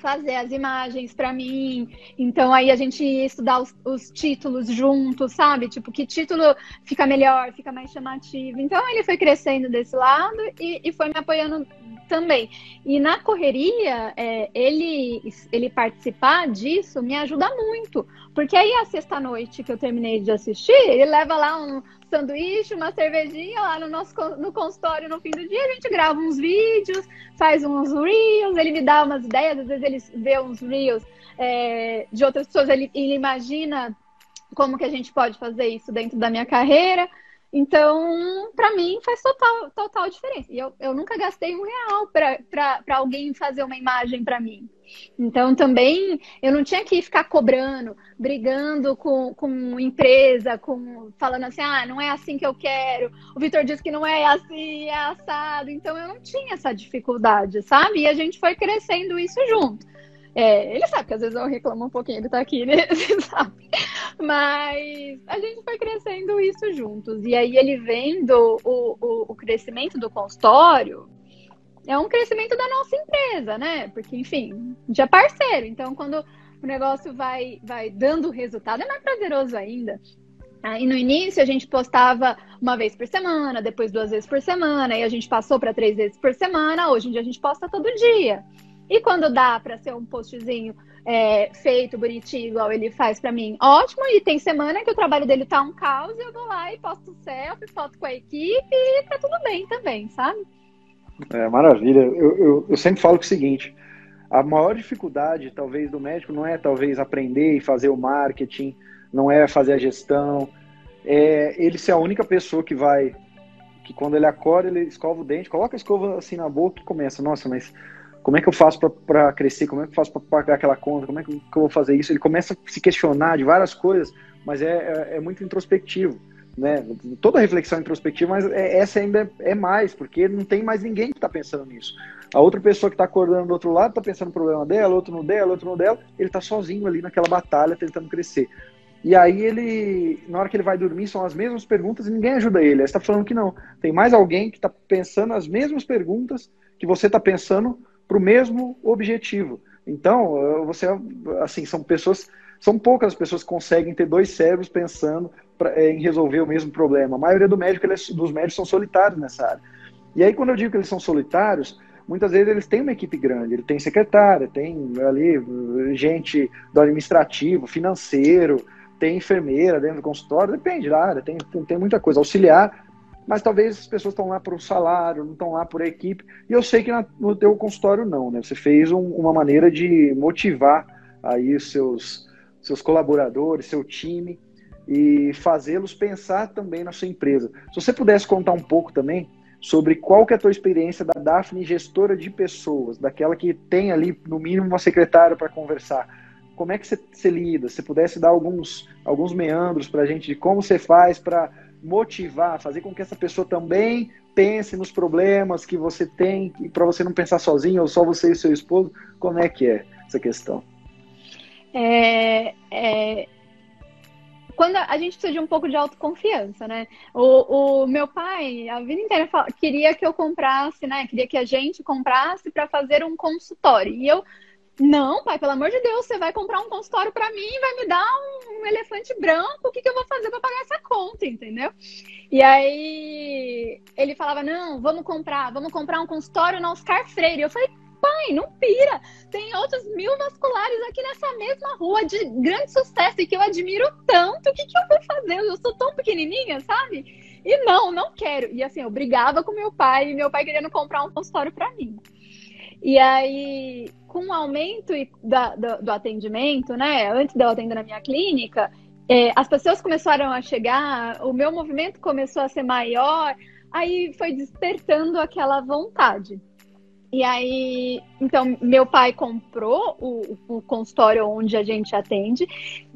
fazer 0.00 0.34
as 0.34 0.50
imagens 0.50 1.12
para 1.12 1.32
mim. 1.32 1.88
Então 2.18 2.52
aí 2.52 2.70
a 2.70 2.76
gente 2.76 3.04
ia 3.04 3.26
estudar 3.26 3.60
os, 3.60 3.74
os, 3.84 4.10
títulos 4.10 4.68
juntos, 4.68 5.32
sabe? 5.32 5.68
Tipo, 5.68 5.92
que 5.92 6.06
título 6.06 6.42
fica 6.84 7.06
melhor, 7.06 7.52
fica 7.52 7.70
mais 7.70 7.90
chamativo. 7.90 8.60
Então 8.60 8.88
ele 8.90 9.04
foi 9.04 9.16
crescendo 9.16 9.68
desse 9.68 9.94
lado 9.94 10.38
e, 10.58 10.80
e 10.82 10.92
foi 10.92 11.08
me 11.08 11.14
apoiando 11.16 11.66
também. 12.08 12.50
E 12.84 12.98
na 12.98 13.20
correria, 13.20 14.12
é, 14.16 14.50
ele, 14.52 15.22
ele 15.52 15.70
participar 15.70 16.48
disso 16.48 17.00
me 17.00 17.14
ajuda 17.14 17.48
muito. 17.54 18.06
Porque 18.34 18.56
aí 18.56 18.72
a 18.74 18.84
sexta-noite 18.84 19.62
que 19.62 19.72
eu 19.72 19.78
terminei 19.78 20.20
de 20.20 20.30
assistir, 20.30 20.72
ele 20.72 21.04
leva 21.04 21.36
lá 21.36 21.60
um 21.60 21.82
sanduíche, 22.08 22.74
uma 22.74 22.92
cervejinha 22.92 23.60
lá 23.60 23.78
no 23.78 23.88
nosso 23.88 24.14
no 24.36 24.52
consultório 24.52 25.08
no 25.08 25.20
fim 25.20 25.30
do 25.30 25.48
dia, 25.48 25.64
a 25.64 25.72
gente 25.74 25.88
grava 25.88 26.18
uns 26.18 26.36
vídeos, 26.36 27.06
faz 27.36 27.64
uns 27.64 27.92
reels, 27.92 28.56
ele 28.56 28.72
me 28.72 28.82
dá 28.82 29.04
umas 29.04 29.24
ideias, 29.24 29.58
às 29.58 29.66
vezes 29.66 29.84
ele 29.84 30.22
vê 30.22 30.40
uns 30.40 30.60
reels 30.60 31.04
é, 31.38 32.06
de 32.12 32.24
outras 32.24 32.46
pessoas, 32.46 32.68
ele, 32.68 32.90
ele 32.94 33.14
imagina 33.14 33.96
como 34.54 34.76
que 34.76 34.84
a 34.84 34.88
gente 34.88 35.12
pode 35.12 35.38
fazer 35.38 35.68
isso 35.68 35.92
dentro 35.92 36.18
da 36.18 36.30
minha 36.30 36.46
carreira. 36.46 37.08
Então, 37.52 38.52
para 38.54 38.76
mim, 38.76 39.00
faz 39.04 39.20
total, 39.22 39.70
total 39.70 40.08
diferença. 40.08 40.52
E 40.52 40.58
eu, 40.58 40.72
eu 40.78 40.94
nunca 40.94 41.16
gastei 41.16 41.56
um 41.56 41.64
real 41.64 42.06
para 42.08 42.96
alguém 42.96 43.34
fazer 43.34 43.64
uma 43.64 43.76
imagem 43.76 44.22
para 44.22 44.40
mim. 44.40 44.68
Então, 45.18 45.54
também, 45.54 46.20
eu 46.42 46.52
não 46.52 46.64
tinha 46.64 46.84
que 46.84 47.02
ficar 47.02 47.24
cobrando, 47.24 47.96
brigando 48.18 48.96
com, 48.96 49.34
com 49.34 49.78
empresa, 49.78 50.56
com 50.56 51.10
falando 51.18 51.44
assim, 51.44 51.60
ah, 51.60 51.84
não 51.86 52.00
é 52.00 52.10
assim 52.10 52.38
que 52.38 52.46
eu 52.46 52.54
quero. 52.54 53.12
O 53.36 53.40
Vitor 53.40 53.64
disse 53.64 53.82
que 53.82 53.90
não 53.90 54.06
é 54.06 54.24
assim, 54.26 54.88
é 54.88 54.94
assado. 54.94 55.70
Então, 55.70 55.96
eu 55.96 56.08
não 56.08 56.20
tinha 56.20 56.54
essa 56.54 56.72
dificuldade, 56.72 57.62
sabe? 57.62 58.00
E 58.00 58.06
a 58.06 58.14
gente 58.14 58.38
foi 58.38 58.54
crescendo 58.54 59.18
isso 59.18 59.40
junto. 59.48 59.90
É, 60.34 60.74
ele 60.74 60.86
sabe 60.86 61.08
que 61.08 61.14
às 61.14 61.20
vezes 61.20 61.34
eu 61.34 61.46
reclamo 61.46 61.86
um 61.86 61.90
pouquinho, 61.90 62.18
ele 62.18 62.28
tá 62.28 62.40
aqui, 62.40 62.64
né? 62.64 62.86
Você 62.94 63.20
sabe. 63.20 63.68
Mas 64.18 65.20
a 65.26 65.38
gente 65.38 65.62
foi 65.64 65.76
crescendo 65.76 66.40
isso 66.40 66.72
juntos. 66.72 67.24
E 67.24 67.34
aí 67.34 67.56
ele 67.56 67.78
vendo 67.78 68.58
o, 68.64 68.96
o, 69.00 69.32
o 69.32 69.34
crescimento 69.34 69.98
do 69.98 70.08
consultório, 70.08 71.08
é 71.86 71.98
um 71.98 72.08
crescimento 72.08 72.56
da 72.56 72.68
nossa 72.68 72.96
empresa, 72.96 73.58
né? 73.58 73.88
Porque, 73.88 74.16
enfim, 74.16 74.76
já 74.88 75.04
é 75.04 75.06
parceiro. 75.06 75.66
Então, 75.66 75.94
quando 75.94 76.24
o 76.62 76.66
negócio 76.66 77.14
vai, 77.14 77.60
vai 77.62 77.90
dando 77.90 78.30
resultado, 78.30 78.82
é 78.82 78.86
mais 78.86 79.02
prazeroso 79.02 79.56
ainda. 79.56 80.00
Aí 80.62 80.86
no 80.86 80.94
início 80.94 81.42
a 81.42 81.46
gente 81.46 81.66
postava 81.66 82.36
uma 82.60 82.76
vez 82.76 82.94
por 82.94 83.06
semana, 83.06 83.62
depois 83.62 83.90
duas 83.90 84.10
vezes 84.10 84.28
por 84.28 84.42
semana, 84.42 84.96
e 84.96 85.02
a 85.02 85.08
gente 85.08 85.26
passou 85.26 85.58
para 85.58 85.72
três 85.72 85.96
vezes 85.96 86.18
por 86.18 86.34
semana. 86.34 86.90
Hoje 86.90 87.08
em 87.08 87.12
dia 87.12 87.20
a 87.20 87.24
gente 87.24 87.40
posta 87.40 87.68
todo 87.68 87.92
dia. 87.94 88.44
E 88.88 89.00
quando 89.00 89.32
dá 89.32 89.58
para 89.58 89.78
ser 89.78 89.94
um 89.94 90.04
postzinho 90.04 90.74
é, 91.06 91.50
feito, 91.54 91.96
bonitinho, 91.96 92.48
igual 92.48 92.70
ele 92.70 92.90
faz 92.90 93.18
para 93.18 93.32
mim, 93.32 93.56
ótimo. 93.60 94.04
E 94.08 94.20
tem 94.20 94.38
semana 94.38 94.84
que 94.84 94.90
o 94.90 94.94
trabalho 94.94 95.26
dele 95.26 95.46
tá 95.46 95.62
um 95.62 95.72
caos 95.72 96.18
e 96.18 96.22
eu 96.22 96.32
vou 96.32 96.44
lá 96.44 96.72
e 96.74 96.78
posto 96.78 97.14
selfie, 97.22 97.68
foto 97.68 97.98
com 97.98 98.06
a 98.06 98.12
equipe 98.12 98.68
e 98.70 99.02
tá 99.04 99.18
tudo 99.18 99.40
bem 99.42 99.66
também, 99.66 100.08
sabe? 100.10 100.40
É, 101.32 101.48
maravilha. 101.48 102.00
Eu, 102.00 102.36
eu, 102.36 102.66
eu 102.68 102.76
sempre 102.76 103.00
falo 103.00 103.18
o 103.18 103.22
seguinte, 103.22 103.74
a 104.30 104.42
maior 104.42 104.74
dificuldade, 104.74 105.52
talvez, 105.54 105.90
do 105.90 106.00
médico 106.00 106.32
não 106.32 106.46
é, 106.46 106.56
talvez, 106.56 106.98
aprender 106.98 107.56
e 107.56 107.60
fazer 107.60 107.88
o 107.88 107.96
marketing, 107.96 108.76
não 109.12 109.30
é 109.30 109.46
fazer 109.48 109.72
a 109.72 109.78
gestão, 109.78 110.48
é 111.04 111.54
ele 111.58 111.78
ser 111.78 111.92
a 111.92 111.96
única 111.96 112.24
pessoa 112.24 112.62
que 112.62 112.74
vai, 112.74 113.14
que 113.84 113.92
quando 113.92 114.16
ele 114.16 114.26
acorda, 114.26 114.68
ele 114.68 114.80
escova 114.80 115.20
o 115.20 115.24
dente, 115.24 115.50
coloca 115.50 115.74
a 115.74 115.78
escova 115.78 116.18
assim 116.18 116.36
na 116.36 116.48
boca 116.48 116.80
e 116.80 116.84
começa, 116.84 117.22
nossa, 117.22 117.48
mas 117.48 117.72
como 118.22 118.36
é 118.36 118.40
que 118.40 118.48
eu 118.48 118.52
faço 118.52 118.78
para 118.78 119.32
crescer? 119.32 119.66
Como 119.66 119.82
é 119.82 119.84
que 119.86 119.90
eu 119.90 119.96
faço 119.96 120.12
para 120.12 120.20
pagar 120.20 120.54
aquela 120.54 120.76
conta? 120.76 121.06
Como 121.06 121.18
é 121.18 121.24
que 121.24 121.32
eu 121.32 121.40
vou 121.54 121.70
fazer 121.70 121.96
isso? 121.96 122.12
Ele 122.12 122.18
começa 122.18 122.54
a 122.54 122.70
se 122.70 122.80
questionar 122.80 123.38
de 123.38 123.44
várias 123.44 123.74
coisas, 123.74 124.12
mas 124.44 124.60
é, 124.62 125.08
é, 125.12 125.16
é 125.16 125.20
muito 125.20 125.42
introspectivo. 125.42 126.20
Né? 126.56 126.84
Toda 127.20 127.40
reflexão 127.40 127.80
introspectiva, 127.80 128.30
mas 128.30 128.44
é, 128.46 128.78
essa 128.78 129.00
ainda 129.00 129.30
é 129.38 129.54
mais, 129.54 129.94
porque 129.94 130.28
não 130.28 130.44
tem 130.44 130.62
mais 130.62 130.82
ninguém 130.82 131.10
que 131.10 131.18
está 131.18 131.28
pensando 131.28 131.64
nisso. 131.64 131.94
A 132.34 132.40
outra 132.40 132.60
pessoa 132.60 132.90
que 132.90 132.94
está 132.94 133.04
acordando 133.04 133.46
do 133.46 133.52
outro 133.52 133.72
lado 133.72 133.90
está 133.90 134.00
pensando 134.00 134.28
no 134.28 134.34
problema 134.34 134.66
dela, 134.66 134.94
outro 134.94 135.14
no 135.14 135.24
dela, 135.24 135.52
outro 135.52 135.70
no 135.70 135.76
dela, 135.76 135.98
ele 136.18 136.28
está 136.28 136.40
sozinho 136.40 136.86
ali 136.86 137.00
naquela 137.00 137.28
batalha 137.28 137.76
tentando 137.76 138.08
crescer. 138.08 138.48
E 139.02 139.16
aí 139.16 139.40
ele, 139.40 140.22
na 140.28 140.38
hora 140.38 140.48
que 140.48 140.56
ele 140.56 140.62
vai 140.62 140.76
dormir, 140.76 141.08
são 141.08 141.24
as 141.24 141.34
mesmas 141.34 141.64
perguntas 141.64 142.06
e 142.06 142.10
ninguém 142.10 142.34
ajuda 142.34 142.60
ele. 142.60 142.74
Ele 142.74 142.82
está 142.82 143.00
falando 143.00 143.24
que 143.24 143.32
não. 143.32 143.54
Tem 143.80 143.92
mais 143.92 144.12
alguém 144.12 144.50
que 144.50 144.58
está 144.58 144.68
pensando 144.68 145.32
as 145.32 145.48
mesmas 145.48 145.84
perguntas 145.84 146.50
que 146.78 146.86
você 146.86 147.06
está 147.06 147.18
pensando 147.18 147.78
para 148.06 148.18
o 148.18 148.20
mesmo 148.20 148.78
objetivo. 148.82 149.60
Então, 149.86 150.64
você, 150.66 150.86
assim, 151.40 151.64
são 151.64 151.82
pessoas, 151.82 152.28
são 152.60 152.78
poucas 152.78 153.14
pessoas 153.14 153.42
que 153.42 153.48
conseguem 153.48 153.94
ter 153.94 154.06
dois 154.06 154.30
cérebros 154.30 154.68
pensando 154.68 155.30
pra, 155.58 155.70
eh, 155.80 155.92
em 155.92 156.02
resolver 156.02 156.40
o 156.42 156.46
mesmo 156.46 156.70
problema. 156.70 157.16
A 157.16 157.18
maioria 157.18 157.48
do 157.48 157.56
médico, 157.56 157.86
eles, 157.86 158.10
dos 158.10 158.30
médicos 158.30 158.54
são 158.54 158.64
solitários 158.64 159.18
nessa 159.18 159.46
área. 159.46 159.62
E 160.14 160.22
aí, 160.22 160.34
quando 160.34 160.50
eu 160.50 160.56
digo 160.56 160.70
que 160.70 160.76
eles 160.76 160.88
são 160.88 161.00
solitários, 161.00 161.80
muitas 162.06 162.32
vezes 162.32 162.48
eles 162.48 162.66
têm 162.66 162.82
uma 162.82 162.92
equipe 162.92 163.16
grande, 163.16 163.54
ele 163.54 163.62
tem 163.62 163.78
secretária, 163.78 164.48
tem 164.48 164.92
ali 165.08 165.96
gente 165.96 166.50
do 166.72 166.80
administrativo, 166.80 167.66
financeiro, 167.66 168.64
tem 168.98 169.16
enfermeira 169.16 169.80
dentro 169.80 169.96
do 169.96 170.02
consultório, 170.02 170.52
depende 170.52 170.90
da 170.90 171.02
área, 171.02 171.22
tem, 171.22 171.38
tem, 171.38 171.64
tem 171.64 171.78
muita 171.78 171.98
coisa, 171.98 172.20
auxiliar, 172.20 172.84
mas 173.26 173.42
talvez 173.42 173.78
as 173.78 173.86
pessoas 173.86 174.12
estão 174.12 174.28
lá 174.28 174.40
por 174.40 174.52
um 174.52 174.58
salário, 174.58 175.24
não 175.24 175.32
estão 175.32 175.52
lá 175.52 175.64
por 175.64 175.80
equipe. 175.80 176.24
E 176.48 176.52
eu 176.52 176.62
sei 176.62 176.82
que 176.82 176.90
na, 176.90 177.06
no 177.18 177.34
teu 177.34 177.54
consultório 177.56 178.04
não, 178.04 178.30
né? 178.30 178.42
Você 178.42 178.54
fez 178.54 178.90
um, 178.90 179.00
uma 179.00 179.32
maneira 179.32 179.70
de 179.70 180.12
motivar 180.16 180.84
aí 181.22 181.54
os 181.54 181.70
seus, 181.70 182.28
seus 182.60 182.82
colaboradores, 182.82 183.66
seu 183.66 183.82
time 183.84 184.38
e 184.86 185.32
fazê-los 185.34 185.94
pensar 185.94 186.48
também 186.48 186.82
na 186.82 186.92
sua 186.92 187.08
empresa. 187.08 187.50
Se 187.72 187.80
você 187.80 187.92
pudesse 187.92 188.26
contar 188.26 188.52
um 188.52 188.62
pouco 188.62 188.92
também 188.92 189.28
sobre 189.60 189.94
qual 189.94 190.24
que 190.24 190.32
é 190.32 190.36
a 190.36 190.40
tua 190.40 190.50
experiência 190.50 191.04
da 191.04 191.20
Daphne 191.20 191.64
gestora 191.64 192.16
de 192.16 192.30
pessoas, 192.30 192.96
daquela 192.96 193.36
que 193.36 193.52
tem 193.52 193.92
ali 193.92 194.18
no 194.26 194.38
mínimo 194.38 194.66
uma 194.66 194.78
secretária 194.78 195.36
para 195.36 195.48
conversar. 195.48 196.08
Como 196.56 196.72
é 196.72 196.78
que 196.78 196.86
você, 196.86 197.30
lida? 197.30 197.68
Se 197.68 197.82
pudesse 197.82 198.18
dar 198.18 198.30
alguns, 198.30 198.88
alguns 199.04 199.32
meandros 199.32 199.88
para 199.88 200.02
a 200.02 200.06
gente 200.06 200.26
de 200.26 200.34
como 200.34 200.62
você 200.62 200.78
faz 200.78 201.18
para 201.18 201.50
motivar, 201.82 202.60
fazer 202.60 202.80
com 202.80 202.94
que 202.94 203.02
essa 203.02 203.16
pessoa 203.16 203.46
também 203.46 204.10
pense 204.34 204.76
nos 204.76 204.92
problemas 204.92 205.64
que 205.64 205.76
você 205.76 206.06
tem 206.06 206.52
para 206.72 206.84
você 206.84 207.02
não 207.02 207.12
pensar 207.12 207.38
sozinho 207.38 207.82
ou 207.82 207.88
só 207.88 208.04
você 208.04 208.32
e 208.32 208.36
seu 208.36 208.52
esposo, 208.52 208.92
como 209.18 209.38
é 209.38 209.48
que 209.48 209.66
é 209.66 209.84
essa 210.06 210.20
questão? 210.20 210.62
É, 211.72 212.54
é, 212.70 213.28
quando 214.60 214.76
a 214.76 214.98
gente 214.98 215.12
precisa 215.12 215.32
de 215.32 215.38
um 215.38 215.46
pouco 215.46 215.68
de 215.68 215.74
autoconfiança, 215.74 216.68
né? 216.68 216.86
O, 217.14 217.84
o 217.84 217.86
meu 217.86 218.06
pai, 218.06 218.68
a 218.68 218.80
vida 218.80 219.00
inteira, 219.00 219.28
queria 219.58 219.94
que 219.94 220.06
eu 220.06 220.12
comprasse, 220.12 220.86
né? 220.86 221.06
Queria 221.06 221.26
que 221.26 221.38
a 221.38 221.44
gente 221.44 221.82
comprasse 221.82 222.50
para 222.50 222.68
fazer 222.68 223.02
um 223.02 223.16
consultório. 223.16 223.92
E 223.94 224.06
eu 224.06 224.22
não, 224.78 225.24
pai, 225.24 225.38
pelo 225.38 225.52
amor 225.52 225.70
de 225.70 225.80
Deus, 225.80 226.06
você 226.06 226.18
vai 226.18 226.32
comprar 226.32 226.60
um 226.60 226.68
consultório 226.68 227.12
para 227.12 227.30
mim 227.32 227.46
e 227.46 227.60
vai 227.60 227.74
me 227.76 227.86
dar 227.86 228.06
um, 228.06 228.60
um 228.60 228.66
elefante 228.66 229.14
branco. 229.20 229.68
O 229.68 229.70
que, 229.70 229.82
que 229.82 229.88
eu 229.88 229.94
vou 229.94 230.06
fazer 230.06 230.30
para 230.30 230.40
pagar 230.40 230.60
essa 230.62 230.78
conta, 230.82 231.26
entendeu? 231.26 231.72
E 232.30 232.42
aí 232.42 233.82
ele 233.96 234.14
falava: 234.14 234.42
Não, 234.42 234.80
vamos 234.80 235.04
comprar, 235.04 235.52
vamos 235.52 235.72
comprar 235.72 236.00
um 236.00 236.06
consultório 236.06 236.60
na 236.60 236.72
Oscar 236.72 237.08
Freire. 237.08 237.42
Eu 237.42 237.50
falei: 237.50 237.68
Pai, 238.00 238.32
não 238.32 238.50
pira. 238.52 239.00
Tem 239.30 239.54
outros 239.56 239.84
mil 239.94 240.16
vasculares 240.18 240.80
aqui 240.88 241.02
nessa 241.02 241.36
mesma 241.36 241.76
rua 241.76 242.04
de 242.04 242.24
grande 242.40 242.72
sucesso 242.72 243.20
e 243.20 243.26
que 243.26 243.36
eu 243.36 243.40
admiro 243.40 243.86
tanto. 244.06 244.48
O 244.48 244.54
que, 244.54 244.66
que 244.66 244.78
eu 244.78 244.88
vou 244.88 244.98
fazer? 245.02 245.38
Eu 245.38 245.56
sou 245.56 245.74
tão 245.76 245.94
pequenininha, 245.94 246.60
sabe? 246.60 247.04
E 247.44 247.64
não, 247.64 247.90
não 247.92 248.12
quero. 248.12 248.52
E 248.52 248.62
assim, 248.62 248.82
eu 248.82 248.90
brigava 248.90 249.42
com 249.42 249.52
meu 249.52 249.72
pai 249.72 250.10
e 250.10 250.14
meu 250.14 250.30
pai 250.30 250.44
querendo 250.44 250.70
comprar 250.70 251.04
um 251.04 251.10
consultório 251.10 251.52
para 251.52 251.74
mim. 251.74 251.96
E 252.82 252.98
aí, 252.98 253.88
com 254.08 254.26
o 254.26 254.32
aumento 254.32 254.92
da, 255.22 255.54
do, 255.54 255.82
do, 255.84 255.92
atendimento, 255.92 256.74
né? 256.76 257.10
Antes 257.12 257.34
de 257.34 257.44
eu 257.44 257.48
atender 257.48 257.74
na 257.74 257.82
minha 257.82 258.00
clínica, 258.00 258.70
é, 259.08 259.32
as 259.36 259.48
pessoas 259.48 259.82
começaram 259.82 260.30
a 260.30 260.40
chegar, 260.40 261.24
o 261.24 261.32
meu 261.32 261.52
movimento 261.52 262.00
começou 262.00 262.42
a 262.42 262.48
ser 262.48 262.62
maior, 262.62 263.34
aí 263.70 264.12
foi 264.14 264.32
despertando 264.32 265.18
aquela 265.18 265.60
vontade. 265.60 266.40
E 267.12 267.24
aí, 267.24 268.00
então, 268.20 268.56
meu 268.60 268.86
pai 268.86 269.12
comprou 269.12 269.96
o, 269.98 270.38
o, 270.46 270.62
consultório 270.62 271.26
onde 271.26 271.56
a 271.56 271.62
gente 271.64 271.94
atende, 271.94 272.46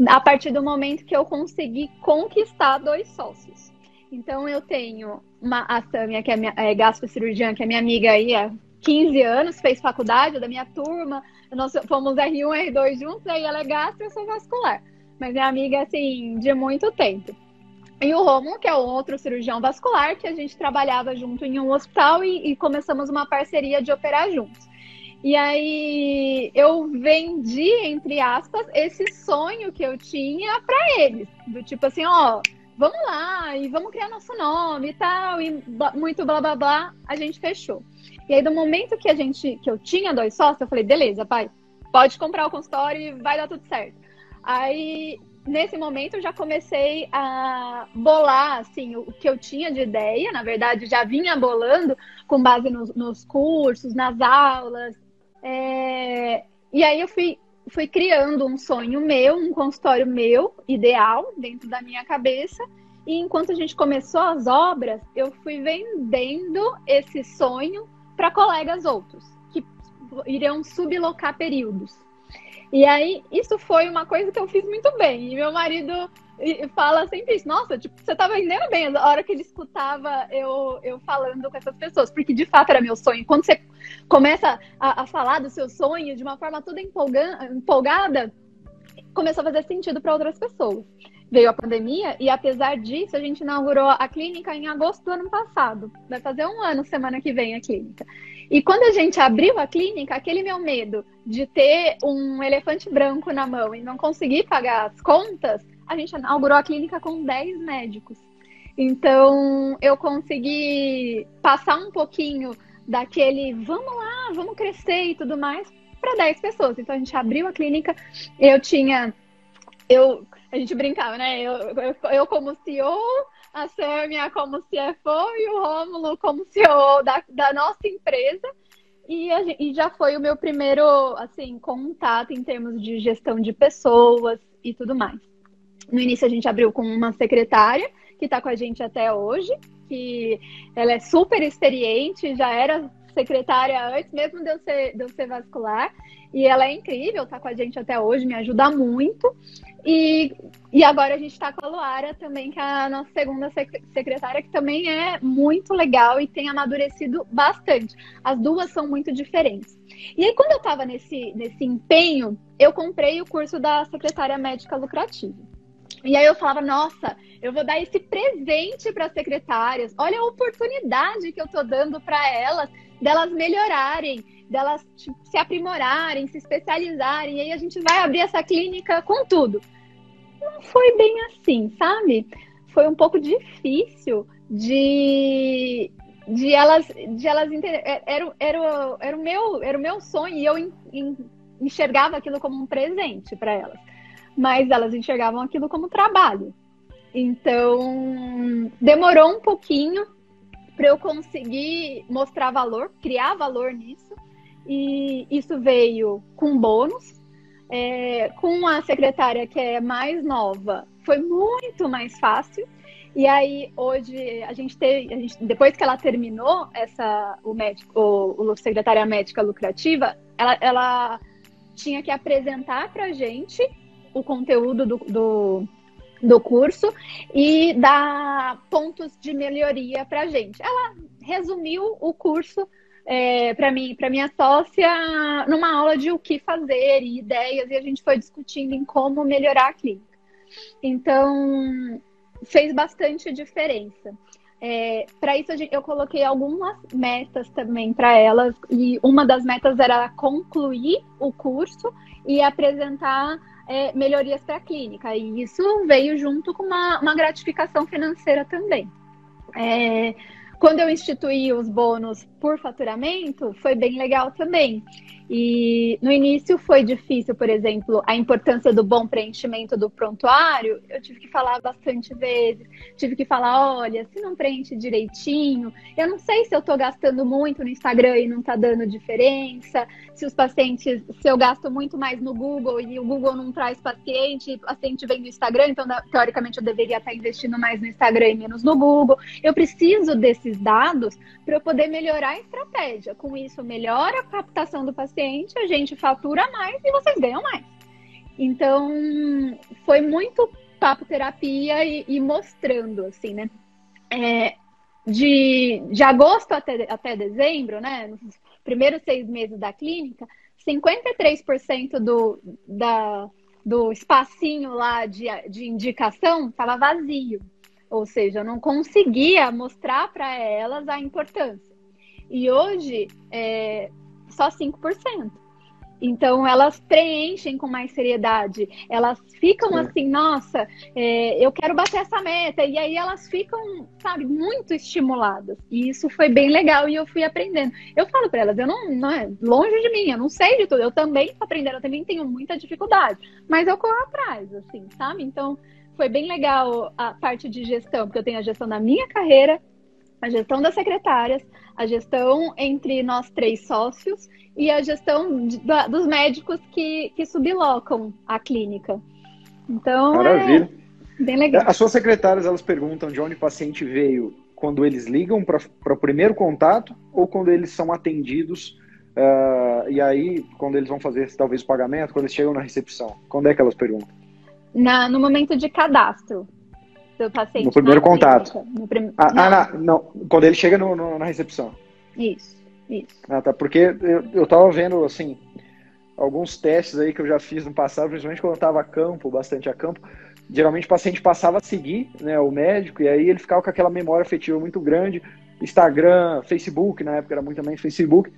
a 0.07 0.20
partir 0.20 0.53
do 0.53 0.62
momento 0.62 1.05
que 1.05 1.16
eu 1.16 1.24
consegui 1.24 1.90
conquistar 2.00 2.79
dois 2.79 3.09
sócios. 3.09 3.72
Então, 4.12 4.48
eu 4.48 4.61
tenho 4.61 5.20
uma, 5.42 5.66
a 5.68 5.83
Samia, 5.83 6.22
que 6.22 6.31
é, 6.31 6.37
minha, 6.37 6.55
é 6.57 6.72
gastrocirurgiã, 6.74 7.55
que 7.55 7.64
é 7.64 7.66
minha 7.66 7.81
amiga 7.81 8.12
aí 8.12 8.33
há 8.37 8.53
15 8.83 9.20
anos, 9.22 9.61
fez 9.61 9.81
faculdade, 9.81 10.38
da 10.38 10.46
minha 10.46 10.64
turma, 10.64 11.20
nós 11.50 11.72
fomos 11.88 12.14
R1 12.14 12.70
R2 12.70 13.00
juntos, 13.00 13.27
aí 13.27 13.42
ela 13.42 13.61
é 13.61 13.64
gastro, 13.64 14.05
eu 14.05 14.11
sou 14.11 14.24
vascular. 14.27 14.81
Mas 15.18 15.35
é 15.35 15.40
amiga, 15.40 15.83
assim, 15.83 16.38
de 16.38 16.55
muito 16.55 16.92
tempo. 16.92 17.35
E 18.00 18.12
o 18.14 18.22
Romulo, 18.22 18.59
que 18.59 18.68
é 18.68 18.74
outro 18.74 19.18
cirurgião 19.18 19.61
vascular, 19.61 20.16
que 20.16 20.26
a 20.26 20.35
gente 20.35 20.57
trabalhava 20.57 21.14
junto 21.14 21.44
em 21.44 21.59
um 21.59 21.70
hospital 21.70 22.24
e, 22.24 22.50
e 22.50 22.57
começamos 22.57 23.09
uma 23.09 23.26
parceria 23.26 23.80
de 23.80 23.92
operar 23.92 24.30
juntos. 24.30 24.68
E 25.22 25.35
aí 25.37 26.50
eu 26.54 26.87
vendi, 26.87 27.70
entre 27.87 28.20
aspas, 28.20 28.66
esse 28.74 29.11
sonho 29.14 29.72
que 29.72 29.83
eu 29.83 29.96
tinha 29.96 30.61
para 30.61 31.00
eles. 31.00 31.26
Do 31.46 31.62
tipo 31.62 31.87
assim, 31.87 32.04
ó, 32.04 32.42
vamos 32.76 32.98
lá 33.07 33.57
e 33.57 33.68
vamos 33.68 33.90
criar 33.90 34.11
nosso 34.11 34.37
nome 34.37 34.90
e 34.90 34.92
tal, 34.92 35.40
e 35.40 35.64
muito 35.94 36.26
blá 36.26 36.40
blá 36.40 36.54
blá, 36.54 36.94
a 37.09 37.16
gente 37.16 37.40
fechou. 37.40 37.83
E 38.28 38.35
aí, 38.35 38.42
do 38.42 38.52
momento 38.52 38.98
que 38.98 39.09
a 39.09 39.14
gente, 39.14 39.57
que 39.62 39.70
eu 39.70 39.78
tinha 39.78 40.12
dois 40.12 40.35
sócios, 40.35 40.61
eu 40.61 40.68
falei, 40.68 40.85
beleza, 40.85 41.24
pai, 41.24 41.50
pode 41.90 42.18
comprar 42.18 42.46
o 42.46 42.50
consultório 42.50 43.00
e 43.00 43.12
vai 43.12 43.37
dar 43.37 43.48
tudo 43.48 43.66
certo. 43.66 43.96
Aí 44.42 45.18
nesse 45.46 45.76
momento 45.76 46.14
eu 46.14 46.22
já 46.22 46.33
comecei 46.33 47.09
a 47.12 47.87
bolar 47.94 48.59
assim 48.61 48.96
o 48.96 49.04
que 49.04 49.28
eu 49.28 49.37
tinha 49.37 49.70
de 49.72 49.80
ideia, 49.80 50.33
na 50.33 50.42
verdade 50.42 50.87
já 50.87 51.04
vinha 51.04 51.37
bolando 51.37 51.96
com 52.26 52.42
base 52.42 52.70
nos, 52.70 52.94
nos 52.94 53.24
cursos, 53.24 53.94
nas 53.94 54.20
aulas. 54.20 54.96
É... 55.42 56.44
E 56.72 56.83
aí 56.83 57.00
eu 57.00 57.09
fui, 57.09 57.38
fui 57.68 57.87
criando 57.87 58.46
um 58.46 58.57
sonho 58.57 59.00
meu, 59.00 59.37
um 59.37 59.52
consultório 59.52 60.07
meu, 60.07 60.54
ideal, 60.66 61.33
dentro 61.37 61.68
da 61.68 61.80
minha 61.83 62.04
cabeça. 62.04 62.64
E 63.07 63.16
enquanto 63.16 63.52
a 63.52 63.54
gente 63.54 63.76
começou 63.76 64.20
as 64.20 64.46
obras, 64.46 65.00
eu 65.14 65.30
fui 65.42 65.61
vendendo 65.61 66.74
esse 66.87 67.22
sonho 67.22 67.87
para 68.16 68.30
colegas 68.30 68.85
outros, 68.85 69.24
que 69.52 69.62
iriam 70.26 70.64
sublocar 70.64 71.37
períodos. 71.37 71.94
E 72.74 72.84
aí, 72.84 73.22
isso 73.30 73.56
foi 73.56 73.88
uma 73.88 74.04
coisa 74.04 74.32
que 74.32 74.38
eu 74.40 74.48
fiz 74.48 74.64
muito 74.64 74.90
bem. 74.98 75.32
E 75.32 75.37
meu 75.37 75.52
marido 75.52 76.10
fala 76.74 77.06
sempre 77.06 77.37
isso. 77.37 77.46
Nossa, 77.46 77.78
tipo, 77.78 77.94
você 78.04 78.16
tá 78.16 78.26
vendendo 78.26 78.68
bem 78.68 78.88
a 78.96 79.08
hora 79.08 79.22
que 79.22 79.30
ele 79.30 79.42
escutava 79.42 80.26
eu, 80.32 80.80
eu 80.82 80.98
falando 80.98 81.48
com 81.48 81.56
essas 81.56 81.76
pessoas. 81.76 82.10
Porque, 82.10 82.34
de 82.34 82.44
fato, 82.44 82.70
era 82.70 82.80
meu 82.80 82.96
sonho. 82.96 83.24
Quando 83.24 83.46
você 83.46 83.62
começa 84.08 84.58
a, 84.80 85.02
a 85.02 85.06
falar 85.06 85.38
do 85.38 85.48
seu 85.50 85.68
sonho 85.68 86.16
de 86.16 86.24
uma 86.24 86.37
forma 86.37 86.60
toda 86.60 86.80
empolgada, 86.82 88.34
começou 89.14 89.42
a 89.42 89.44
fazer 89.44 89.62
sentido 89.62 90.00
para 90.00 90.12
outras 90.12 90.37
pessoas. 90.37 90.84
Veio 91.30 91.50
a 91.50 91.52
pandemia 91.52 92.16
e, 92.18 92.28
apesar 92.28 92.76
disso, 92.76 93.16
a 93.16 93.20
gente 93.20 93.42
inaugurou 93.42 93.88
a 93.88 94.08
clínica 94.08 94.52
em 94.52 94.66
agosto 94.66 95.04
do 95.04 95.12
ano 95.12 95.30
passado. 95.30 95.92
Vai 96.10 96.20
fazer 96.20 96.44
um 96.44 96.60
ano 96.60 96.84
semana 96.84 97.20
que 97.20 97.32
vem 97.32 97.54
a 97.54 97.60
clínica. 97.60 98.04
E 98.50 98.62
quando 98.62 98.85
a 98.85 98.92
gente 98.92 99.18
abriu 99.20 99.59
a 99.59 99.66
clínica, 99.66 100.14
aquele 100.14 100.42
meu 100.42 100.59
medo 100.59 101.04
de 101.26 101.46
ter 101.46 101.96
um 102.02 102.42
elefante 102.42 102.90
branco 102.90 103.33
na 103.33 103.46
mão 103.46 103.74
e 103.74 103.83
não 103.83 103.96
conseguir 103.96 104.44
pagar 104.44 104.87
as 104.87 105.00
contas, 105.00 105.64
a 105.87 105.96
gente 105.96 106.14
inaugurou 106.14 106.57
a 106.57 106.62
clínica 106.62 107.00
com 107.00 107.24
10 107.24 107.59
médicos. 107.61 108.18
Então, 108.76 109.76
eu 109.80 109.96
consegui 109.96 111.26
passar 111.40 111.76
um 111.76 111.90
pouquinho 111.90 112.57
daquele 112.87 113.54
vamos 113.54 113.96
lá, 113.96 114.33
vamos 114.35 114.57
crescer 114.57 115.04
e 115.04 115.14
tudo 115.14 115.38
mais 115.38 115.72
para 116.00 116.16
10 116.16 116.40
pessoas. 116.40 116.78
Então, 116.78 116.94
a 116.94 116.98
gente 116.98 117.16
abriu 117.16 117.46
a 117.46 117.52
clínica, 117.52 117.94
eu 118.38 118.61
tinha. 118.61 119.14
Eu, 119.88 120.26
a 120.50 120.57
gente 120.57 120.74
brincava, 120.74 121.16
né? 121.16 121.40
Eu, 121.40 121.52
eu, 121.52 121.96
eu 122.11 122.26
como 122.26 122.57
CEO, 122.64 122.98
a 123.55 123.69
Sâmia 123.69 124.29
como 124.31 124.62
CFO 124.62 125.37
e 125.38 125.49
o 125.49 125.62
Rômulo 125.62 126.19
como 126.19 126.45
CEO 126.45 127.03
da, 127.05 127.23
da 127.29 127.53
nossa 127.53 127.87
empresa. 127.87 128.49
E, 129.09 129.31
a, 129.31 129.43
e, 129.61 129.73
já 129.73 129.90
foi 129.90 130.17
o 130.17 130.21
meu 130.21 130.37
primeiro 130.37 130.85
assim 131.17 131.59
contato 131.59 132.33
em 132.33 132.43
termos 132.43 132.83
de 132.83 132.99
gestão 132.99 133.38
de 133.38 133.53
pessoas 133.53 134.40
e 134.62 134.75
tudo 134.75 134.95
mais. 134.95 135.21
No 135.93 136.01
início 136.01 136.27
a 136.27 136.31
gente 136.31 136.49
abriu 136.49 136.73
com 136.73 136.83
uma 136.83 137.12
secretária 137.12 137.88
que 138.19 138.25
está 138.25 138.40
com 138.40 138.49
a 138.49 138.55
gente 138.55 138.83
até 138.83 139.12
hoje, 139.12 139.53
que 139.88 140.40
ela 140.75 140.93
é 140.93 140.99
super 140.99 141.43
experiente, 141.43 142.35
já 142.35 142.51
era 142.53 142.90
secretária 143.12 143.97
antes 143.97 144.12
mesmo 144.12 144.43
de 144.43 144.51
eu 144.51 144.59
ser, 144.59 144.97
de 144.97 145.05
eu 145.05 145.09
ser 145.11 145.27
vascular. 145.27 145.95
E 146.33 146.47
ela 146.47 146.67
é 146.67 146.73
incrível, 146.73 147.27
tá 147.27 147.38
com 147.38 147.47
a 147.47 147.55
gente 147.55 147.79
até 147.79 148.01
hoje, 148.01 148.27
me 148.27 148.35
ajuda 148.35 148.71
muito. 148.71 149.37
E, 149.85 150.35
e 150.73 150.83
agora 150.83 151.14
a 151.14 151.18
gente 151.18 151.33
está 151.33 151.53
com 151.53 151.64
a 151.64 151.68
Luara 151.68 152.14
também, 152.14 152.51
que 152.51 152.59
é 152.59 152.62
a 152.62 152.88
nossa 152.88 153.11
segunda 153.12 153.51
secretária, 153.92 154.42
que 154.42 154.49
também 154.49 154.88
é 154.88 155.18
muito 155.20 155.75
legal 155.75 156.18
e 156.20 156.27
tem 156.27 156.49
amadurecido 156.49 157.27
bastante. 157.31 157.94
As 158.23 158.38
duas 158.40 158.70
são 158.70 158.88
muito 158.88 159.12
diferentes. 159.12 159.79
E 160.16 160.25
aí, 160.25 160.35
quando 160.35 160.53
eu 160.53 160.57
estava 160.57 160.87
nesse, 160.87 161.33
nesse 161.35 161.64
empenho, 161.64 162.38
eu 162.59 162.73
comprei 162.73 163.20
o 163.20 163.27
curso 163.27 163.59
da 163.59 163.85
secretária 163.85 164.38
médica 164.38 164.77
lucrativa. 164.77 165.37
E 166.03 166.16
aí 166.16 166.25
eu 166.25 166.35
falava, 166.35 166.61
nossa, 166.61 167.16
eu 167.42 167.53
vou 167.53 167.64
dar 167.64 167.81
esse 167.81 167.99
presente 167.99 168.90
para 168.92 169.07
as 169.07 169.12
secretárias. 169.12 169.94
Olha 169.99 170.18
a 170.18 170.25
oportunidade 170.25 171.31
que 171.33 171.40
eu 171.40 171.47
estou 171.47 171.64
dando 171.64 172.01
para 172.01 172.31
elas, 172.31 172.70
delas 173.01 173.31
melhorarem 173.31 174.25
delas 174.49 174.87
tipo, 174.97 175.18
se 175.25 175.37
aprimorarem, 175.37 176.27
se 176.27 176.38
especializarem, 176.38 177.38
e 177.38 177.40
aí 177.40 177.53
a 177.53 177.57
gente 177.57 177.81
vai 177.81 177.99
abrir 177.99 178.20
essa 178.20 178.42
clínica 178.42 179.03
com 179.03 179.25
tudo. 179.25 179.61
Não 180.44 180.62
foi 180.62 180.96
bem 180.96 181.14
assim, 181.26 181.74
sabe? 181.78 182.26
Foi 182.68 182.88
um 182.88 182.94
pouco 182.94 183.18
difícil 183.20 184.26
de, 184.50 185.90
de 186.28 186.52
elas 186.52 186.87
de 186.87 187.26
elas 187.26 187.50
é, 187.52 188.02
era, 188.07 188.35
era, 188.38 188.96
era 189.00 189.16
o 189.16 189.22
meu 189.22 189.62
era 189.62 189.78
o 189.78 189.80
meu 189.80 190.00
sonho 190.00 190.37
e 190.37 190.44
eu 190.44 190.72
enxergava 191.61 192.16
aquilo 192.16 192.38
como 192.40 192.62
um 192.62 192.66
presente 192.66 193.35
para 193.37 193.52
elas 193.52 193.78
mas 194.37 194.70
elas 194.70 194.92
enxergavam 194.92 195.40
aquilo 195.40 195.68
como 195.68 195.88
trabalho 195.88 196.52
então 197.14 198.70
demorou 198.80 199.37
um 199.37 199.40
pouquinho 199.40 200.07
para 200.76 200.88
eu 200.88 200.98
conseguir 200.98 202.04
mostrar 202.09 202.50
valor 202.50 202.92
criar 203.00 203.35
valor 203.35 203.72
nisso 203.72 204.14
e 204.66 205.26
isso 205.30 205.61
veio 205.61 206.22
com 206.37 206.59
bônus. 206.59 207.22
É, 207.70 208.29
com 208.40 208.66
a 208.66 208.83
secretária 208.83 209.46
que 209.46 209.59
é 209.59 209.81
mais 209.81 210.24
nova, 210.24 210.87
foi 211.05 211.18
muito 211.18 211.88
mais 211.88 212.18
fácil. 212.18 212.66
E 213.16 213.27
aí, 213.27 213.72
hoje, 213.77 214.42
a 214.42 214.53
gente 214.53 214.77
teve, 214.77 215.14
a 215.14 215.16
gente, 215.16 215.42
depois 215.44 215.77
que 215.77 215.83
ela 215.83 215.96
terminou 215.96 216.68
essa, 216.74 217.38
o 217.44 217.55
médico, 217.55 217.98
o, 217.98 218.42
o 218.42 218.57
secretária 218.57 219.07
médica 219.07 219.40
lucrativa, 219.40 220.16
ela, 220.37 220.59
ela 220.61 221.20
tinha 221.77 222.03
que 222.03 222.11
apresentar 222.11 222.92
para 222.92 223.12
gente 223.12 223.62
o 224.12 224.22
conteúdo 224.22 224.87
do, 224.87 224.96
do, 224.96 225.68
do, 226.22 226.40
curso 226.40 226.92
e 227.33 227.74
dar 227.74 228.61
pontos 228.68 229.16
de 229.20 229.33
melhoria 229.33 230.05
para 230.05 230.27
gente. 230.27 230.61
Ela 230.61 230.94
resumiu 231.22 231.96
o 232.00 232.12
curso 232.12 232.68
é, 233.07 233.53
para 233.55 233.71
mim, 233.71 233.95
para 233.95 234.11
minha 234.11 234.31
sócia, 234.35 235.47
numa 235.47 235.73
aula 235.77 235.97
de 235.97 236.11
o 236.11 236.19
que 236.19 236.38
fazer 236.38 237.03
e 237.03 237.19
ideias, 237.19 237.71
e 237.71 237.77
a 237.77 237.81
gente 237.81 238.03
foi 238.03 238.19
discutindo 238.19 238.75
em 238.75 238.85
como 238.85 239.25
melhorar 239.25 239.69
a 239.69 239.73
clínica. 239.73 240.19
Então, 240.83 242.01
fez 242.45 242.75
bastante 242.75 243.33
diferença. 243.33 244.13
É, 244.61 245.05
para 245.21 245.37
isso, 245.37 245.52
eu 245.71 245.83
coloquei 245.83 246.25
algumas 246.25 246.79
metas 246.94 247.48
também 247.50 247.92
para 247.92 248.17
elas, 248.17 248.55
e 248.71 248.98
uma 249.02 249.27
das 249.27 249.44
metas 249.44 249.79
era 249.79 250.09
concluir 250.11 251.05
o 251.21 251.31
curso 251.33 251.92
e 252.27 252.40
apresentar 252.40 253.38
é, 253.69 253.92
melhorias 253.92 254.42
para 254.42 254.57
a 254.57 254.61
clínica. 254.61 255.15
E 255.15 255.42
isso 255.42 255.63
veio 255.87 256.17
junto 256.17 256.55
com 256.55 256.63
uma, 256.63 257.00
uma 257.00 257.15
gratificação 257.15 257.87
financeira 257.87 258.44
também. 258.46 258.90
É, 259.55 260.15
quando 260.59 260.81
eu 260.81 260.88
instituí 260.88 261.52
os 261.52 261.69
bônus 261.69 262.27
por 262.40 262.59
faturamento, 262.59 263.52
foi 263.55 263.75
bem 263.75 263.98
legal 263.98 264.31
também. 264.33 264.85
E 265.29 265.98
no 266.02 266.12
início 266.12 266.58
foi 266.58 266.85
difícil, 266.85 267.35
por 267.35 267.48
exemplo, 267.48 268.02
a 268.06 268.14
importância 268.14 268.72
do 268.75 268.85
bom 268.85 269.06
preenchimento 269.06 269.75
do 269.77 269.88
prontuário. 269.88 270.83
Eu 270.88 271.00
tive 271.00 271.20
que 271.20 271.29
falar 271.29 271.60
bastante 271.62 272.14
vezes, 272.14 272.66
tive 272.96 273.16
que 273.16 273.25
falar: 273.25 273.79
olha, 273.79 274.06
se 274.12 274.20
não 274.20 274.37
preenche 274.37 274.77
direitinho, 274.77 275.72
eu 275.96 276.08
não 276.08 276.18
sei 276.18 276.44
se 276.44 276.54
eu 276.54 276.58
estou 276.58 276.77
gastando 276.77 277.25
muito 277.25 277.62
no 277.62 277.70
Instagram 277.70 278.18
e 278.18 278.29
não 278.29 278.40
está 278.40 278.54
dando 278.54 278.87
diferença, 278.87 279.88
se 280.14 280.27
os 280.27 280.35
pacientes, 280.35 281.02
se 281.20 281.29
eu 281.29 281.38
gasto 281.38 281.70
muito 281.70 281.96
mais 281.96 282.20
no 282.20 282.35
Google 282.35 282.79
e 282.81 282.98
o 282.98 283.04
Google 283.04 283.35
não 283.35 283.50
traz 283.50 283.81
paciente, 283.81 284.54
o 284.54 284.58
paciente 284.58 285.06
vem 285.06 285.22
do 285.22 285.29
Instagram, 285.29 285.68
então 285.68 285.87
teoricamente 286.12 286.58
eu 286.58 286.64
deveria 286.64 286.98
estar 286.98 287.14
investindo 287.14 287.58
mais 287.58 287.81
no 287.81 287.87
Instagram 287.87 288.29
e 288.29 288.35
menos 288.35 288.62
no 288.62 288.77
Google. 288.77 289.18
Eu 289.42 289.54
preciso 289.54 290.14
desses 290.14 290.58
dados 290.58 291.18
para 291.46 291.56
eu 291.56 291.60
poder 291.62 291.88
melhorar 291.88 292.31
a 292.31 292.40
estratégia. 292.40 293.14
Com 293.14 293.37
isso, 293.37 293.64
melhora 293.64 294.20
a 294.20 294.22
captação 294.25 294.85
do 294.85 294.92
paciente 294.92 295.13
paciente, 295.15 295.58
a 295.58 295.67
gente 295.67 295.96
fatura 295.96 296.50
mais 296.50 296.83
e 296.85 296.90
vocês 296.90 297.17
ganham 297.19 297.42
mais. 297.42 297.65
Então, 298.37 298.90
foi 299.87 300.00
muito 300.00 300.50
papo 300.81 301.04
terapia 301.04 301.85
e, 301.85 302.04
e 302.08 302.21
mostrando, 302.21 303.06
assim, 303.06 303.33
né? 303.33 303.48
É, 304.10 304.56
de, 305.06 305.83
de 305.90 306.02
agosto 306.02 306.52
até, 306.52 306.90
até 306.90 307.17
dezembro, 307.17 307.81
né? 307.81 308.08
Nos 308.08 308.35
primeiros 308.65 309.02
seis 309.02 309.27
meses 309.29 309.58
da 309.58 309.73
clínica, 309.73 310.27
53% 310.67 311.98
do, 312.00 312.40
da, 312.67 313.31
do 313.65 313.92
espacinho 313.92 314.73
lá 314.73 315.06
de, 315.06 315.27
de 315.48 315.67
indicação 315.67 316.48
estava 316.48 316.77
vazio. 316.77 317.40
Ou 317.88 318.04
seja, 318.04 318.40
eu 318.40 318.44
não 318.44 318.58
conseguia 318.58 319.52
mostrar 319.52 320.12
para 320.12 320.35
elas 320.37 320.88
a 320.88 320.98
importância. 320.98 321.75
E 322.29 322.50
hoje, 322.50 323.06
é, 323.31 323.90
só 324.35 324.48
5%. 324.48 325.30
Então, 326.00 326.46
elas 326.46 326.78
preenchem 326.80 327.56
com 327.56 327.66
mais 327.66 327.92
seriedade. 327.92 328.68
Elas 328.90 329.18
ficam 329.40 329.70
Sim. 329.70 329.78
assim, 329.78 330.08
nossa, 330.08 330.68
é, 330.94 331.44
eu 331.44 331.50
quero 331.50 331.74
bater 331.74 331.98
essa 332.00 332.20
meta. 332.20 332.62
E 332.64 332.76
aí 332.76 332.96
elas 332.96 333.26
ficam, 333.28 333.88
sabe, 334.02 334.26
muito 334.26 334.74
estimuladas. 334.74 335.56
E 335.70 335.88
isso 335.88 336.10
foi 336.10 336.28
bem 336.28 336.50
legal 336.50 336.88
e 336.88 336.94
eu 336.94 337.06
fui 337.06 337.22
aprendendo. 337.22 337.72
Eu 337.96 338.06
falo 338.06 338.28
para 338.28 338.40
elas, 338.40 338.58
eu 338.58 338.66
não, 338.66 338.90
não 338.90 339.10
é 339.10 339.30
longe 339.40 339.80
de 339.80 339.90
mim, 339.92 340.10
eu 340.10 340.18
não 340.18 340.28
sei 340.28 340.58
de 340.58 340.66
tudo. 340.66 340.82
Eu 340.82 340.90
também 340.90 341.28
estou 341.28 341.44
aprendendo, 341.44 341.76
eu 341.76 341.82
também 341.82 342.04
tenho 342.04 342.24
muita 342.26 342.58
dificuldade. 342.58 343.18
Mas 343.48 343.66
eu 343.66 343.78
corro 343.78 344.02
atrás, 344.02 344.52
assim, 344.54 344.87
sabe? 344.98 345.22
Então, 345.22 345.56
foi 345.96 346.08
bem 346.08 346.28
legal 346.28 346.92
a 346.98 347.14
parte 347.14 347.48
de 347.48 347.64
gestão, 347.64 348.06
porque 348.06 348.18
eu 348.18 348.24
tenho 348.24 348.38
a 348.38 348.42
gestão 348.42 348.68
da 348.68 348.80
minha 348.80 349.06
carreira, 349.08 349.60
a 350.25 350.31
gestão 350.31 350.62
das 350.62 350.75
secretárias, 350.75 351.42
a 351.77 351.87
gestão 351.87 352.54
entre 352.56 353.02
nós 353.02 353.31
três 353.31 353.66
sócios 353.66 354.27
e 354.56 354.70
a 354.70 354.81
gestão 354.83 355.46
de, 355.46 355.58
da, 355.58 355.87
dos 355.87 356.06
médicos 356.06 356.58
que, 356.72 357.12
que 357.14 357.27
sublocam 357.27 358.12
a 358.27 358.38
clínica. 358.38 358.98
Então, 359.68 360.14
é 360.14 360.16
Maravilha. 360.16 360.70
É 361.20 361.22
bem 361.22 361.37
legal. 361.37 361.62
As 361.66 361.77
suas 361.77 361.92
secretárias, 361.92 362.46
elas 362.46 362.62
perguntam 362.62 363.10
de 363.10 363.20
onde 363.20 363.35
o 363.35 363.38
paciente 363.38 363.85
veio 363.85 364.35
quando 364.56 364.87
eles 364.87 365.06
ligam 365.06 365.44
para 365.44 365.92
o 365.92 365.96
primeiro 365.96 366.35
contato 366.35 366.96
ou 367.12 367.27
quando 367.27 367.50
eles 367.50 367.70
são 367.70 367.92
atendidos 367.92 368.79
uh, 369.16 369.90
e 369.90 370.00
aí, 370.00 370.42
quando 370.56 370.77
eles 370.77 370.88
vão 370.88 370.98
fazer 370.98 371.31
talvez 371.37 371.60
o 371.60 371.66
pagamento, 371.66 372.14
quando 372.14 372.25
eles 372.25 372.35
chegam 372.35 372.54
na 372.54 372.62
recepção? 372.62 373.14
Quando 373.29 373.48
é 373.48 373.54
que 373.54 373.60
elas 373.60 373.75
perguntam? 373.75 374.08
Na, 374.75 375.06
no 375.06 375.20
momento 375.20 375.54
de 375.54 375.68
cadastro 375.68 376.48
do 377.29 377.33
paciente. 377.33 377.64
No 377.64 377.72
primeiro 377.72 378.00
contato. 378.00 378.64
No 378.77 378.87
prim... 378.87 379.12
ah, 379.16 379.33
não. 379.33 379.42
Ah, 379.42 379.70
não. 379.75 379.98
Quando 380.29 380.44
ele 380.44 380.54
chega 380.54 380.79
no, 380.79 380.94
no, 380.94 381.18
na 381.18 381.25
recepção. 381.25 381.75
Isso, 382.16 382.56
isso. 382.88 383.16
Ah, 383.29 383.42
tá. 383.42 383.52
Porque 383.52 383.79
eu, 384.00 384.25
eu 384.33 384.46
tava 384.46 384.70
vendo, 384.70 385.04
assim, 385.04 385.37
alguns 386.16 386.56
testes 386.56 386.98
aí 386.98 387.12
que 387.12 387.20
eu 387.20 387.27
já 387.27 387.38
fiz 387.38 387.64
no 387.64 387.72
passado, 387.72 388.08
principalmente 388.08 388.40
quando 388.40 388.54
eu 388.54 388.60
tava 388.60 388.81
a 388.81 388.85
campo, 388.85 389.31
bastante 389.31 389.68
a 389.68 389.75
campo. 389.75 390.00
Geralmente 390.50 390.85
o 390.85 390.88
paciente 390.88 391.22
passava 391.22 391.58
a 391.58 391.60
seguir 391.60 392.10
né, 392.20 392.38
o 392.38 392.50
médico 392.50 393.02
e 393.02 393.08
aí 393.08 393.29
ele 393.29 393.38
ficava 393.38 393.62
com 393.62 393.70
aquela 393.70 393.90
memória 393.90 394.22
afetiva 394.22 394.58
muito 394.60 394.81
grande. 394.81 395.22
Instagram, 395.60 396.42
Facebook, 396.42 397.02
na 397.02 397.16
época 397.16 397.35
era 397.35 397.42
muito 397.42 397.62
também 397.62 397.77
Facebook. 397.77 398.31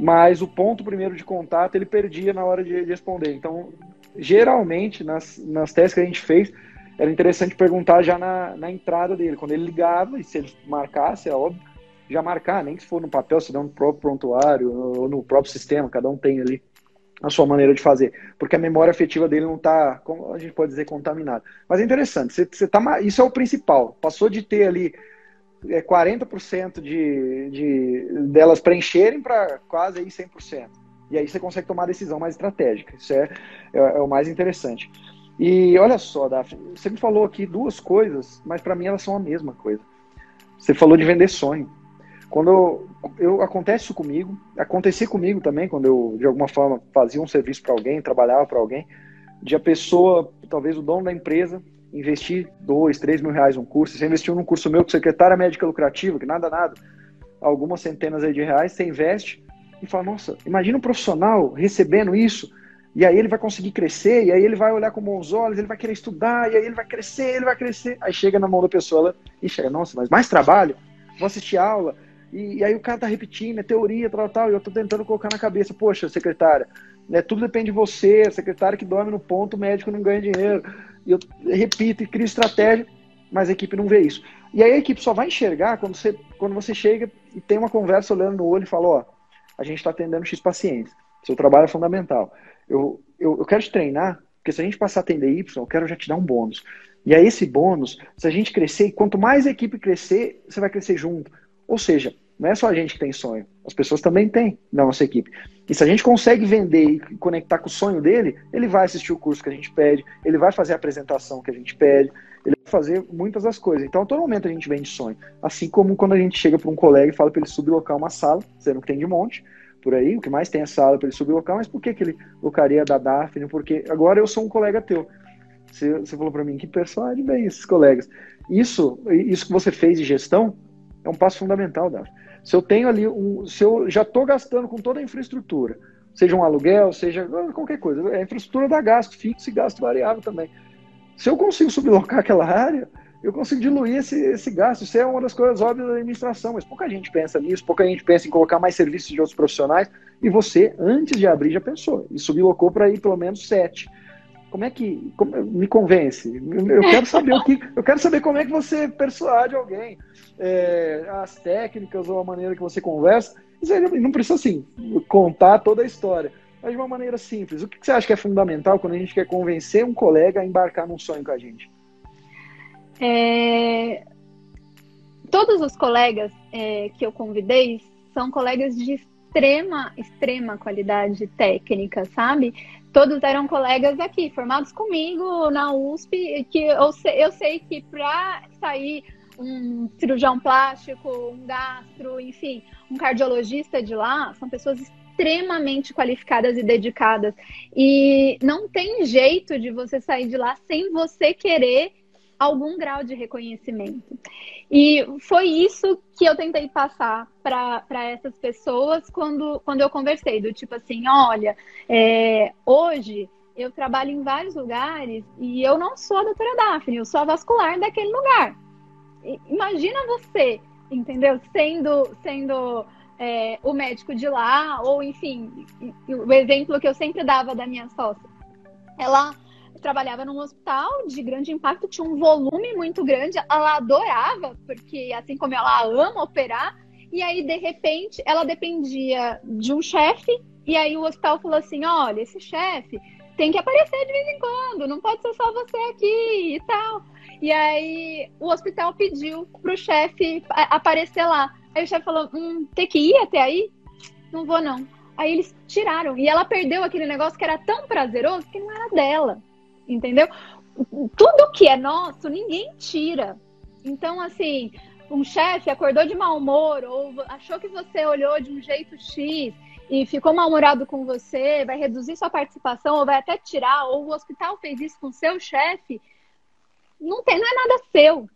Mas 0.00 0.42
o 0.42 0.48
ponto 0.48 0.84
primeiro 0.84 1.14
de 1.14 1.24
contato 1.24 1.74
ele 1.74 1.86
perdia 1.86 2.32
na 2.32 2.44
hora 2.44 2.62
de, 2.62 2.84
de 2.84 2.90
responder. 2.90 3.34
Então, 3.34 3.70
geralmente, 4.16 5.02
nas, 5.02 5.38
nas 5.38 5.72
testes 5.72 5.94
que 5.94 6.00
a 6.00 6.04
gente 6.04 6.20
fez, 6.20 6.52
era 6.98 7.10
interessante 7.10 7.54
perguntar 7.54 8.02
já 8.02 8.18
na, 8.18 8.56
na 8.56 8.70
entrada 8.70 9.16
dele, 9.16 9.36
quando 9.36 9.52
ele 9.52 9.64
ligava, 9.64 10.18
e 10.18 10.24
se 10.24 10.38
ele 10.38 10.52
marcasse, 10.66 11.28
é 11.28 11.34
óbvio, 11.34 11.62
já 12.10 12.20
marcar, 12.20 12.64
nem 12.64 12.76
que 12.76 12.84
for 12.84 13.00
no 13.00 13.08
papel, 13.08 13.40
se 13.40 13.52
der 13.52 13.62
no 13.62 13.68
próprio 13.68 14.00
prontuário 14.00 14.72
ou 14.72 15.08
no 15.08 15.22
próprio 15.22 15.52
sistema, 15.52 15.88
cada 15.88 16.08
um 16.08 16.16
tem 16.16 16.40
ali 16.40 16.62
a 17.22 17.30
sua 17.30 17.46
maneira 17.46 17.74
de 17.74 17.82
fazer, 17.82 18.12
porque 18.38 18.56
a 18.56 18.58
memória 18.58 18.90
afetiva 18.90 19.28
dele 19.28 19.46
não 19.46 19.56
está, 19.56 19.96
como 20.04 20.32
a 20.32 20.38
gente 20.38 20.52
pode 20.52 20.70
dizer, 20.70 20.84
contaminada. 20.84 21.42
Mas 21.68 21.80
é 21.80 21.84
interessante, 21.84 22.32
você, 22.32 22.48
você 22.50 22.66
tá, 22.66 23.00
isso 23.00 23.20
é 23.20 23.24
o 23.24 23.30
principal. 23.30 23.96
Passou 24.00 24.28
de 24.28 24.42
ter 24.42 24.66
ali 24.66 24.94
é, 25.68 25.82
40% 25.82 26.80
de, 26.80 27.50
de 27.50 28.08
delas 28.28 28.60
preencherem 28.60 29.20
para 29.20 29.58
quase 29.68 29.98
aí 29.98 30.06
100%. 30.06 30.68
E 31.10 31.18
aí 31.18 31.26
você 31.26 31.40
consegue 31.40 31.66
tomar 31.66 31.84
a 31.84 31.86
decisão 31.86 32.18
mais 32.20 32.34
estratégica. 32.34 32.94
Isso 32.96 33.12
é, 33.12 33.28
é, 33.72 33.78
é 33.78 34.00
o 34.00 34.06
mais 34.06 34.28
interessante. 34.28 34.90
E 35.38 35.78
olha 35.78 35.98
só, 35.98 36.28
Daphne, 36.28 36.76
você 36.76 36.90
me 36.90 36.96
falou 36.96 37.24
aqui 37.24 37.46
duas 37.46 37.78
coisas, 37.78 38.42
mas 38.44 38.60
para 38.60 38.74
mim 38.74 38.86
elas 38.86 39.02
são 39.02 39.14
a 39.14 39.20
mesma 39.20 39.52
coisa. 39.52 39.80
Você 40.58 40.74
falou 40.74 40.96
de 40.96 41.04
vender 41.04 41.28
sonho. 41.28 41.70
Quando 42.28 42.50
eu, 42.50 42.88
eu 43.18 43.42
acontece 43.42 43.84
isso 43.84 43.94
comigo, 43.94 44.36
acontecia 44.56 45.06
comigo 45.06 45.40
também 45.40 45.68
quando 45.68 45.86
eu 45.86 46.16
de 46.18 46.26
alguma 46.26 46.48
forma 46.48 46.82
fazia 46.92 47.22
um 47.22 47.26
serviço 47.26 47.62
para 47.62 47.72
alguém, 47.72 48.02
trabalhava 48.02 48.46
para 48.46 48.58
alguém, 48.58 48.86
de 49.42 49.54
a 49.54 49.60
pessoa, 49.60 50.30
talvez 50.50 50.76
o 50.76 50.82
dono 50.82 51.04
da 51.04 51.12
empresa, 51.12 51.62
investir 51.92 52.50
dois, 52.60 52.98
três 52.98 53.20
mil 53.20 53.30
reais 53.30 53.56
num 53.56 53.64
curso. 53.64 53.96
Você 53.96 54.04
investiu 54.04 54.34
num 54.34 54.44
curso 54.44 54.68
meu 54.68 54.82
com 54.82 54.90
secretária 54.90 55.36
médica 55.36 55.64
lucrativa, 55.64 56.18
que 56.18 56.26
nada, 56.26 56.50
nada, 56.50 56.74
algumas 57.40 57.80
centenas 57.80 58.22
de 58.34 58.42
reais, 58.42 58.72
você 58.72 58.84
investe 58.84 59.42
e 59.80 59.86
fala, 59.86 60.02
nossa, 60.02 60.36
imagina 60.44 60.76
um 60.76 60.80
profissional 60.80 61.52
recebendo 61.52 62.14
isso 62.14 62.50
e 62.94 63.04
aí 63.04 63.18
ele 63.18 63.28
vai 63.28 63.38
conseguir 63.38 63.70
crescer, 63.70 64.24
e 64.24 64.32
aí 64.32 64.44
ele 64.44 64.56
vai 64.56 64.72
olhar 64.72 64.90
com 64.90 65.00
bons 65.00 65.32
olhos, 65.32 65.58
ele 65.58 65.66
vai 65.66 65.76
querer 65.76 65.92
estudar, 65.92 66.52
e 66.52 66.56
aí 66.56 66.64
ele 66.64 66.74
vai 66.74 66.84
crescer, 66.84 67.36
ele 67.36 67.44
vai 67.44 67.54
crescer. 67.54 67.96
Aí 68.00 68.12
chega 68.12 68.38
na 68.38 68.48
mão 68.48 68.62
da 68.62 68.68
pessoa, 68.68 69.00
ela 69.00 69.16
enxerga, 69.42 69.70
nossa, 69.70 69.96
mas 69.96 70.08
mais 70.08 70.28
trabalho? 70.28 70.76
Vou 71.18 71.26
assistir 71.26 71.58
aula. 71.58 71.94
E, 72.32 72.56
e 72.56 72.64
aí 72.64 72.74
o 72.74 72.80
cara 72.80 72.98
tá 72.98 73.06
repetindo, 73.06 73.58
é 73.58 73.62
teoria, 73.62 74.10
tal, 74.10 74.28
tal, 74.28 74.50
e 74.50 74.54
eu 74.54 74.60
tô 74.60 74.70
tentando 74.70 75.04
colocar 75.04 75.28
na 75.30 75.38
cabeça, 75.38 75.72
poxa, 75.72 76.08
secretária, 76.08 76.66
né, 77.08 77.22
tudo 77.22 77.40
depende 77.40 77.66
de 77.66 77.72
você, 77.72 78.30
secretária 78.30 78.76
que 78.76 78.84
dorme 78.84 79.10
no 79.10 79.18
ponto, 79.18 79.56
médico 79.56 79.90
não 79.90 80.02
ganha 80.02 80.20
dinheiro. 80.20 80.62
E 81.06 81.12
eu 81.12 81.18
repito 81.46 82.02
e 82.02 82.06
crio 82.06 82.24
estratégia, 82.24 82.86
mas 83.32 83.48
a 83.48 83.52
equipe 83.52 83.76
não 83.76 83.86
vê 83.86 84.00
isso. 84.00 84.22
E 84.52 84.62
aí 84.62 84.72
a 84.72 84.78
equipe 84.78 85.02
só 85.02 85.14
vai 85.14 85.28
enxergar 85.28 85.78
quando 85.78 85.94
você, 85.94 86.14
quando 86.36 86.54
você 86.54 86.74
chega 86.74 87.10
e 87.34 87.40
tem 87.40 87.58
uma 87.58 87.70
conversa 87.70 88.12
olhando 88.12 88.38
no 88.38 88.46
olho 88.46 88.64
e 88.64 88.66
fala, 88.66 88.88
ó, 88.88 89.04
a 89.56 89.64
gente 89.64 89.78
está 89.78 89.90
atendendo 89.90 90.26
X 90.26 90.40
pacientes, 90.40 90.92
seu 91.24 91.34
trabalho 91.34 91.64
é 91.64 91.68
fundamental 91.68 92.32
eu, 92.68 93.02
eu, 93.18 93.38
eu 93.38 93.44
quero 93.44 93.62
te 93.62 93.72
treinar, 93.72 94.22
porque 94.36 94.52
se 94.52 94.60
a 94.60 94.64
gente 94.64 94.78
passar 94.78 95.00
a 95.00 95.02
atender 95.02 95.30
Y, 95.30 95.56
eu 95.56 95.66
quero 95.66 95.86
já 95.86 95.96
te 95.96 96.08
dar 96.08 96.16
um 96.16 96.22
bônus. 96.22 96.64
E 97.04 97.14
aí 97.14 97.26
esse 97.26 97.46
bônus, 97.46 97.98
se 98.16 98.26
a 98.26 98.30
gente 98.30 98.52
crescer, 98.52 98.92
quanto 98.92 99.18
mais 99.18 99.46
a 99.46 99.50
equipe 99.50 99.78
crescer, 99.78 100.42
você 100.48 100.60
vai 100.60 100.70
crescer 100.70 100.96
junto. 100.96 101.30
Ou 101.66 101.78
seja, 101.78 102.14
não 102.38 102.48
é 102.48 102.54
só 102.54 102.68
a 102.68 102.74
gente 102.74 102.94
que 102.94 103.00
tem 103.00 103.12
sonho, 103.12 103.46
as 103.66 103.74
pessoas 103.74 104.00
também 104.00 104.28
têm 104.28 104.58
na 104.72 104.84
nossa 104.84 105.04
equipe. 105.04 105.30
E 105.68 105.74
se 105.74 105.82
a 105.82 105.86
gente 105.86 106.02
consegue 106.02 106.46
vender 106.46 107.00
e 107.10 107.16
conectar 107.16 107.58
com 107.58 107.66
o 107.66 107.70
sonho 107.70 108.00
dele, 108.00 108.38
ele 108.52 108.68
vai 108.68 108.84
assistir 108.84 109.12
o 109.12 109.18
curso 109.18 109.42
que 109.42 109.48
a 109.48 109.52
gente 109.52 109.72
pede, 109.72 110.04
ele 110.24 110.38
vai 110.38 110.52
fazer 110.52 110.72
a 110.72 110.76
apresentação 110.76 111.42
que 111.42 111.50
a 111.50 111.54
gente 111.54 111.74
pede, 111.74 112.10
ele 112.46 112.56
vai 112.64 112.70
fazer 112.70 113.04
muitas 113.12 113.42
das 113.42 113.58
coisas. 113.58 113.86
Então, 113.86 114.02
a 114.02 114.06
todo 114.06 114.20
momento 114.20 114.46
a 114.46 114.50
gente 114.50 114.68
vende 114.68 114.88
sonho. 114.88 115.16
Assim 115.42 115.68
como 115.68 115.96
quando 115.96 116.12
a 116.12 116.18
gente 116.18 116.38
chega 116.38 116.58
para 116.58 116.70
um 116.70 116.76
colega 116.76 117.12
e 117.12 117.16
fala 117.16 117.30
para 117.30 117.40
ele 117.40 117.50
sublocar 117.50 117.96
uma 117.96 118.08
sala, 118.08 118.42
sendo 118.58 118.80
que 118.80 118.86
tem 118.86 118.98
de 118.98 119.06
monte, 119.06 119.44
por 119.82 119.94
aí, 119.94 120.16
o 120.16 120.20
que 120.20 120.30
mais 120.30 120.48
tem 120.48 120.60
é 120.60 120.66
sala 120.66 120.98
para 120.98 121.08
ele 121.08 121.16
subir 121.16 121.32
local, 121.32 121.56
mas 121.56 121.68
por 121.68 121.80
que, 121.80 121.94
que 121.94 122.02
ele 122.02 122.16
locaria 122.42 122.84
da 122.84 122.98
Daphne? 122.98 123.46
Porque 123.46 123.84
agora 123.88 124.18
eu 124.18 124.26
sou 124.26 124.44
um 124.44 124.48
colega 124.48 124.82
teu. 124.82 125.06
Você, 125.70 125.98
você 125.98 126.16
falou 126.16 126.32
para 126.32 126.44
mim, 126.44 126.56
que 126.56 126.66
personagem 126.66 127.24
bem 127.24 127.44
esses 127.44 127.64
colegas. 127.64 128.08
Isso, 128.50 128.98
isso 129.10 129.46
que 129.46 129.52
você 129.52 129.70
fez 129.70 129.98
de 129.98 130.04
gestão 130.04 130.56
é 131.04 131.08
um 131.08 131.14
passo 131.14 131.38
fundamental, 131.38 131.90
Daphne. 131.90 132.16
Se 132.44 132.56
eu 132.56 132.62
tenho 132.62 132.88
ali, 132.88 133.06
um, 133.06 133.46
se 133.46 133.62
eu 133.62 133.90
já 133.90 134.02
estou 134.02 134.24
gastando 134.24 134.68
com 134.68 134.76
toda 134.76 135.00
a 135.00 135.02
infraestrutura, 135.02 135.78
seja 136.14 136.34
um 136.34 136.42
aluguel, 136.42 136.92
seja 136.92 137.26
qualquer 137.52 137.78
coisa, 137.78 138.08
a 138.08 138.22
infraestrutura 138.22 138.68
dá 138.68 138.80
gasto 138.80 139.16
fixo 139.16 139.50
e 139.50 139.52
gasto 139.52 139.80
variável 139.80 140.22
também. 140.22 140.50
Se 141.16 141.28
eu 141.28 141.36
consigo 141.36 141.70
sublocar 141.70 142.20
aquela 142.20 142.44
área, 142.44 142.88
eu 143.22 143.32
consigo 143.32 143.60
diluir 143.60 143.96
esse, 143.96 144.16
esse 144.16 144.50
gasto. 144.50 144.82
Isso 144.82 144.96
é 144.96 145.04
uma 145.04 145.20
das 145.20 145.34
coisas 145.34 145.60
óbvias 145.60 145.88
da 145.88 145.94
administração, 145.94 146.52
mas 146.52 146.64
pouca 146.64 146.88
gente 146.88 147.10
pensa 147.10 147.40
nisso, 147.40 147.64
pouca 147.64 147.84
gente 147.84 148.04
pensa 148.04 148.28
em 148.28 148.30
colocar 148.30 148.58
mais 148.58 148.76
serviços 148.76 149.08
de 149.08 149.20
outros 149.20 149.34
profissionais. 149.34 149.90
E 150.22 150.28
você, 150.28 150.74
antes 150.78 151.18
de 151.18 151.26
abrir, 151.26 151.50
já 151.50 151.60
pensou. 151.60 152.06
E 152.10 152.18
sublocou 152.18 152.70
para 152.70 152.88
ir 152.88 153.00
pelo 153.00 153.16
menos 153.16 153.46
sete. 153.46 153.88
Como 154.50 154.64
é 154.64 154.70
que. 154.70 155.12
Como, 155.16 155.36
me 155.44 155.66
convence. 155.66 156.34
Eu 156.36 156.80
quero 156.82 157.06
saber 157.06 157.34
o 157.34 157.44
que. 157.44 157.58
Eu 157.76 157.82
quero 157.82 157.98
saber 157.98 158.20
como 158.20 158.38
é 158.38 158.44
que 158.44 158.50
você 158.50 158.88
persuade 158.88 159.54
alguém. 159.54 159.98
É, 160.38 161.06
as 161.22 161.36
técnicas 161.36 162.08
ou 162.08 162.20
a 162.20 162.24
maneira 162.24 162.54
que 162.54 162.60
você 162.60 162.80
conversa. 162.80 163.34
Não 164.00 164.12
precisa, 164.12 164.34
assim, 164.34 164.64
contar 165.08 165.58
toda 165.58 165.82
a 165.82 165.86
história, 165.86 166.32
mas 166.62 166.70
de 166.70 166.76
uma 166.76 166.86
maneira 166.86 167.18
simples. 167.18 167.60
O 167.62 167.68
que 167.68 167.78
você 167.80 167.90
acha 167.90 168.06
que 168.06 168.12
é 168.12 168.16
fundamental 168.16 168.78
quando 168.78 168.94
a 168.94 168.98
gente 168.98 169.12
quer 169.12 169.26
convencer 169.26 169.84
um 169.84 169.92
colega 169.92 170.40
a 170.40 170.46
embarcar 170.46 170.86
num 170.86 170.98
sonho 170.98 171.24
com 171.24 171.32
a 171.32 171.38
gente? 171.38 171.68
É... 173.00 174.04
Todos 175.30 175.60
os 175.60 175.76
colegas 175.76 176.32
é, 176.52 176.90
que 176.96 177.04
eu 177.04 177.12
convidei 177.12 177.82
são 178.14 178.30
colegas 178.30 178.74
de 178.76 178.94
extrema, 178.94 179.92
extrema 179.96 180.56
qualidade 180.56 181.26
técnica, 181.26 182.04
sabe? 182.06 182.54
Todos 182.92 183.22
eram 183.22 183.46
colegas 183.46 184.00
aqui, 184.00 184.30
formados 184.30 184.72
comigo 184.72 185.50
na 185.50 185.72
USP, 185.72 186.46
que 186.50 186.64
eu 186.64 186.90
sei, 186.92 187.22
eu 187.22 187.30
sei 187.30 187.58
que 187.58 187.82
para 187.82 188.42
sair 188.58 189.04
um 189.38 189.88
cirurgião 189.98 190.40
plástico, 190.40 191.30
um 191.30 191.46
gastro, 191.46 192.18
enfim, 192.18 192.62
um 192.90 192.96
cardiologista 192.96 193.82
de 193.82 193.94
lá, 193.94 194.34
são 194.34 194.48
pessoas 194.48 194.80
extremamente 194.80 195.92
qualificadas 195.92 196.56
e 196.56 196.62
dedicadas. 196.62 197.34
E 197.76 198.38
não 198.42 198.68
tem 198.68 199.04
jeito 199.04 199.58
de 199.58 199.70
você 199.70 200.00
sair 200.00 200.28
de 200.28 200.36
lá 200.36 200.56
sem 200.66 200.90
você 200.90 201.34
querer 201.34 201.92
algum 202.38 202.78
grau 202.78 203.02
de 203.02 203.14
reconhecimento. 203.14 204.18
E 204.70 205.04
foi 205.20 205.46
isso 205.46 205.98
que 206.16 206.24
eu 206.24 206.36
tentei 206.36 206.68
passar 206.68 207.26
para 207.42 208.04
essas 208.04 208.36
pessoas 208.38 209.08
quando, 209.10 209.60
quando 209.64 209.80
eu 209.80 209.90
conversei, 209.90 210.40
do 210.40 210.52
tipo 210.52 210.74
assim, 210.74 211.08
olha, 211.08 211.56
é, 211.88 212.52
hoje 212.64 213.28
eu 213.56 213.72
trabalho 213.72 214.10
em 214.10 214.22
vários 214.22 214.54
lugares 214.54 215.24
e 215.38 215.62
eu 215.62 215.76
não 215.76 215.96
sou 215.96 216.18
a 216.18 216.24
doutora 216.24 216.54
Daphne, 216.56 216.98
eu 216.98 217.04
sou 217.04 217.20
a 217.20 217.24
vascular 217.24 217.78
daquele 217.80 218.12
lugar. 218.12 218.56
Imagina 219.48 220.06
você, 220.06 220.60
entendeu? 220.90 221.40
Sendo, 221.52 222.16
sendo 222.22 222.86
é, 223.18 223.58
o 223.62 223.72
médico 223.72 224.14
de 224.14 224.28
lá, 224.28 224.80
ou 224.82 225.02
enfim, 225.02 225.66
o 226.08 226.32
exemplo 226.32 226.78
que 226.78 226.86
eu 226.86 226.94
sempre 226.94 227.24
dava 227.24 227.54
da 227.54 227.66
minha 227.66 227.88
sócia. 227.88 228.28
Ela 228.96 229.34
trabalhava 229.80 230.24
num 230.24 230.38
hospital 230.38 231.06
de 231.06 231.22
grande 231.22 231.52
impacto, 231.52 231.88
tinha 231.88 232.06
um 232.06 232.18
volume 232.18 232.74
muito 232.74 233.04
grande, 233.04 233.38
ela 233.38 233.76
adorava, 233.76 234.56
porque 234.66 235.12
assim 235.16 235.36
como 235.36 235.54
ela 235.54 235.84
ama 235.84 236.22
operar, 236.22 236.76
e 237.12 237.22
aí 237.22 237.42
de 237.42 237.56
repente 237.56 238.22
ela 238.26 238.44
dependia 238.44 239.40
de 239.44 239.72
um 239.72 239.80
chefe, 239.80 240.32
e 240.66 240.76
aí 240.76 240.96
o 240.96 241.02
hospital 241.02 241.40
falou 241.40 241.56
assim: 241.56 241.84
olha, 241.84 242.20
esse 242.20 242.38
chefe 242.38 243.00
tem 243.36 243.50
que 243.50 243.58
aparecer 243.58 244.04
de 244.04 244.12
vez 244.12 244.28
em 244.28 244.38
quando, 244.38 244.88
não 244.88 245.00
pode 245.00 245.22
ser 245.22 245.32
só 245.34 245.52
você 245.52 245.76
aqui 245.90 246.56
e 246.56 246.60
tal. 246.66 247.02
E 247.40 247.50
aí 247.50 248.30
o 248.38 248.52
hospital 248.52 248.92
pediu 248.94 249.46
pro 249.62 249.76
chefe 249.76 250.42
aparecer 250.50 251.24
lá. 251.24 251.54
Aí 251.74 251.84
o 251.84 251.86
chefe 251.86 252.04
falou: 252.04 252.28
hum, 252.34 252.66
tem 252.74 252.86
que 252.86 252.98
ir 252.98 253.16
até 253.16 253.40
aí? 253.40 253.70
Não 254.32 254.44
vou, 254.44 254.60
não. 254.60 254.86
Aí 255.16 255.32
eles 255.32 255.56
tiraram. 255.66 256.18
E 256.18 256.28
ela 256.28 256.44
perdeu 256.44 256.84
aquele 256.84 257.06
negócio 257.06 257.38
que 257.38 257.44
era 257.44 257.58
tão 257.58 257.86
prazeroso 257.86 258.46
que 258.50 258.60
não 258.60 258.70
era 258.70 258.90
dela 258.90 259.42
entendeu? 259.88 260.28
Tudo 261.16 261.52
que 261.52 261.66
é 261.66 261.76
nosso, 261.76 262.28
ninguém 262.28 262.74
tira. 262.76 263.36
Então, 263.84 264.20
assim, 264.20 264.70
um 265.10 265.24
chefe 265.24 265.70
acordou 265.70 266.06
de 266.06 266.14
mau 266.14 266.36
humor 266.36 266.84
ou 266.84 267.14
achou 267.28 267.58
que 267.58 267.68
você 267.68 268.04
olhou 268.04 268.40
de 268.40 268.52
um 268.52 268.62
jeito 268.62 268.96
X 269.00 269.54
e 269.90 270.04
ficou 270.04 270.34
mal-humorado 270.34 270.84
com 270.86 271.06
você, 271.06 271.64
vai 271.64 271.78
reduzir 271.78 272.16
sua 272.16 272.28
participação 272.28 272.96
ou 272.96 273.06
vai 273.06 273.16
até 273.16 273.38
tirar, 273.38 273.86
ou 273.86 274.06
o 274.06 274.12
hospital 274.12 274.58
fez 274.58 274.80
isso 274.80 275.00
com 275.00 275.10
seu 275.10 275.40
chefe, 275.40 276.00
não 277.00 277.22
tem, 277.22 277.38
não 277.38 277.48
é 277.48 277.54
nada 277.54 277.82
seu. 277.90 278.28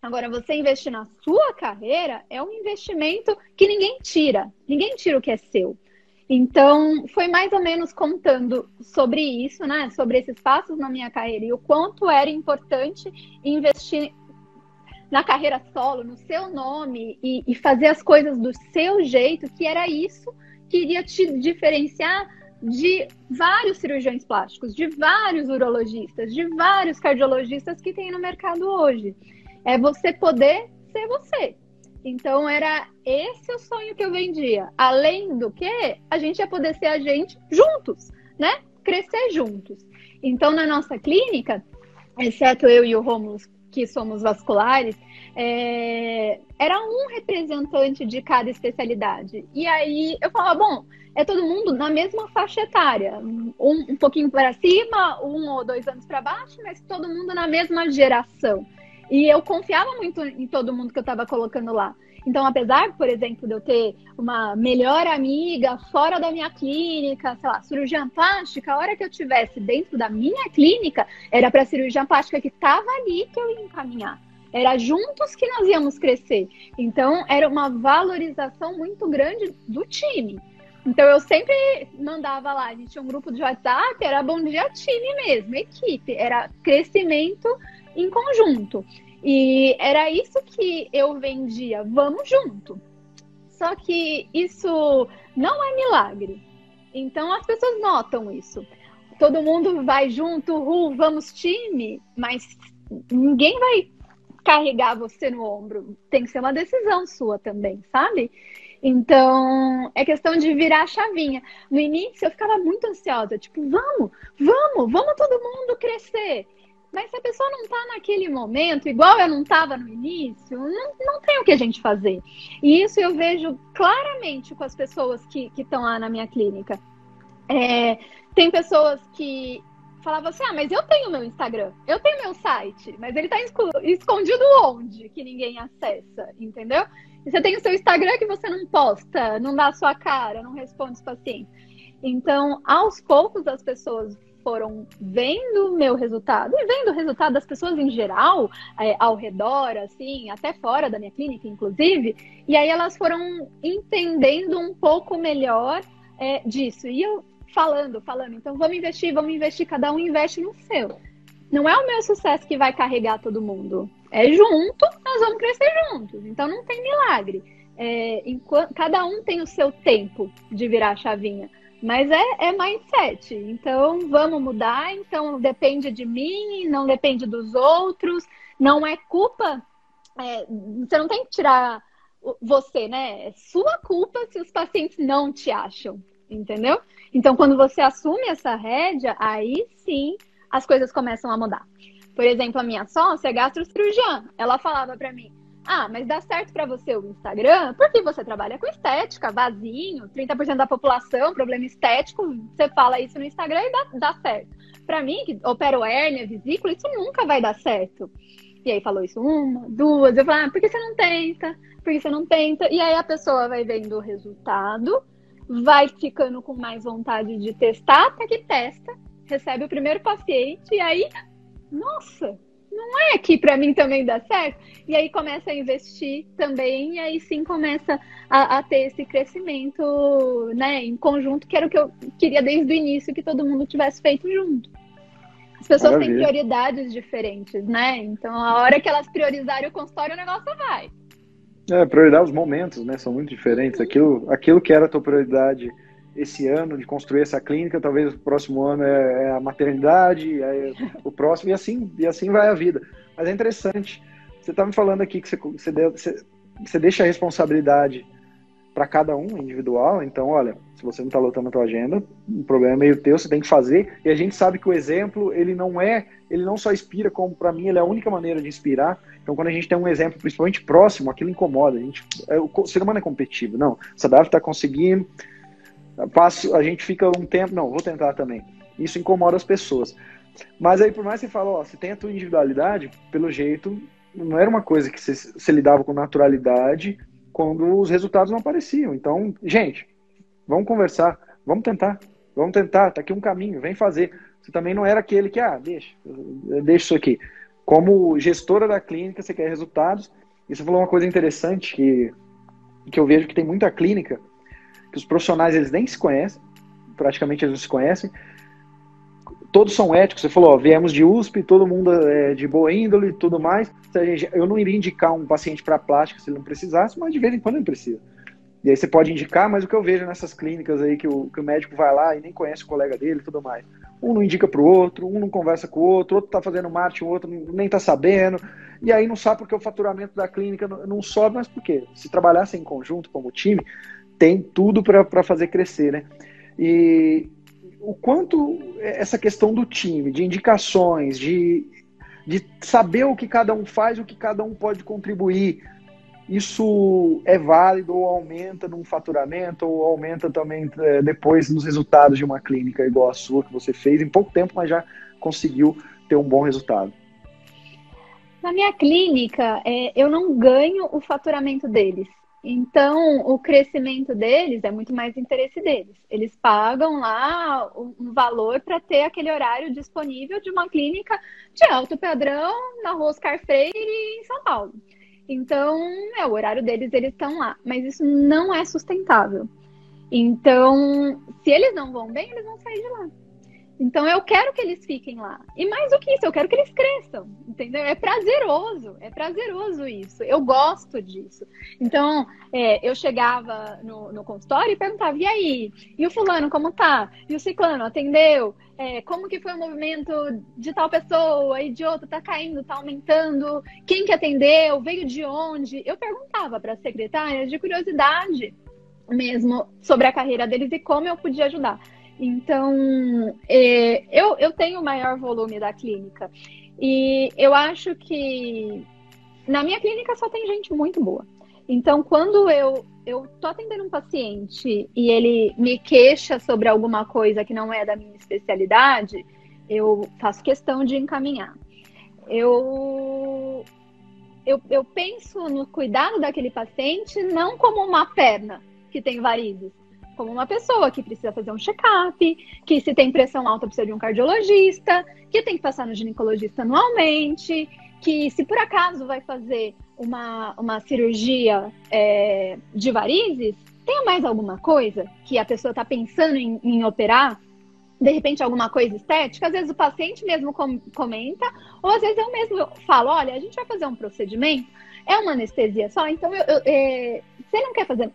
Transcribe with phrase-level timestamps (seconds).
[0.00, 4.50] Agora, você investir na sua carreira é um investimento que ninguém tira.
[4.66, 5.76] Ninguém tira o que é seu.
[6.32, 9.90] Então, foi mais ou menos contando sobre isso, né?
[9.90, 13.12] Sobre esses passos na minha carreira e o quanto era importante
[13.44, 14.14] investir
[15.10, 19.66] na carreira solo, no seu nome e, e fazer as coisas do seu jeito, que
[19.66, 20.32] era isso
[20.68, 22.28] que iria te diferenciar
[22.62, 29.16] de vários cirurgiões plásticos, de vários urologistas, de vários cardiologistas que tem no mercado hoje.
[29.64, 31.56] É você poder ser você,
[32.04, 34.68] então era esse o sonho que eu vendia.
[34.76, 38.60] Além do que, a gente ia poder ser a gente juntos, né?
[38.82, 39.78] Crescer juntos.
[40.22, 41.64] Então na nossa clínica,
[42.18, 43.38] exceto eu e o Romulo,
[43.70, 44.96] que somos vasculares,
[45.36, 46.40] é...
[46.58, 49.46] era um representante de cada especialidade.
[49.54, 50.84] E aí eu falava, bom,
[51.14, 55.86] é todo mundo na mesma faixa etária, um, um pouquinho para cima, um ou dois
[55.86, 58.66] anos para baixo, mas todo mundo na mesma geração.
[59.10, 61.94] E eu confiava muito em todo mundo que eu estava colocando lá.
[62.26, 67.48] Então, apesar, por exemplo, de eu ter uma melhor amiga fora da minha clínica, sei
[67.48, 71.66] lá, cirurgia plástica, a hora que eu tivesse dentro da minha clínica, era para a
[71.66, 74.20] cirurgia plástica que estava ali que eu ia encaminhar.
[74.52, 76.48] Era juntos que nós íamos crescer.
[76.76, 80.38] Então, era uma valorização muito grande do time.
[80.84, 84.68] Então, eu sempre mandava lá, a gente tinha um grupo de WhatsApp, era bom dia
[84.70, 87.48] time mesmo, equipe, era crescimento
[87.96, 88.84] em conjunto.
[89.22, 92.80] E era isso que eu vendia, vamos junto.
[93.48, 96.42] Só que isso não é milagre.
[96.94, 98.66] Então as pessoas notam isso.
[99.18, 100.64] Todo mundo vai junto,
[100.96, 102.56] vamos time, mas
[103.12, 103.90] ninguém vai
[104.42, 105.96] carregar você no ombro.
[106.08, 108.30] Tem que ser uma decisão sua também, sabe?
[108.82, 111.42] Então, é questão de virar a chavinha.
[111.70, 116.46] No início eu ficava muito ansiosa, tipo, vamos, vamos, vamos todo mundo crescer.
[116.92, 120.92] Mas se a pessoa não está naquele momento, igual eu não estava no início, não,
[120.98, 122.20] não tem o que a gente fazer.
[122.62, 126.80] E isso eu vejo claramente com as pessoas que estão lá na minha clínica.
[127.48, 127.98] É,
[128.34, 129.62] tem pessoas que
[130.02, 133.38] falavam assim: ah, mas eu tenho meu Instagram, eu tenho meu site, mas ele está
[133.82, 136.84] escondido onde que ninguém acessa, entendeu?
[137.24, 140.42] E você tem o seu Instagram que você não posta, não dá a sua cara,
[140.42, 141.52] não responde os pacientes.
[142.02, 147.78] Então, aos poucos, as pessoas foram vendo meu resultado e vendo o resultado das pessoas
[147.78, 152.16] em geral, é, ao redor, assim, até fora da minha clínica, inclusive,
[152.46, 155.82] e aí elas foram entendendo um pouco melhor
[156.18, 156.86] é, disso.
[156.86, 161.00] E eu falando, falando, então vamos investir, vamos investir, cada um investe no seu.
[161.50, 163.90] Não é o meu sucesso que vai carregar todo mundo.
[164.10, 166.24] É junto, nós vamos crescer juntos.
[166.24, 167.42] Então não tem milagre.
[167.76, 171.50] É, enquanto, cada um tem o seu tempo de virar a chavinha.
[171.82, 173.34] Mas é, é mindset.
[173.34, 174.94] Então, vamos mudar.
[174.94, 178.26] Então, depende de mim, não depende dos outros.
[178.58, 179.62] Não é culpa.
[180.18, 181.82] É, você não tem que tirar
[182.40, 183.28] você, né?
[183.28, 186.80] É sua culpa se os pacientes não te acham, entendeu?
[187.14, 190.16] Então, quando você assume essa rédea, aí sim
[190.50, 191.66] as coisas começam a mudar.
[192.14, 194.28] Por exemplo, a minha sócia é gastrocirurgiã.
[194.36, 195.32] Ela falava para mim:
[195.66, 200.56] ah, mas dá certo para você o Instagram porque você trabalha com estética, vazinho, 30%
[200.56, 204.56] da população, problema estético, você fala isso no Instagram e dá, dá certo.
[204.86, 208.10] Para mim, que opero hérnia, vesícula, isso nunca vai dar certo.
[208.64, 211.58] E aí falou isso uma, duas, eu falei, ah, por que você não tenta?
[211.82, 212.68] Por que você não tenta?
[212.70, 215.02] E aí a pessoa vai vendo o resultado,
[215.48, 218.92] vai ficando com mais vontade de testar, até que testa,
[219.26, 221.08] recebe o primeiro paciente, e aí,
[221.70, 222.38] nossa,
[222.70, 224.58] não é que para mim também dá certo?
[224.86, 227.98] E aí começa a investir também, e aí sim começa
[228.28, 232.72] a, a, ter esse crescimento né, em conjunto, que era o que eu queria desde
[232.72, 234.70] o início que todo mundo tivesse feito junto.
[235.60, 236.14] As pessoas Maravilha.
[236.14, 237.98] têm prioridades diferentes, né?
[237.98, 240.90] Então, a hora que elas priorizarem o consultório, o negócio vai.
[241.70, 242.96] É, prioridade os momentos, né?
[242.96, 243.78] São muito diferentes.
[243.78, 245.70] Aquilo, aquilo que era a tua prioridade
[246.14, 250.72] esse ano de construir essa clínica, talvez o próximo ano é, é a maternidade, é
[251.04, 252.80] o próximo, e assim, e assim vai a vida.
[253.16, 254.02] Mas é interessante.
[254.40, 256.24] Você está me falando aqui que você, você,
[256.64, 258.06] você deixa a responsabilidade
[258.74, 260.02] para cada um individual.
[260.02, 263.18] Então, olha, se você não está lotando a tua agenda, o problema é meio teu,
[263.18, 263.98] você tem que fazer.
[264.04, 267.34] E a gente sabe que o exemplo, ele não é, ele não só inspira, como
[267.34, 268.98] para mim ele é a única maneira de inspirar.
[269.22, 271.76] Então, quando a gente tem um exemplo, principalmente próximo, aquilo incomoda.
[271.76, 273.58] A gente, é, o ser humano é competitivo.
[273.58, 275.06] Não, essa Davi está conseguindo,
[276.08, 278.44] passo, a gente fica um tempo, não, vou tentar também.
[278.78, 279.94] Isso incomoda as pessoas.
[280.58, 283.80] Mas aí, por mais que você fale, ó, você tem a tua individualidade, pelo jeito,
[284.14, 286.98] não era uma coisa que você, você lidava com naturalidade
[287.32, 288.94] quando os resultados não apareciam.
[288.94, 289.86] Então, gente,
[290.46, 291.98] vamos conversar, vamos tentar,
[292.34, 294.12] vamos tentar, tá aqui um caminho, vem fazer.
[294.40, 295.94] Você também não era aquele que, ah, deixa,
[296.64, 297.18] deixa isso aqui.
[297.64, 300.10] Como gestora da clínica, você quer resultados.
[300.48, 302.12] E você falou uma coisa interessante que,
[302.90, 304.18] que eu vejo que tem muita clínica,
[304.90, 306.40] que os profissionais eles nem se conhecem,
[306.96, 308.10] praticamente eles não se conhecem.
[309.52, 310.22] Todos são éticos.
[310.22, 313.72] Você falou, ó, viemos de USP, todo mundo é de boa índole e tudo mais.
[314.32, 317.34] Eu não iria indicar um paciente para plástica se ele não precisasse, mas de vez
[317.34, 318.00] em quando ele precisa.
[318.62, 321.30] E aí você pode indicar, mas o que eu vejo nessas clínicas aí que o,
[321.30, 323.64] que o médico vai lá e nem conhece o colega dele e tudo mais.
[324.02, 326.68] Um não indica para o outro, um não conversa com o outro, outro está fazendo
[326.68, 328.38] marketing, o outro nem está sabendo.
[328.82, 331.84] E aí não sabe porque o faturamento da clínica não, não sobe, mas por quê?
[331.94, 333.64] Se trabalhassem em conjunto como time,
[334.20, 336.04] tem tudo para fazer crescer, né?
[336.58, 337.30] E
[337.80, 341.64] o quanto essa questão do time, de indicações, de,
[342.26, 345.62] de saber o que cada um faz, o que cada um pode contribuir,
[346.28, 352.24] isso é válido ou aumenta num faturamento ou aumenta também é, depois nos resultados de
[352.24, 354.84] uma clínica igual a sua que você fez em pouco tempo, mas já
[355.18, 355.78] conseguiu
[356.10, 356.92] ter um bom resultado?
[358.42, 362.06] Na minha clínica, é, eu não ganho o faturamento deles.
[362.42, 365.94] Então, o crescimento deles é muito mais interesse deles.
[366.08, 371.20] Eles pagam lá um valor para ter aquele horário disponível de uma clínica
[371.54, 372.50] de alto padrão
[372.82, 374.72] na rua Oscar Freire em São Paulo.
[375.28, 375.78] Então,
[376.16, 377.56] é o horário deles, eles estão lá.
[377.64, 379.46] Mas isso não é sustentável.
[380.10, 383.10] Então, se eles não vão bem, eles vão sair de lá.
[383.80, 385.40] Então eu quero que eles fiquem lá.
[385.56, 387.82] E mais do que isso, eu quero que eles cresçam, entendeu?
[387.82, 390.22] É prazeroso, é prazeroso isso.
[390.22, 391.46] Eu gosto disso.
[391.80, 395.72] Então, é, eu chegava no, no, consultório e perguntava, e aí?
[395.96, 397.10] E o fulano, como tá?
[397.26, 398.54] E o ciclano, atendeu?
[398.76, 400.12] É, como que foi o movimento
[400.58, 402.06] de tal pessoa e de outra?
[402.06, 403.62] Tá caindo, tá aumentando?
[403.86, 404.82] Quem que atendeu?
[404.82, 405.82] Veio de onde?
[405.86, 408.54] Eu perguntava para as secretárias de curiosidade
[409.08, 411.80] mesmo sobre a carreira deles e como eu podia ajudar.
[412.22, 416.30] Então, é, eu, eu tenho o maior volume da clínica.
[416.78, 418.86] E eu acho que
[419.48, 421.26] na minha clínica só tem gente muito boa.
[421.66, 427.44] Então, quando eu eu tô atendendo um paciente e ele me queixa sobre alguma coisa
[427.44, 429.24] que não é da minha especialidade,
[429.68, 431.56] eu faço questão de encaminhar.
[432.28, 433.64] Eu,
[434.46, 439.72] eu, eu penso no cuidado daquele paciente não como uma perna que tem varizes,
[440.16, 443.92] como uma pessoa que precisa fazer um check-up, que se tem pressão alta precisa de
[443.92, 447.68] um cardiologista, que tem que passar no ginecologista anualmente,
[448.00, 453.54] que se por acaso vai fazer uma, uma cirurgia é, de varizes,
[453.84, 457.40] tem mais alguma coisa que a pessoa está pensando em, em operar?
[458.00, 461.46] de repente alguma coisa estética, às vezes o paciente mesmo com, comenta,
[461.82, 464.66] ou às vezes eu mesmo falo, olha, a gente vai fazer um procedimento,
[465.06, 468.10] é uma anestesia só, então eu, eu, é, você não quer fazer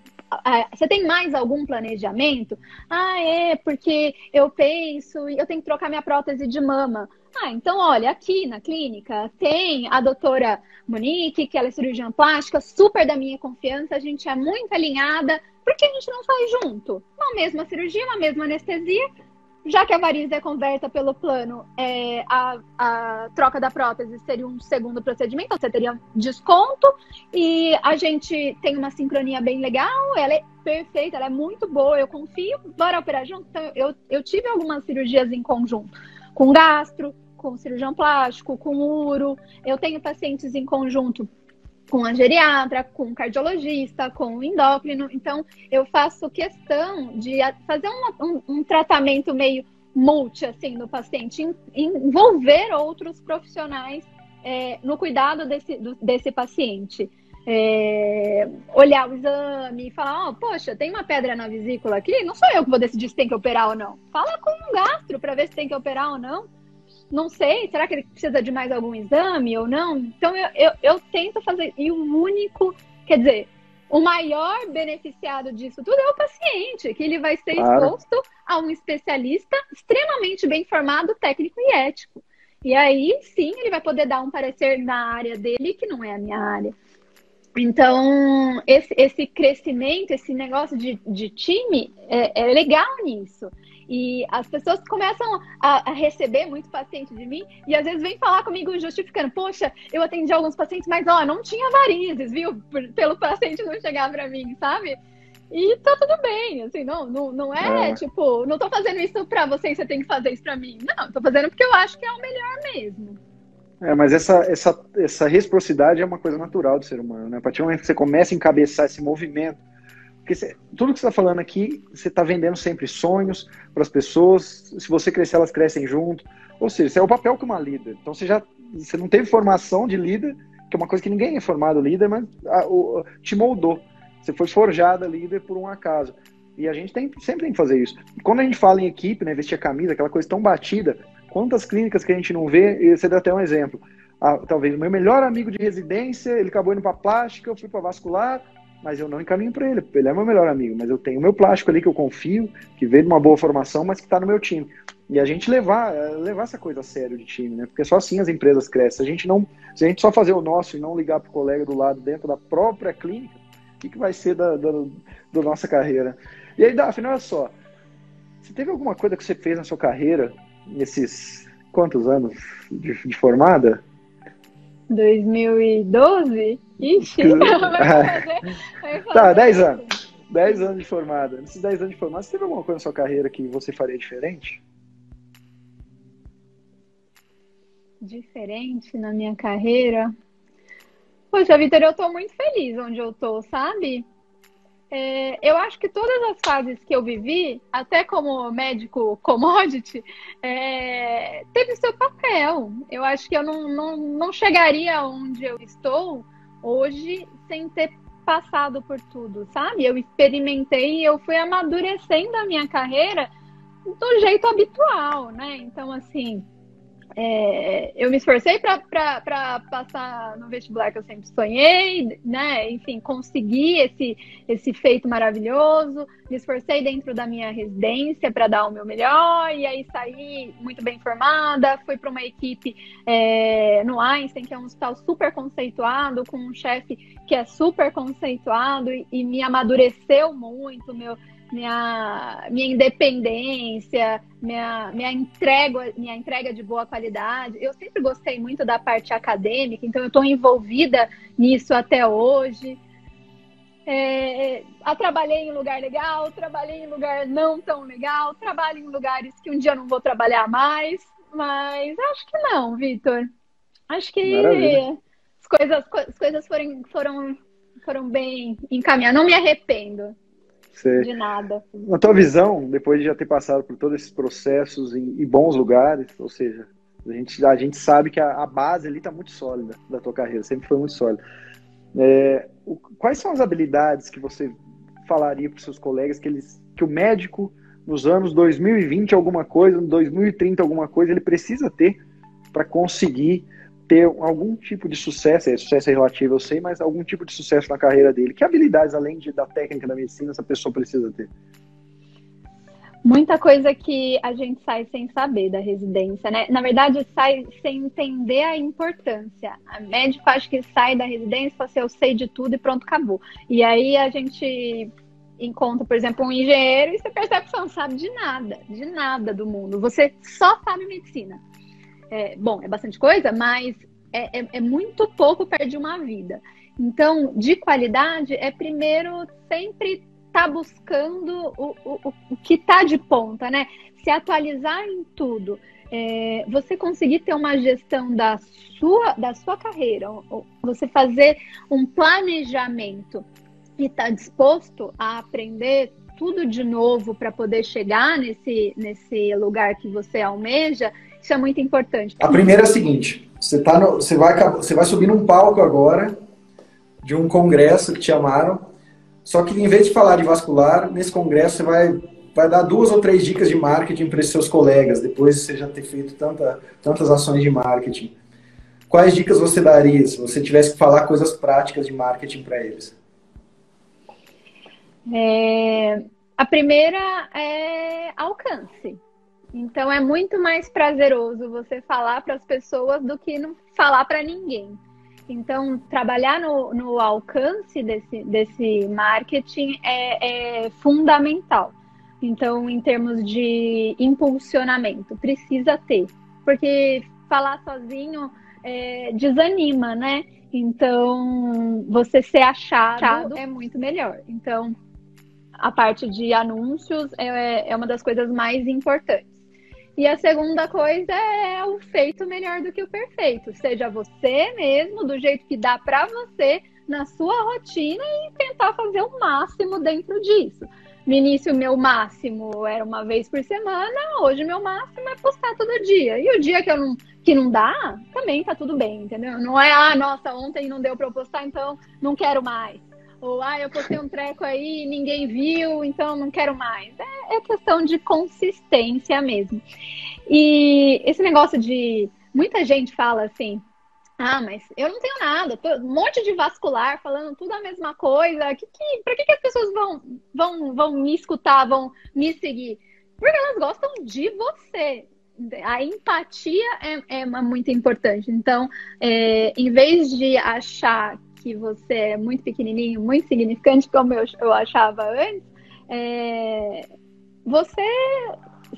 [0.74, 2.58] você tem mais algum planejamento?
[2.90, 7.10] Ah, é, porque eu penso, eu tenho que trocar minha prótese de mama.
[7.38, 12.62] Ah, então, olha, aqui na clínica tem a doutora Monique, que ela é cirurgiã plástica,
[12.62, 15.42] super da minha confiança, a gente é muito alinhada.
[15.64, 17.04] Por que a gente não faz junto?
[17.18, 19.10] Uma mesma cirurgia, uma mesma anestesia,
[19.66, 24.48] já que a variz é converta pelo plano, é, a, a, troca da prótese seria
[24.48, 26.88] um segundo procedimento, então você teria desconto
[27.34, 32.00] e a gente tem uma sincronia bem legal, ela é perfeita, ela é muito boa,
[32.00, 33.48] eu confio, bora operar junto.
[33.50, 35.98] Então, eu, eu tive algumas cirurgias em conjunto,
[36.34, 39.36] com gastro, com cirurgião plástico, com uro,
[39.66, 41.28] eu tenho pacientes em conjunto
[41.90, 45.10] com a geriatra, com o cardiologista, com o endócrino.
[45.12, 49.64] Então, eu faço questão de fazer um, um, um tratamento meio
[49.96, 54.04] multi, assim, do paciente, envolver outros profissionais
[54.44, 57.10] é, no cuidado desse, do, desse paciente.
[57.48, 62.34] É, olhar o exame e falar, oh, poxa, tem uma pedra na vesícula aqui, não
[62.34, 64.00] sou eu que vou decidir se tem que operar ou não.
[64.12, 66.48] Fala com um gastro para ver se tem que operar ou não
[67.12, 69.98] não sei, será que ele precisa de mais algum exame ou não?
[69.98, 72.76] Então eu, eu, eu tento fazer, e o único,
[73.06, 73.48] quer dizer,
[73.90, 77.86] o maior beneficiado disso tudo é o paciente, que ele vai ser claro.
[77.86, 82.24] exposto a um especialista extremamente bem formado, técnico e ético.
[82.64, 86.16] E aí sim ele vai poder dar um parecer na área dele, que não é
[86.16, 86.74] a minha área.
[87.58, 93.50] Então, esse, esse crescimento, esse negócio de, de time é, é legal nisso.
[93.88, 98.18] E as pessoas começam a, a, receber muito paciente de mim e às vezes vem
[98.18, 102.56] falar comigo justificando: Poxa, eu atendi alguns pacientes, mas ó, não tinha varizes, viu?
[102.72, 104.98] Por, pelo paciente não chegar para mim, sabe?
[105.52, 107.94] E tá tudo bem, assim, não, não, não é, é.
[107.94, 110.80] tipo, não tô fazendo isso pra você e você tem que fazer isso pra mim.
[110.98, 113.20] Não, tô fazendo porque eu acho que é o melhor mesmo.
[113.82, 117.38] É, mas essa, essa, essa reciprocidade é uma coisa natural do ser humano, né?
[117.38, 119.60] A partir do momento que você começa a encabeçar esse movimento
[120.26, 123.90] porque você, tudo que você está falando aqui, você está vendendo sempre sonhos para as
[123.90, 124.74] pessoas.
[124.76, 126.26] Se você crescer, elas crescem junto.
[126.60, 127.96] Ou seja, isso é o papel que uma líder.
[128.02, 128.42] Então você já
[128.74, 130.36] você não teve formação de líder,
[130.68, 133.80] que é uma coisa que ninguém é formado líder, mas a, o, te moldou.
[134.20, 136.16] Você foi forjada líder por um acaso.
[136.58, 137.96] E a gente tem, sempre tem que fazer isso.
[138.24, 140.98] Quando a gente fala em equipe, né, vestir a camisa, aquela coisa tão batida,
[141.30, 143.80] quantas clínicas que a gente não vê, você dá até um exemplo.
[144.20, 147.70] Ah, talvez o meu melhor amigo de residência, ele acabou indo para plástica, eu fui
[147.70, 148.42] para vascular,
[148.86, 149.84] mas eu não encaminho para ele.
[149.96, 152.86] Ele é meu melhor amigo, mas eu tenho meu plástico ali que eu confio, que
[152.86, 154.70] veio de uma boa formação, mas que está no meu time.
[155.10, 157.66] E a gente levar, levar essa coisa a sério de time, né?
[157.66, 158.98] Porque só assim as empresas crescem.
[158.98, 161.30] Se a gente não, se a gente só fazer o nosso e não ligar para
[161.30, 163.34] o colega do lado dentro da própria clínica,
[163.76, 164.72] o que, que vai ser da, da,
[165.34, 166.16] da nossa carreira?
[166.56, 167.50] E aí, Daphne, olha só.
[168.44, 170.32] Você teve alguma coisa que você fez na sua carreira,
[170.68, 172.38] nesses quantos anos
[172.72, 173.84] de, de formada?
[174.90, 176.60] 2012?
[176.80, 177.22] Ixi,
[178.82, 180.16] fazer, Tá, 10 anos.
[180.30, 181.40] 10 anos de formada.
[181.42, 183.98] Nesses 10 anos de formada, você teve alguma coisa na sua carreira que você faria
[183.98, 184.62] diferente?
[188.02, 190.14] Diferente na minha carreira?
[191.32, 194.06] Poxa, Vitor, eu tô muito feliz onde eu tô, sabe?
[194.98, 200.02] É, eu acho que todas as fases que eu vivi, até como médico commodity,
[200.42, 202.72] é, teve seu papel.
[202.90, 206.26] Eu acho que eu não, não, não chegaria onde eu estou
[206.64, 207.92] hoje sem ter
[208.26, 209.84] passado por tudo, sabe?
[209.84, 213.30] Eu experimentei e eu fui amadurecendo a minha carreira
[213.86, 215.58] do jeito habitual, né?
[215.58, 216.42] Então, assim,
[217.18, 222.70] é, eu me esforcei para passar no vestibular que eu sempre sonhei, né?
[222.70, 226.06] Enfim, consegui esse, esse feito maravilhoso.
[226.30, 230.84] Me esforcei dentro da minha residência para dar o meu melhor, e aí saí muito
[230.84, 231.80] bem formada.
[231.86, 236.54] Fui para uma equipe é, no Einstein, que é um hospital super conceituado, com um
[236.54, 240.94] chefe que é super conceituado e, e me amadureceu muito.
[240.94, 241.18] Meu,
[241.56, 247.58] minha, minha independência, minha, minha, entrega, minha entrega de boa qualidade.
[247.62, 252.78] Eu sempre gostei muito da parte acadêmica, então eu estou envolvida nisso até hoje.
[253.88, 254.64] É,
[254.98, 259.58] trabalhei em lugar legal, trabalhei em lugar não tão legal, trabalho em lugares que um
[259.58, 261.02] dia eu não vou trabalhar mais,
[261.34, 263.24] mas acho que não, Vitor.
[263.88, 264.36] Acho que
[265.40, 267.38] as coisas, as coisas foram, foram,
[267.86, 269.16] foram bem encaminhadas.
[269.16, 270.16] Não me arrependo.
[270.76, 271.64] Você, de nada.
[271.74, 275.56] Na tua visão, depois de já ter passado por todos esses processos em, em bons
[275.56, 276.68] lugares, ou seja,
[277.08, 280.12] a gente, a gente sabe que a, a base ali está muito sólida da tua
[280.12, 281.24] carreira, sempre foi muito sólida.
[281.98, 284.52] É, o, quais são as habilidades que você
[285.08, 287.54] falaria para os seus colegas que, eles, que o médico
[287.88, 291.96] nos anos 2020 alguma coisa, 2030 alguma coisa, ele precisa ter
[292.52, 293.46] para conseguir
[293.88, 297.34] ter algum tipo de sucesso, é, sucesso é relativo, eu sei, mas algum tipo de
[297.34, 298.34] sucesso na carreira dele.
[298.34, 301.30] Que habilidades, além de, da técnica da medicina, essa pessoa precisa ter?
[303.06, 306.48] muita coisa que a gente sai sem saber da residência, né?
[306.50, 309.54] Na verdade, sai sem entender a importância.
[309.68, 312.84] A médico acho que sai da residência fala assim, eu sei de tudo e pronto,
[312.84, 313.22] acabou.
[313.48, 314.90] E aí a gente
[315.40, 318.86] encontra, por exemplo, um engenheiro e você percebe que você não sabe de nada, de
[318.86, 319.80] nada do mundo.
[319.80, 321.40] Você só sabe medicina.
[322.10, 323.76] É, bom, é bastante coisa, mas
[324.14, 326.42] é, é, é muito pouco perto de uma vida.
[326.80, 332.98] Então, de qualidade, é primeiro sempre estar tá buscando o, o, o que está de
[332.98, 333.68] ponta, né?
[334.04, 335.60] Se atualizar em tudo.
[335.92, 338.38] É, você conseguir ter uma gestão da
[338.80, 340.08] sua, da sua carreira,
[340.62, 341.38] você fazer
[341.70, 343.24] um planejamento
[343.78, 349.76] e estar tá disposto a aprender tudo de novo para poder chegar nesse, nesse lugar
[349.76, 350.92] que você almeja,
[351.26, 352.16] isso é muito importante.
[352.20, 355.60] A primeira é a seguinte: você, tá no, você, vai, você vai subir num palco
[355.60, 356.16] agora
[357.04, 358.60] de um congresso que te chamaram,
[359.24, 362.02] só que em vez de falar de vascular, nesse congresso você vai,
[362.36, 365.58] vai dar duas ou três dicas de marketing para os seus colegas, depois de você
[365.58, 368.16] já ter feito tanta, tantas ações de marketing.
[368.88, 372.96] Quais dicas você daria se você tivesse que falar coisas práticas de marketing para eles?
[375.12, 376.04] É,
[376.38, 379.00] a primeira é alcance.
[379.58, 384.22] Então é muito mais prazeroso você falar para as pessoas do que não falar para
[384.22, 384.78] ninguém.
[385.30, 391.74] Então, trabalhar no, no alcance desse, desse marketing é, é, fundamental.
[392.22, 396.06] Então, em termos de impulsionamento, precisa ter.
[396.44, 398.30] Porque falar sozinho
[398.62, 400.26] é, desanima, né?
[400.52, 404.20] Então, você ser achado é muito melhor.
[404.28, 404.76] Então,
[405.54, 409.35] a parte de anúncios é, é uma das coisas mais importantes.
[409.98, 413.56] E a segunda coisa é o feito melhor do que o perfeito.
[413.56, 419.02] Seja você mesmo, do jeito que dá para você, na sua rotina e tentar fazer
[419.02, 420.66] o máximo dentro disso.
[421.06, 425.84] No início, meu máximo era uma vez por semana, hoje meu máximo é postar todo
[425.84, 426.20] dia.
[426.20, 429.38] E o dia que, eu não, que não dá, também tá tudo bem, entendeu?
[429.38, 432.82] Não é, ah, nossa, ontem não deu para eu postar, então não quero mais.
[433.26, 436.94] Ou, ah, eu postei um treco aí e ninguém viu, então não quero mais.
[437.00, 439.60] É, é questão de consistência mesmo.
[440.30, 442.08] E esse negócio de.
[442.34, 443.62] Muita gente fala assim,
[444.18, 448.54] ah, mas eu não tenho nada, um monte de vascular falando tudo a mesma coisa.
[448.54, 450.02] Que, que, pra que, que as pessoas vão,
[450.34, 452.78] vão, vão me escutar, vão me seguir?
[453.18, 455.08] Porque elas gostam de você.
[455.64, 458.30] A empatia é, é muito importante.
[458.30, 458.70] Então,
[459.02, 464.52] é, em vez de achar que você é muito pequenininho, muito significante, como eu, eu
[464.52, 465.44] achava antes,
[465.88, 466.82] é,
[467.46, 467.88] você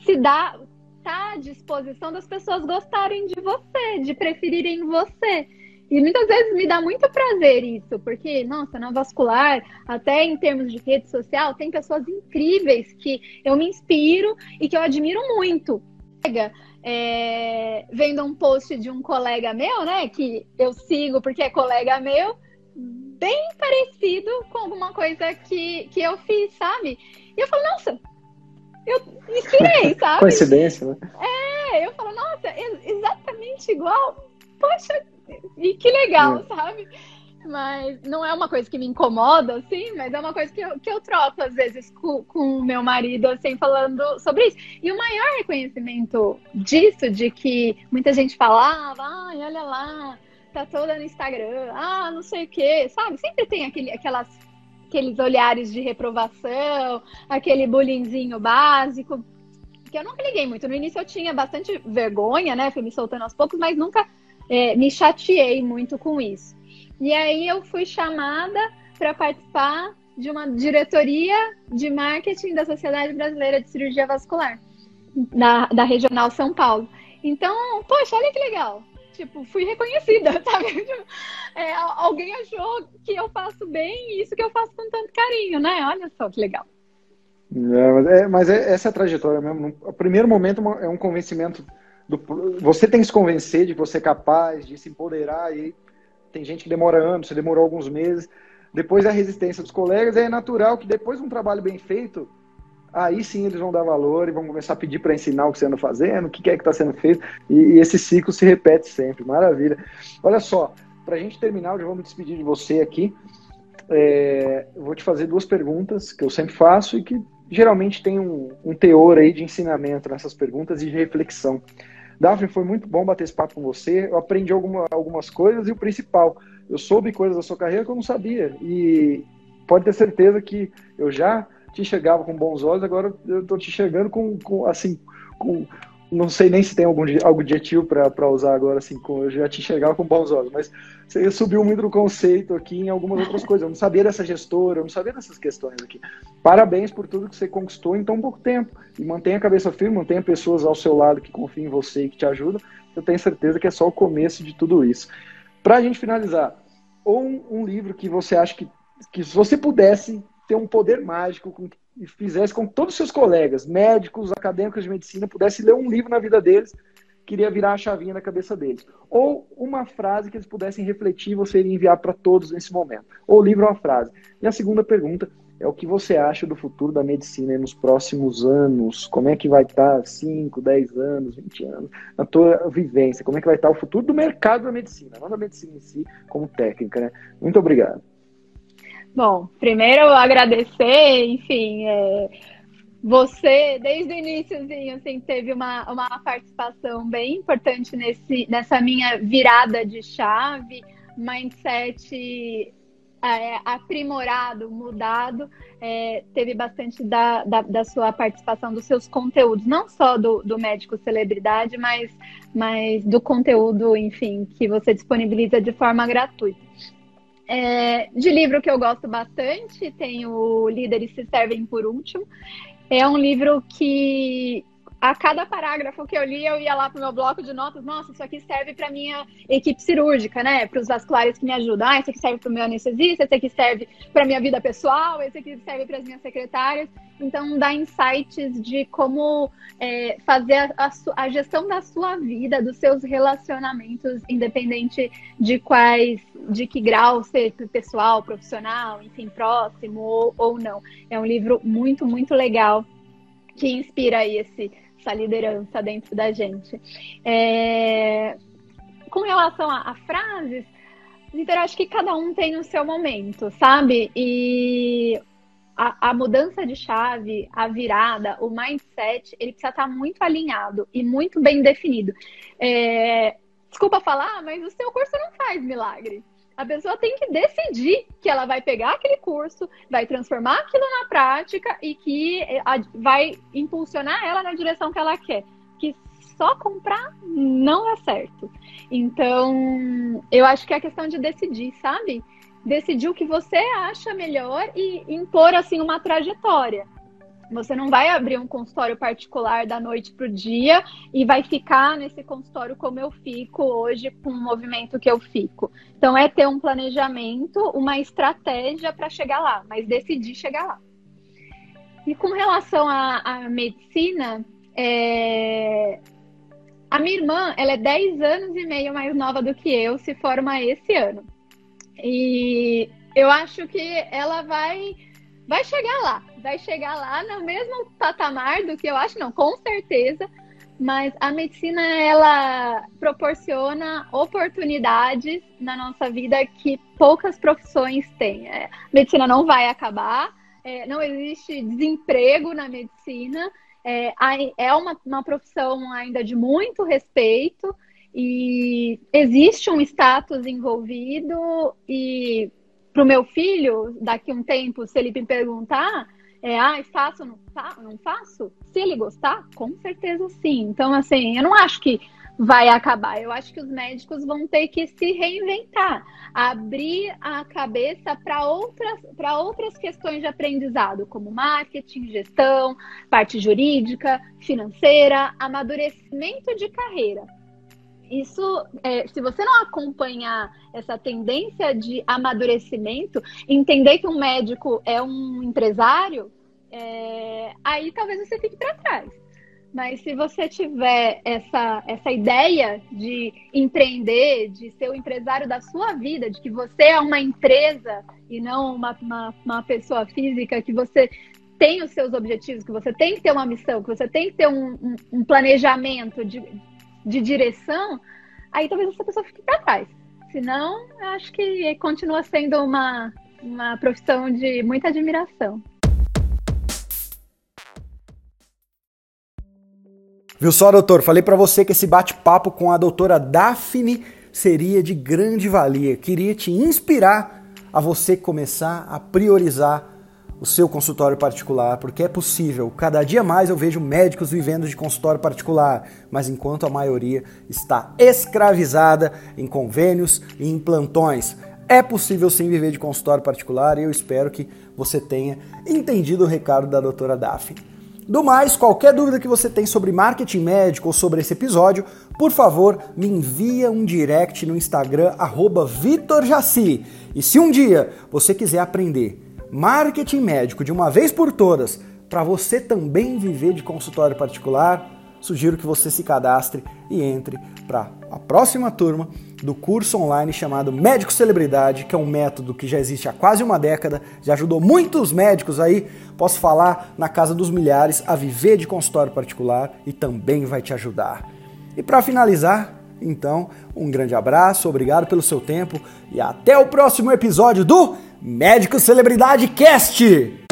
[0.03, 0.59] se dá
[1.01, 5.47] tá à disposição das pessoas gostarem de você, de preferirem você.
[5.89, 10.69] E muitas vezes me dá muito prazer isso, porque, nossa, na vascular, até em termos
[10.69, 15.81] de rede social, tem pessoas incríveis que eu me inspiro e que eu admiro muito.
[16.83, 22.01] É, vendo um post de um colega meu, né, que eu sigo porque é colega
[22.01, 22.35] meu,
[22.77, 26.97] bem parecido com alguma coisa que, que eu fiz, sabe?
[27.35, 27.99] E eu falo, nossa,
[28.85, 30.19] eu me inspirei, sabe?
[30.19, 30.97] Coincidência, né?
[31.19, 32.53] É, eu falo, nossa,
[32.85, 34.29] exatamente igual.
[34.59, 35.03] Poxa,
[35.57, 36.55] e que legal, é.
[36.55, 36.87] sabe?
[37.45, 40.79] Mas não é uma coisa que me incomoda, assim, mas é uma coisa que eu,
[40.79, 44.57] que eu troco, às vezes, com o meu marido, assim, falando sobre isso.
[44.83, 50.19] E o maior reconhecimento disso, de que muita gente falava, ai, olha lá,
[50.53, 53.17] tá toda no Instagram, ah, não sei o quê, sabe?
[53.17, 54.27] Sempre tem aquele, aquelas,
[54.87, 59.23] aqueles olhares de reprovação, aquele bullyingzinho básico,
[59.89, 60.67] que eu nunca liguei muito.
[60.67, 62.71] No início eu tinha bastante vergonha, né?
[62.71, 64.07] Fui me soltando aos poucos, mas nunca
[64.49, 66.55] é, me chateei muito com isso.
[66.99, 68.59] E aí eu fui chamada
[68.97, 74.59] para participar de uma diretoria de marketing da Sociedade Brasileira de Cirurgia Vascular,
[75.15, 76.89] da, da Regional São Paulo.
[77.23, 78.83] Então, poxa, olha que legal
[79.17, 80.87] tipo, fui reconhecida, sabe?
[81.55, 85.85] É, alguém achou que eu faço bem isso que eu faço com tanto carinho, né?
[85.89, 86.65] Olha só que legal.
[87.53, 89.75] É, mas, é, é, essa é a trajetória mesmo.
[89.81, 91.65] O primeiro momento é um convencimento.
[92.07, 92.17] Do,
[92.61, 95.55] você tem que se convencer de que você é capaz, de se empoderar.
[95.57, 95.73] E
[96.31, 98.29] tem gente que demora anos, você demorou alguns meses.
[98.73, 100.15] Depois a resistência dos colegas.
[100.15, 102.29] É natural que depois de um trabalho bem feito,
[103.05, 105.59] aí sim eles vão dar valor e vão começar a pedir para ensinar o que
[105.59, 108.45] você anda fazendo, o que é que está sendo feito, e, e, esse ciclo se
[108.45, 109.23] repete sempre.
[109.23, 109.77] Maravilha.
[110.23, 110.73] Olha só,
[111.05, 113.13] para a gente terminar, eu já vou me despedir de você aqui.
[113.89, 118.49] É, vou te fazer duas perguntas que eu sempre faço e que geralmente tem um,
[118.65, 121.61] um teor aí de ensinamento nessas perguntas e de reflexão.
[122.19, 124.07] Daphne, foi muito bom bater esse papo com você.
[124.07, 126.35] Eu aprendi alguma, algumas coisas e o principal,
[126.69, 128.55] eu soube coisas da sua carreira que eu não sabia.
[128.61, 129.23] E
[129.67, 131.47] pode ter certeza que eu já
[131.77, 134.99] te enxergava com bons olhos, agora eu estou te enxergando com, com assim,
[135.37, 135.65] com,
[136.11, 139.47] não sei nem se tem algum algo adjetivo para usar agora, assim, com, eu já
[139.47, 140.71] te enxergava com bons olhos, mas
[141.07, 143.61] você subiu muito no conceito aqui em algumas outras coisas.
[143.61, 146.01] Eu não sabia dessa gestora, eu não sabia dessas questões aqui.
[146.41, 148.77] Parabéns por tudo que você conquistou em tão pouco tempo.
[148.99, 152.09] E mantenha a cabeça firme, mantenha pessoas ao seu lado que confiam em você e
[152.09, 152.59] que te ajudam.
[152.93, 155.07] Eu tenho certeza que é só o começo de tudo isso.
[155.63, 156.55] Para a gente finalizar,
[157.05, 158.67] ou um, um livro que você acha que,
[159.13, 161.69] que se você pudesse ter um poder mágico com
[161.99, 165.89] e fizesse com que todos os seus colegas, médicos, acadêmicos de medicina, pudessem ler um
[165.89, 166.75] livro na vida deles,
[167.25, 168.85] queria virar a chavinha na cabeça deles.
[169.09, 173.05] Ou uma frase que eles pudessem refletir e você enviar para todos nesse momento.
[173.25, 174.11] Ou livro ou uma frase.
[174.41, 175.29] E a segunda pergunta
[175.59, 179.07] é o que você acha do futuro da medicina nos próximos anos?
[179.07, 183.25] Como é que vai estar 5, 10 anos, 20 anos, na tua vivência?
[183.25, 185.79] Como é que vai estar o futuro do mercado da medicina, não da medicina em
[185.79, 187.11] si, como técnica, né?
[187.41, 188.03] Muito obrigado.
[189.17, 192.29] Bom, primeiro agradecer, enfim, é,
[193.03, 199.83] você desde o iníciozinho assim teve uma, uma participação bem importante nesse, nessa minha virada
[199.83, 200.83] de chave,
[201.17, 202.71] mindset
[203.23, 205.49] é, aprimorado, mudado,
[205.81, 210.59] é, teve bastante da, da, da, sua participação, dos seus conteúdos, não só do, do
[210.59, 212.15] médico celebridade, mas,
[212.53, 216.67] mas do conteúdo, enfim, que você disponibiliza de forma gratuita.
[217.47, 222.27] É, de livro que eu gosto bastante, tem o Líderes se Servem por Último.
[222.89, 224.65] É um livro que
[224.99, 228.11] a cada parágrafo que eu li, eu ia lá pro meu bloco de notas, nossa,
[228.11, 230.65] isso aqui serve para minha equipe cirúrgica, né?
[230.65, 231.87] Para os vasculares que me ajudam.
[231.87, 235.21] Ah, esse aqui serve para o meu anestesista, esse aqui serve para minha vida pessoal,
[235.21, 236.89] esse aqui serve para as minhas secretárias.
[237.19, 242.77] Então, dá insights de como é, fazer a, a, a, gestão da sua vida, dos
[242.77, 250.59] seus relacionamentos, independente de quais, de que grau, ser pessoal, profissional, enfim, próximo ou, ou
[250.59, 250.81] não.
[251.09, 252.85] É um livro muito, muito legal
[253.55, 254.71] que inspira aí esse
[255.07, 256.79] essa liderança dentro da gente.
[257.23, 258.37] É...
[259.09, 260.65] Com relação a, a frases,
[261.33, 264.11] Vitor, acho que cada um tem o seu momento, sabe?
[264.15, 265.19] E
[265.75, 271.03] a, a, mudança de chave, a virada, o mindset, ele precisa estar muito alinhado e
[271.03, 272.13] muito bem definido.
[272.59, 273.37] É...
[273.69, 276.23] Desculpa falar, mas o seu curso não faz milagre.
[276.57, 281.07] A pessoa tem que decidir que ela vai pegar aquele curso, vai transformar aquilo na
[281.07, 282.63] prática e que eh,
[282.95, 285.43] vai impulsionar ela na direção que ela quer.
[285.77, 285.95] Que
[286.35, 288.51] só comprar não é certo.
[288.89, 292.23] Então, eu acho que é questão de decidir, sabe?
[292.65, 296.87] Decidir o que você acha melhor e impor assim uma trajetória.
[297.51, 300.83] Você não vai abrir um consultório particular da noite para o dia
[301.13, 305.71] e vai ficar nesse consultório como eu fico hoje, com o movimento que eu fico.
[305.97, 310.79] Então, é ter um planejamento, uma estratégia para chegar lá, mas decidir chegar lá.
[312.05, 314.43] E com relação à, à medicina,
[314.75, 315.99] é...
[316.91, 320.15] a minha irmã, ela é 10 anos e meio mais nova do que eu, se
[320.15, 321.25] forma esse ano.
[322.03, 323.81] E eu acho que
[324.11, 324.95] ela vai
[325.47, 329.55] vai chegar lá, vai chegar lá no mesmo patamar do que eu acho, não, com
[329.57, 330.29] certeza.
[330.79, 338.47] Mas a medicina ela proporciona oportunidades na nossa vida que poucas profissões têm.
[338.47, 340.31] É, medicina não vai acabar,
[340.63, 343.49] é, não existe desemprego na medicina,
[343.83, 344.13] é,
[344.57, 347.73] é uma, uma profissão ainda de muito respeito
[348.13, 352.51] e existe um status envolvido e
[352.97, 356.07] para o meu filho, daqui um tempo, se ele me perguntar,
[356.41, 357.37] é, ah, faço ou não,
[357.83, 358.51] não faço?
[358.71, 360.61] Se ele gostar, com certeza sim.
[360.61, 362.01] Então, assim, eu não acho que
[362.39, 363.21] vai acabar.
[363.21, 368.99] Eu acho que os médicos vão ter que se reinventar, abrir a cabeça para outras,
[369.35, 372.75] outras questões de aprendizado, como marketing, gestão,
[373.11, 377.37] parte jurídica, financeira, amadurecimento de carreira
[378.09, 385.01] isso, é, se você não acompanhar essa tendência de amadurecimento, entender que um médico é
[385.01, 386.31] um empresário,
[386.71, 389.09] é, aí talvez você fique para trás.
[389.73, 395.93] Mas se você tiver essa, essa ideia de empreender, de ser o empresário da sua
[395.93, 400.73] vida, de que você é uma empresa e não uma, uma, uma pessoa física, que
[400.73, 401.09] você
[401.59, 404.37] tem os seus objetivos, que você tem que ter uma missão, que você tem que
[404.37, 406.41] ter um, um, um planejamento de,
[407.07, 407.99] de direção,
[408.51, 409.87] aí talvez essa pessoa fique para trás.
[410.31, 410.85] Senão,
[411.15, 415.63] acho que continua sendo uma, uma profissão de muita admiração.
[420.39, 421.01] Viu só, doutor?
[421.01, 425.97] Falei para você que esse bate-papo com a doutora Daphne seria de grande valia.
[425.97, 427.43] Queria te inspirar
[427.73, 429.96] a você começar a priorizar
[430.39, 432.71] o seu consultório particular, porque é possível.
[432.75, 437.93] Cada dia mais eu vejo médicos vivendo de consultório particular, mas enquanto a maioria está
[437.97, 441.35] escravizada em convênios e em plantões.
[441.67, 446.27] É possível sim viver de consultório particular e eu espero que você tenha entendido o
[446.27, 447.59] recado da doutora Daphne.
[448.07, 451.83] Do mais, qualquer dúvida que você tem sobre marketing médico ou sobre esse episódio,
[452.17, 455.13] por favor, me envia um direct no Instagram,
[455.81, 456.85] VitorJaci.
[457.13, 461.79] E se um dia você quiser aprender marketing médico de uma vez por todas,
[462.09, 464.89] para você também viver de consultório particular,
[465.19, 467.37] sugiro que você se cadastre e entre
[467.67, 469.09] para a próxima turma
[469.43, 473.43] do curso online chamado Médico Celebridade, que é um método que já existe há quase
[473.43, 475.87] uma década, já ajudou muitos médicos aí,
[476.17, 480.73] posso falar, na casa dos milhares, a viver de consultório particular e também vai te
[480.73, 481.29] ajudar.
[481.75, 485.79] E para finalizar, então, um grande abraço, obrigado pelo seu tempo
[486.11, 490.46] e até o próximo episódio do Médico Celebridade Cast!